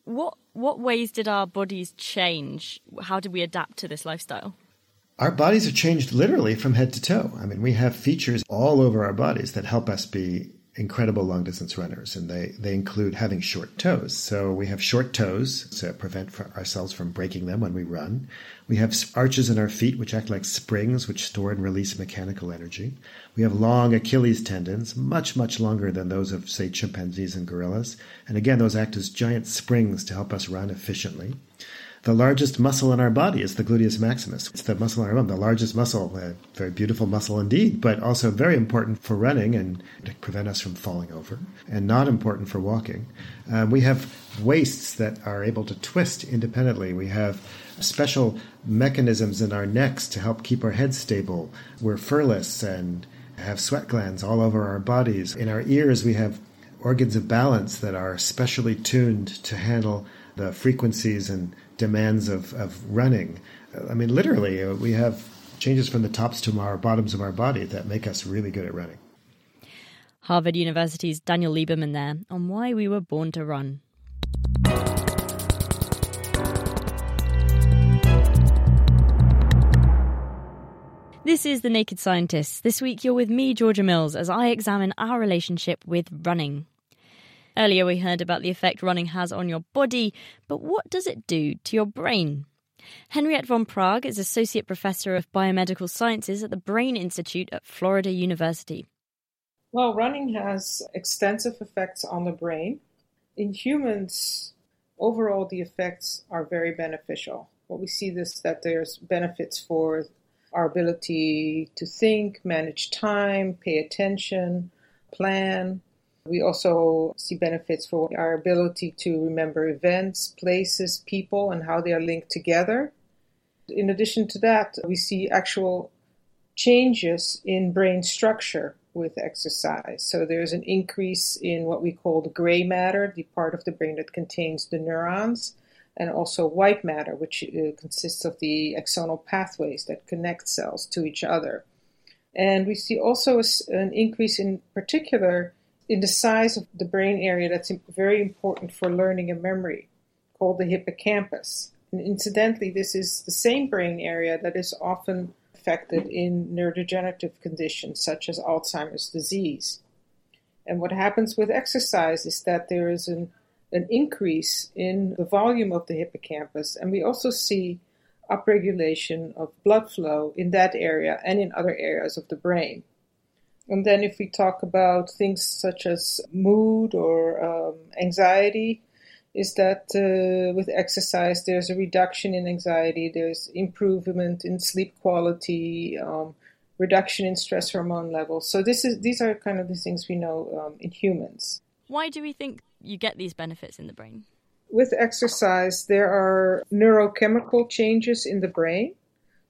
what 0.06 0.38
what 0.54 0.80
ways 0.80 1.12
did 1.12 1.28
our 1.28 1.48
bodies 1.48 1.94
change? 1.94 2.80
How 3.04 3.20
did 3.20 3.34
we 3.34 3.42
adapt 3.42 3.78
to 3.78 3.88
this 3.88 4.06
lifestyle? 4.06 4.56
our 5.20 5.32
bodies 5.32 5.66
have 5.66 5.76
changed 5.76 6.12
literally 6.12 6.56
from 6.56 6.74
head 6.74 6.94
to 6.94 7.02
toe. 7.02 7.32
I 7.40 7.46
mean, 7.46 7.62
we 7.62 7.74
have 7.74 7.96
features 7.96 8.44
all 8.50 8.82
over 8.82 9.06
our 9.06 9.14
bodies 9.14 9.54
that 9.54 9.66
help 9.66 9.90
us 9.90 10.06
be 10.06 10.52
incredible 10.76 11.24
long 11.24 11.44
distance 11.44 11.78
runners, 11.78 12.16
and 12.16 12.30
they, 12.30 12.48
they 12.58 12.74
include 12.74 13.14
having 13.14 13.40
short 13.40 13.78
toes. 13.78 14.18
So 14.18 14.52
we 14.52 14.66
have 14.68 14.82
short 14.82 15.14
toes 15.14 15.70
to 15.80 15.94
prevent 15.94 16.40
ourselves 16.58 16.92
from 16.92 17.12
breaking 17.12 17.46
them 17.46 17.60
when 17.60 17.74
we 17.74 17.84
run. 17.84 18.28
We 18.68 18.78
have 18.78 18.96
arches 19.14 19.52
in 19.52 19.60
our 19.60 19.70
feet, 19.70 20.00
which 20.00 20.16
act 20.16 20.32
like 20.32 20.46
springs, 20.46 21.08
which 21.08 21.26
store 21.26 21.52
and 21.52 21.62
release 21.62 22.00
mechanical 22.00 22.52
energy. 22.52 22.94
We 23.36 23.44
have 23.44 23.60
long 23.60 23.94
Achilles 23.94 24.44
tendons, 24.44 24.96
much, 24.96 25.36
much 25.36 25.60
longer 25.60 25.92
than 25.92 26.10
those 26.10 26.32
of, 26.32 26.50
say, 26.50 26.70
chimpanzees 26.70 27.36
and 27.36 27.46
gorillas. 27.46 27.96
And 28.28 28.36
again, 28.36 28.58
those 28.58 28.76
act 28.76 28.96
as 28.96 29.10
giant 29.10 29.46
springs 29.46 30.04
to 30.06 30.14
help 30.16 30.34
us 30.34 30.50
run 30.50 30.72
efficiently. 30.72 31.36
The 32.04 32.14
largest 32.14 32.60
muscle 32.60 32.92
in 32.92 33.00
our 33.00 33.10
body 33.10 33.42
is 33.42 33.56
the 33.56 33.64
gluteus 33.64 33.98
maximus. 33.98 34.50
It's 34.50 34.64
the 34.64 34.76
muscle 34.76 35.04
in 35.04 35.10
our 35.10 35.16
bum, 35.16 35.28
the 35.28 35.38
largest 35.38 35.74
muscle, 35.74 36.18
a 36.18 36.36
very 36.54 36.70
beautiful 36.70 37.08
muscle 37.08 37.40
indeed, 37.40 37.80
but 37.80 38.04
also 38.04 38.30
very 38.30 38.58
important 38.58 39.02
for 39.02 39.16
running 39.16 39.56
and 39.56 39.82
to 40.04 40.14
prevent 40.16 40.50
us 40.50 40.60
from 40.60 40.76
falling 40.76 41.14
over, 41.14 41.40
and 41.72 41.88
not 41.88 42.10
important 42.10 42.50
for 42.50 42.60
walking. 42.60 43.06
Um, 43.50 43.72
we 43.72 43.82
have 43.82 44.14
waists 44.42 44.96
that 44.96 45.26
are 45.26 45.46
able 45.46 45.64
to 45.64 45.80
twist 45.80 46.26
independently. 46.26 46.92
We 46.92 47.08
have 47.08 47.42
special 47.80 48.38
mechanisms 48.66 49.42
in 49.42 49.54
our 49.54 49.66
necks 49.66 50.10
to 50.10 50.20
help 50.20 50.44
keep 50.44 50.66
our 50.66 50.72
heads 50.72 50.98
stable. 50.98 51.52
We're 51.80 51.96
furless 51.96 52.64
and 52.64 53.08
have 53.38 53.62
sweat 53.62 53.88
glands 53.88 54.24
all 54.24 54.42
over 54.42 54.68
our 54.68 54.80
bodies. 54.80 55.38
In 55.38 55.48
our 55.48 55.62
ears, 55.62 56.04
we 56.04 56.16
have 56.16 56.38
organs 56.82 57.16
of 57.16 57.30
balance 57.30 57.78
that 57.78 57.96
are 57.96 58.18
specially 58.18 58.76
tuned 58.76 59.30
to 59.46 59.56
handle 59.56 60.06
the 60.36 60.52
frequencies 60.52 61.30
and 61.30 61.56
demands 61.78 62.30
of, 62.30 62.54
of 62.54 62.84
running. 62.94 63.40
I 63.90 63.94
mean, 63.94 64.14
literally, 64.14 64.64
uh, 64.64 64.74
we 64.76 64.92
have 64.94 65.28
changes 65.60 65.90
from 65.90 66.02
the 66.02 66.10
tops 66.10 66.42
to 66.42 66.60
our 66.60 66.78
bottoms 66.78 67.14
of 67.14 67.22
our 67.22 67.32
body 67.32 67.66
that 67.66 67.86
make 67.86 68.08
us 68.08 68.26
really 68.26 68.52
good 68.52 68.66
at 68.66 68.74
running. 68.74 68.98
Harvard 70.22 70.56
University's 70.56 71.20
Daniel 71.20 71.54
Lieberman 71.54 71.94
there 71.94 72.16
on 72.30 72.48
why 72.48 72.74
we 72.74 72.88
were 72.88 73.02
born 73.02 73.32
to 73.34 73.44
run. 73.44 73.82
This 81.26 81.46
is 81.46 81.62
The 81.62 81.70
Naked 81.70 82.00
Scientists. 82.00 82.60
This 82.60 82.82
week 82.82 83.06
you're 83.06 83.14
with 83.14 83.30
me, 83.30 83.54
Georgia 83.54 83.84
Mills, 83.84 84.16
as 84.16 84.30
I 84.30 84.48
examine 84.48 84.94
our 84.98 85.20
relationship 85.20 85.84
with 85.86 86.08
running. 86.12 86.66
Earlier, 87.56 87.86
we 87.86 88.00
heard 88.00 88.22
about 88.22 88.42
the 88.42 88.50
effect 88.50 88.82
running 88.82 89.08
has 89.08 89.32
on 89.32 89.50
your 89.50 89.64
body, 89.74 90.14
but 90.48 90.62
what 90.62 90.90
does 90.90 91.08
it 91.08 91.28
do 91.28 91.56
to 91.56 91.76
your 91.76 91.86
brain? 91.86 92.46
Henriette 93.10 93.46
van 93.46 93.66
Praag 93.66 94.06
is 94.06 94.18
Associate 94.18 94.66
Professor 94.66 95.16
of 95.16 95.32
Biomedical 95.32 95.90
Sciences 95.90 96.44
at 96.44 96.50
the 96.50 96.58
Brain 96.58 96.98
Institute 96.98 97.50
at 97.52 97.66
Florida 97.66 98.12
University. 98.12 98.88
Well, 99.72 99.94
running 99.94 100.34
has 100.34 100.82
extensive 100.94 101.56
effects 101.62 102.04
on 102.04 102.26
the 102.26 102.32
brain. 102.32 102.80
In 103.38 103.54
humans, 103.54 104.54
overall, 105.00 105.46
the 105.46 105.62
effects 105.62 106.24
are 106.30 106.44
very 106.46 106.72
beneficial. 106.72 107.50
What 107.68 107.80
we 107.80 107.88
see 107.88 108.10
is 108.10 108.42
that 108.42 108.62
there's 108.64 108.98
benefits 108.98 109.60
for 109.60 110.06
our 110.52 110.66
ability 110.66 111.72
to 111.76 111.86
think, 111.86 112.42
manage 112.44 112.92
time, 112.92 113.56
pay 113.56 113.80
attention, 113.80 114.72
plan. 115.12 115.82
We 116.26 116.42
also 116.42 117.14
see 117.18 117.36
benefits 117.36 117.86
for 117.86 118.10
our 118.18 118.34
ability 118.34 118.92
to 119.00 119.26
remember 119.26 119.68
events, 119.68 120.34
places, 120.40 121.04
people, 121.06 121.52
and 121.52 121.66
how 121.66 121.82
they 121.82 121.92
are 121.92 122.00
linked 122.00 122.30
together. 122.30 122.94
In 123.68 123.90
addition 123.90 124.30
to 124.30 124.40
that, 124.40 124.78
we 124.88 124.96
see 124.96 125.30
actual 125.30 125.92
changes 126.56 127.42
in 127.44 127.74
brain 127.74 128.04
structure 128.04 128.78
with 128.94 129.18
exercise. 129.18 130.04
So 130.04 130.26
there's 130.26 130.54
an 130.54 130.64
increase 130.64 131.36
in 131.36 131.64
what 131.64 131.82
we 131.82 131.92
call 131.92 132.22
the 132.22 132.30
gray 132.30 132.64
matter, 132.64 133.12
the 133.14 133.24
part 133.36 133.54
of 133.54 133.66
the 133.66 133.72
brain 133.74 133.98
that 133.98 134.14
contains 134.14 134.68
the 134.68 134.80
neurons, 134.80 135.56
and 135.98 136.10
also 136.10 136.48
white 136.48 136.86
matter, 136.86 137.16
which 137.16 137.44
uh, 137.44 137.76
consists 137.78 138.24
of 138.24 138.40
the 138.40 138.78
axonal 138.80 139.26
pathways 139.26 139.86
that 139.86 140.08
connect 140.08 140.48
cells 140.48 140.86
to 140.86 141.04
each 141.04 141.24
other. 141.24 141.66
And 142.34 142.66
we 142.66 142.76
see 142.76 142.98
also 142.98 143.42
an 143.68 143.92
increase 143.94 144.40
in 144.40 144.62
particular 144.74 145.54
in 145.90 146.00
the 146.00 146.08
size 146.08 146.58
of 146.58 146.68
the 146.74 146.86
brain 146.86 147.22
area 147.22 147.50
that's 147.50 147.72
very 147.96 148.22
important 148.22 148.72
for 148.72 148.90
learning 148.90 149.30
and 149.30 149.42
memory, 149.42 149.90
called 150.38 150.58
the 150.58 150.66
hippocampus. 150.66 151.72
And 151.92 152.02
incidentally, 152.02 152.70
this 152.70 152.96
is 152.96 153.22
the 153.22 153.32
same 153.32 153.70
brain 153.70 154.00
area 154.00 154.40
that 154.42 154.56
is 154.56 154.74
often 154.82 155.34
affected 155.54 156.08
in 156.08 156.48
neurodegenerative 156.48 157.40
conditions 157.42 158.04
such 158.04 158.28
as 158.28 158.40
Alzheimer's 158.40 159.10
disease. 159.10 159.80
And 160.66 160.80
what 160.80 160.92
happens 160.92 161.38
with 161.38 161.50
exercise 161.50 162.26
is 162.26 162.44
that 162.44 162.70
there 162.70 162.90
is 162.90 163.08
an, 163.08 163.32
an 163.72 163.88
increase 163.90 164.72
in 164.76 165.16
the 165.18 165.26
volume 165.26 165.72
of 165.72 165.88
the 165.88 165.96
hippocampus, 165.96 166.76
and 166.76 166.92
we 166.92 167.04
also 167.04 167.30
see 167.30 167.80
upregulation 168.30 169.36
of 169.36 169.52
blood 169.64 169.92
flow 169.92 170.34
in 170.38 170.52
that 170.52 170.74
area 170.76 171.20
and 171.26 171.40
in 171.40 171.52
other 171.54 171.76
areas 171.76 172.18
of 172.18 172.28
the 172.30 172.36
brain. 172.36 172.84
And 173.68 173.86
then, 173.86 174.04
if 174.04 174.18
we 174.20 174.28
talk 174.28 174.62
about 174.62 175.10
things 175.10 175.46
such 175.46 175.86
as 175.86 176.20
mood 176.32 176.94
or 176.94 177.44
um, 177.44 177.76
anxiety, 178.00 178.82
is 179.34 179.56
that 179.56 179.86
uh, 179.96 180.54
with 180.54 180.70
exercise 180.70 181.46
there's 181.46 181.70
a 181.70 181.76
reduction 181.76 182.34
in 182.34 182.48
anxiety, 182.48 183.12
there's 183.14 183.50
improvement 183.56 184.46
in 184.46 184.60
sleep 184.60 184.94
quality, 185.02 185.98
um, 185.98 186.36
reduction 186.78 187.26
in 187.26 187.36
stress 187.36 187.72
hormone 187.72 188.12
levels. 188.12 188.50
So 188.50 188.62
this 188.62 188.86
is 188.86 189.02
these 189.02 189.22
are 189.22 189.34
kind 189.36 189.60
of 189.60 189.68
the 189.68 189.76
things 189.76 190.08
we 190.08 190.16
know 190.16 190.66
um, 190.66 190.76
in 190.80 190.92
humans. 190.92 191.62
Why 191.88 192.10
do 192.10 192.22
we 192.22 192.34
think 192.34 192.62
you 192.82 192.98
get 192.98 193.18
these 193.18 193.34
benefits 193.34 193.80
in 193.80 193.88
the 193.88 193.94
brain? 193.94 194.26
With 194.70 194.94
exercise, 194.98 195.86
there 195.86 196.10
are 196.10 196.64
neurochemical 196.72 197.70
changes 197.70 198.26
in 198.26 198.40
the 198.40 198.48
brain. 198.48 198.96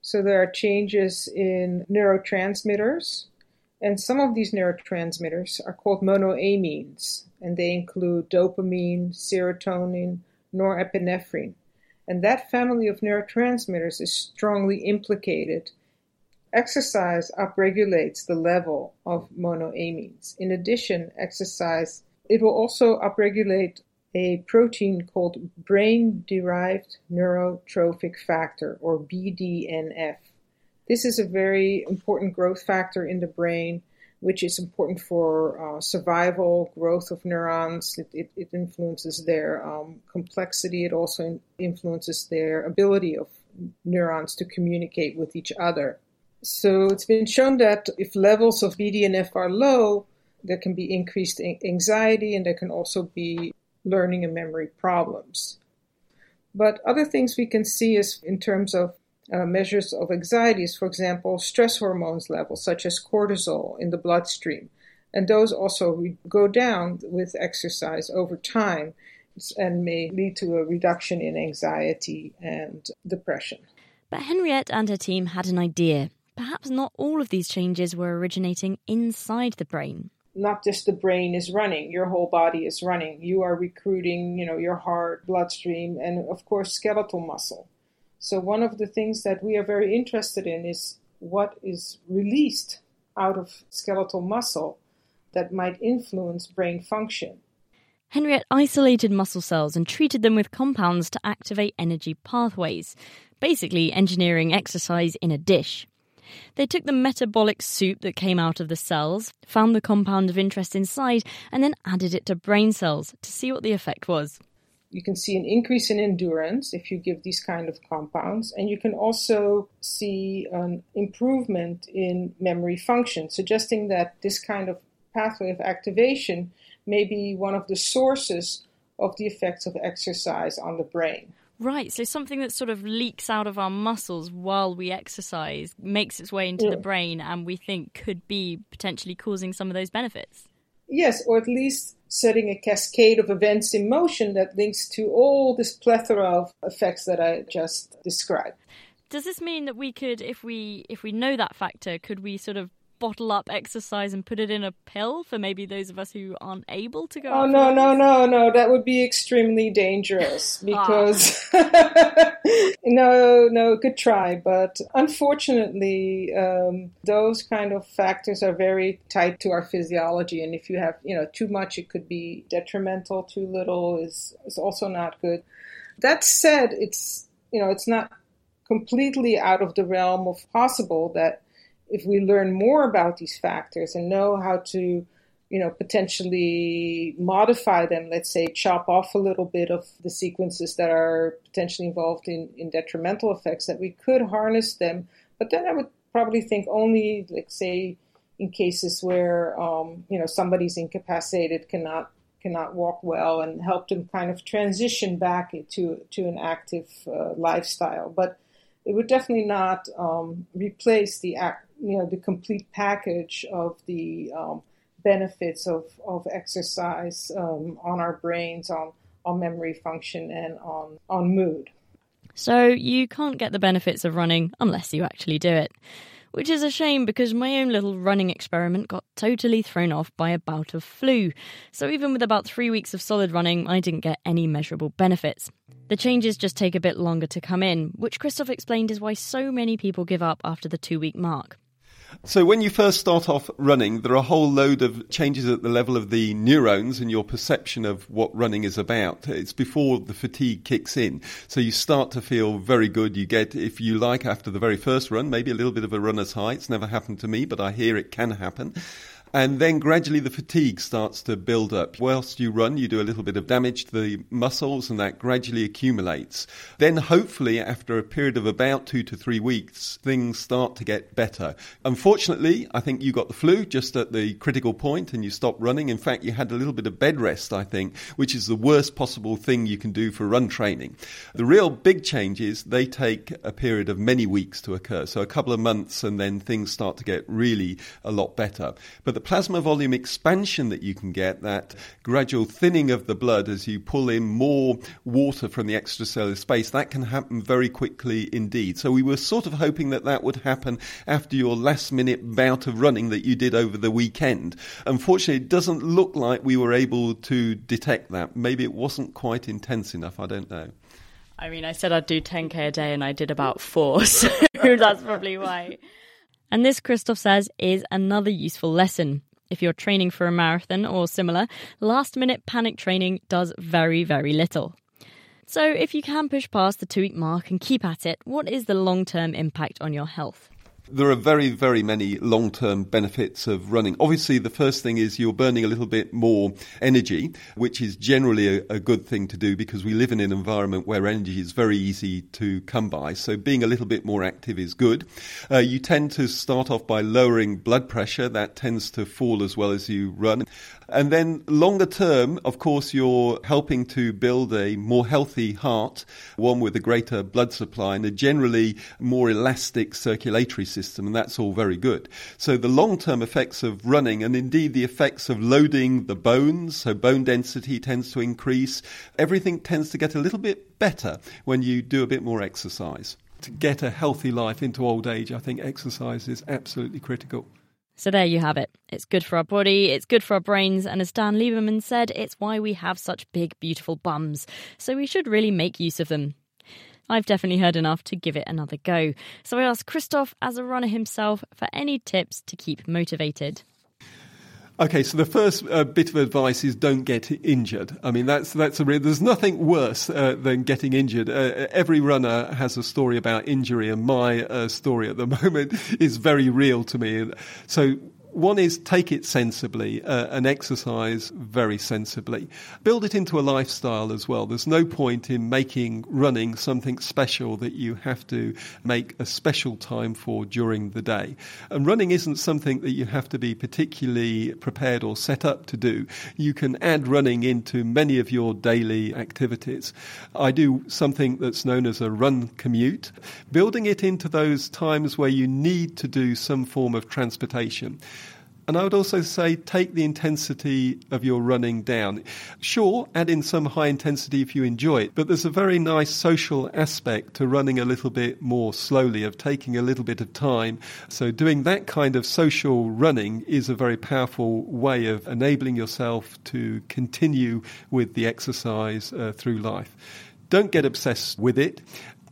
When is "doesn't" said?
305.50-305.84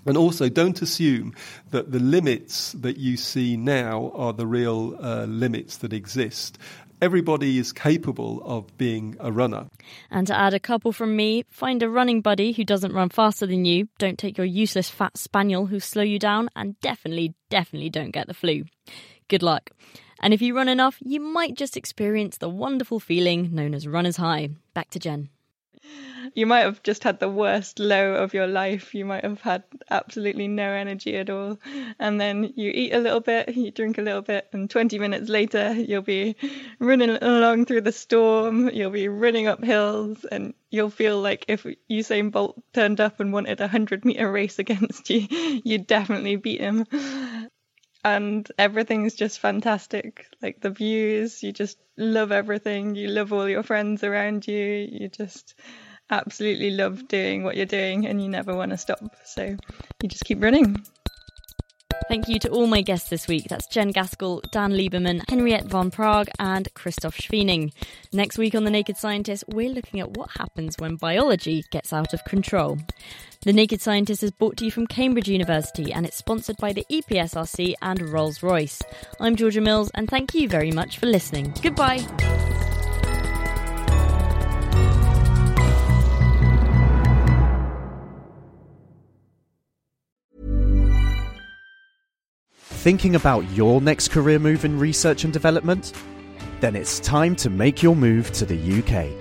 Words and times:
And 0.06 0.18
also, 0.18 0.50
don't 0.50 0.82
assume 0.82 1.34
that 1.70 1.92
the 1.92 2.00
limits 2.00 2.72
that 2.74 2.98
you 2.98 3.18
see 3.18 3.56
now 3.56 4.12
are 4.16 4.34
the 4.34 4.48
real 4.48 4.98
uh, 5.00 5.26
limits 5.26 5.78
that 5.78 5.94
exist. 5.94 6.58
Everybody 7.02 7.58
is 7.58 7.74
capable 7.74 8.44
of 8.46 8.78
being 8.78 9.16
a 9.20 9.32
runner. 9.32 9.68
And 10.12 10.28
to 10.28 10.38
add 10.38 10.54
a 10.54 10.60
couple 10.60 10.92
from 10.92 11.16
me, 11.16 11.46
find 11.50 11.82
a 11.82 11.90
running 11.90 12.22
buddy 12.22 12.52
who 12.52 12.64
doesn't 12.64 12.94
run 12.94 13.10
faster 13.10 13.48
than 13.48 13.66
you, 13.66 13.88
don't 13.98 14.20
take 14.20 14.38
your 14.38 14.46
useless 14.46 14.90
fat 14.90 15.18
spaniel 15.18 15.66
who 15.66 15.80
slow 15.80 16.04
you 16.04 16.20
down, 16.20 16.50
and 16.56 16.80
definitely, 16.80 17.34
definitely 17.50 17.90
don't 17.90 18.12
get 18.12 18.28
the 18.28 18.36
flu. 18.36 18.66
Good 19.30 19.42
luck. 19.42 19.72
And 20.20 20.34
if 20.34 20.44
you 20.44 20.56
run 20.56 20.70
enough, 20.70 20.98
you 21.02 21.20
might 21.20 21.56
just 21.56 21.76
experience 21.76 22.38
the 22.38 22.50
wonderful 22.50 23.00
feeling 23.00 23.56
known 23.56 23.74
as 23.74 23.88
runner's 23.88 24.18
high. 24.18 24.50
Back 24.76 24.92
to 24.92 25.00
Jen. 25.00 25.30
You 26.34 26.46
might 26.46 26.62
have 26.62 26.84
just 26.84 27.04
had 27.04 27.20
the 27.20 27.30
worst 27.30 27.80
low 27.80 28.14
of 28.16 28.34
your 28.34 28.48
life. 28.48 28.94
You 28.94 29.06
might 29.06 29.24
have 29.24 29.42
had 29.42 29.64
absolutely 29.90 30.48
no 30.48 30.72
energy 30.72 31.16
at 31.18 31.30
all. 31.30 31.60
And 32.00 32.22
then 32.22 32.54
you 32.56 32.72
eat 32.74 32.94
a 32.94 33.00
little 33.00 33.20
bit, 33.20 33.56
you 33.56 33.72
drink 33.72 33.98
a 33.98 34.02
little 34.02 34.22
bit, 34.22 34.48
and 34.54 34.70
20 34.70 35.00
minutes 35.00 35.30
later, 35.30 35.74
you'll 35.74 36.02
be 36.02 36.36
running 36.80 37.10
along 37.10 37.66
through 37.66 37.82
the 37.82 37.92
storm, 37.92 38.70
you'll 38.70 38.92
be 38.92 39.08
running 39.08 39.48
up 39.48 39.64
hills, 39.64 40.24
and 40.26 40.54
you'll 40.70 40.90
feel 40.90 41.20
like 41.20 41.46
if 41.48 41.66
Usain 41.90 42.32
Bolt 42.32 42.62
turned 42.74 43.02
up 43.02 43.20
and 43.20 43.34
wanted 43.34 43.60
a 43.60 43.64
100 43.64 44.06
meter 44.06 44.32
race 44.32 44.60
against 44.60 45.10
you, 45.10 45.28
you'd 45.64 45.88
definitely 45.88 46.36
beat 46.36 46.62
him 46.62 46.86
and 48.04 48.50
everything's 48.58 49.16
just 49.16 49.40
fantastic. 49.40 50.26
Like 50.42 50.62
the 50.62 50.70
views, 50.70 51.44
you 51.44 51.52
just 51.52 51.78
love 51.98 52.32
everything. 52.32 52.96
You 52.96 53.10
love 53.10 53.32
all 53.34 53.48
your 53.48 53.64
friends 53.64 54.04
around 54.04 54.48
you. 54.48 54.88
You 54.92 55.08
just 55.10 55.56
absolutely 56.10 56.72
love 56.72 57.08
doing 57.08 57.44
what 57.44 57.56
you're 57.56 57.66
doing 57.66 58.06
and 58.06 58.22
you 58.22 58.30
never 58.30 58.56
want 58.56 58.72
to 58.72 58.78
stop. 58.78 59.16
So 59.26 59.56
you 60.02 60.10
just 60.10 60.26
keep 60.26 60.44
running. 60.44 60.84
Thank 62.08 62.28
you 62.28 62.40
to 62.40 62.50
all 62.50 62.68
my 62.68 62.82
guests 62.82 63.10
this 63.10 63.28
week. 63.28 63.46
That's 63.48 63.68
Jen 63.68 63.92
Gaskell, 63.92 64.42
Dan 64.52 64.72
Lieberman, 64.72 65.22
Henriette 65.30 65.68
van 65.68 65.92
Praag, 65.92 66.28
and 66.40 66.68
Christof 66.74 67.16
Schwiening. 67.16 67.72
Next 68.12 68.38
week 68.38 68.54
on 68.54 68.66
The 68.66 68.70
Naked 68.70 68.98
Scientist, 68.98 69.46
we're 69.48 69.70
looking 69.70 70.02
at 70.02 70.18
what 70.18 70.32
happens 70.32 70.76
when 70.78 70.98
biology 70.98 71.64
gets 71.72 71.94
out 71.94 72.14
of 72.14 72.26
control. 72.26 72.80
The 73.44 73.54
Naked 73.54 73.82
Scientist 73.82 74.22
is 74.22 74.30
brought 74.30 74.58
to 74.58 74.66
you 74.66 74.70
from 74.70 74.86
Cambridge 74.86 75.28
University 75.28 75.92
and 75.92 76.06
it's 76.06 76.16
sponsored 76.16 76.58
by 76.58 76.74
the 76.74 76.86
EPSRC 76.92 77.74
and 77.82 78.00
Rolls 78.00 78.44
Royce. 78.44 78.84
I'm 79.20 79.36
Georgia 79.36 79.62
Mills, 79.62 79.90
and 79.96 80.08
thank 80.08 80.36
you 80.36 80.48
very 80.48 80.72
much 80.72 81.00
for 81.00 81.08
listening. 81.08 81.52
Goodbye. 81.60 82.06
Thinking 92.60 93.16
about 93.16 93.50
your 93.54 93.82
next 93.82 94.10
career 94.10 94.38
move 94.38 94.66
in 94.66 94.78
research 94.78 95.24
and 95.24 95.34
development? 95.34 95.94
Then 96.60 96.76
it's 96.76 97.00
time 97.00 97.36
to 97.38 97.50
make 97.50 97.82
your 97.82 97.96
move 97.96 98.32
to 98.34 98.46
the 98.46 98.84
UK. 98.84 99.21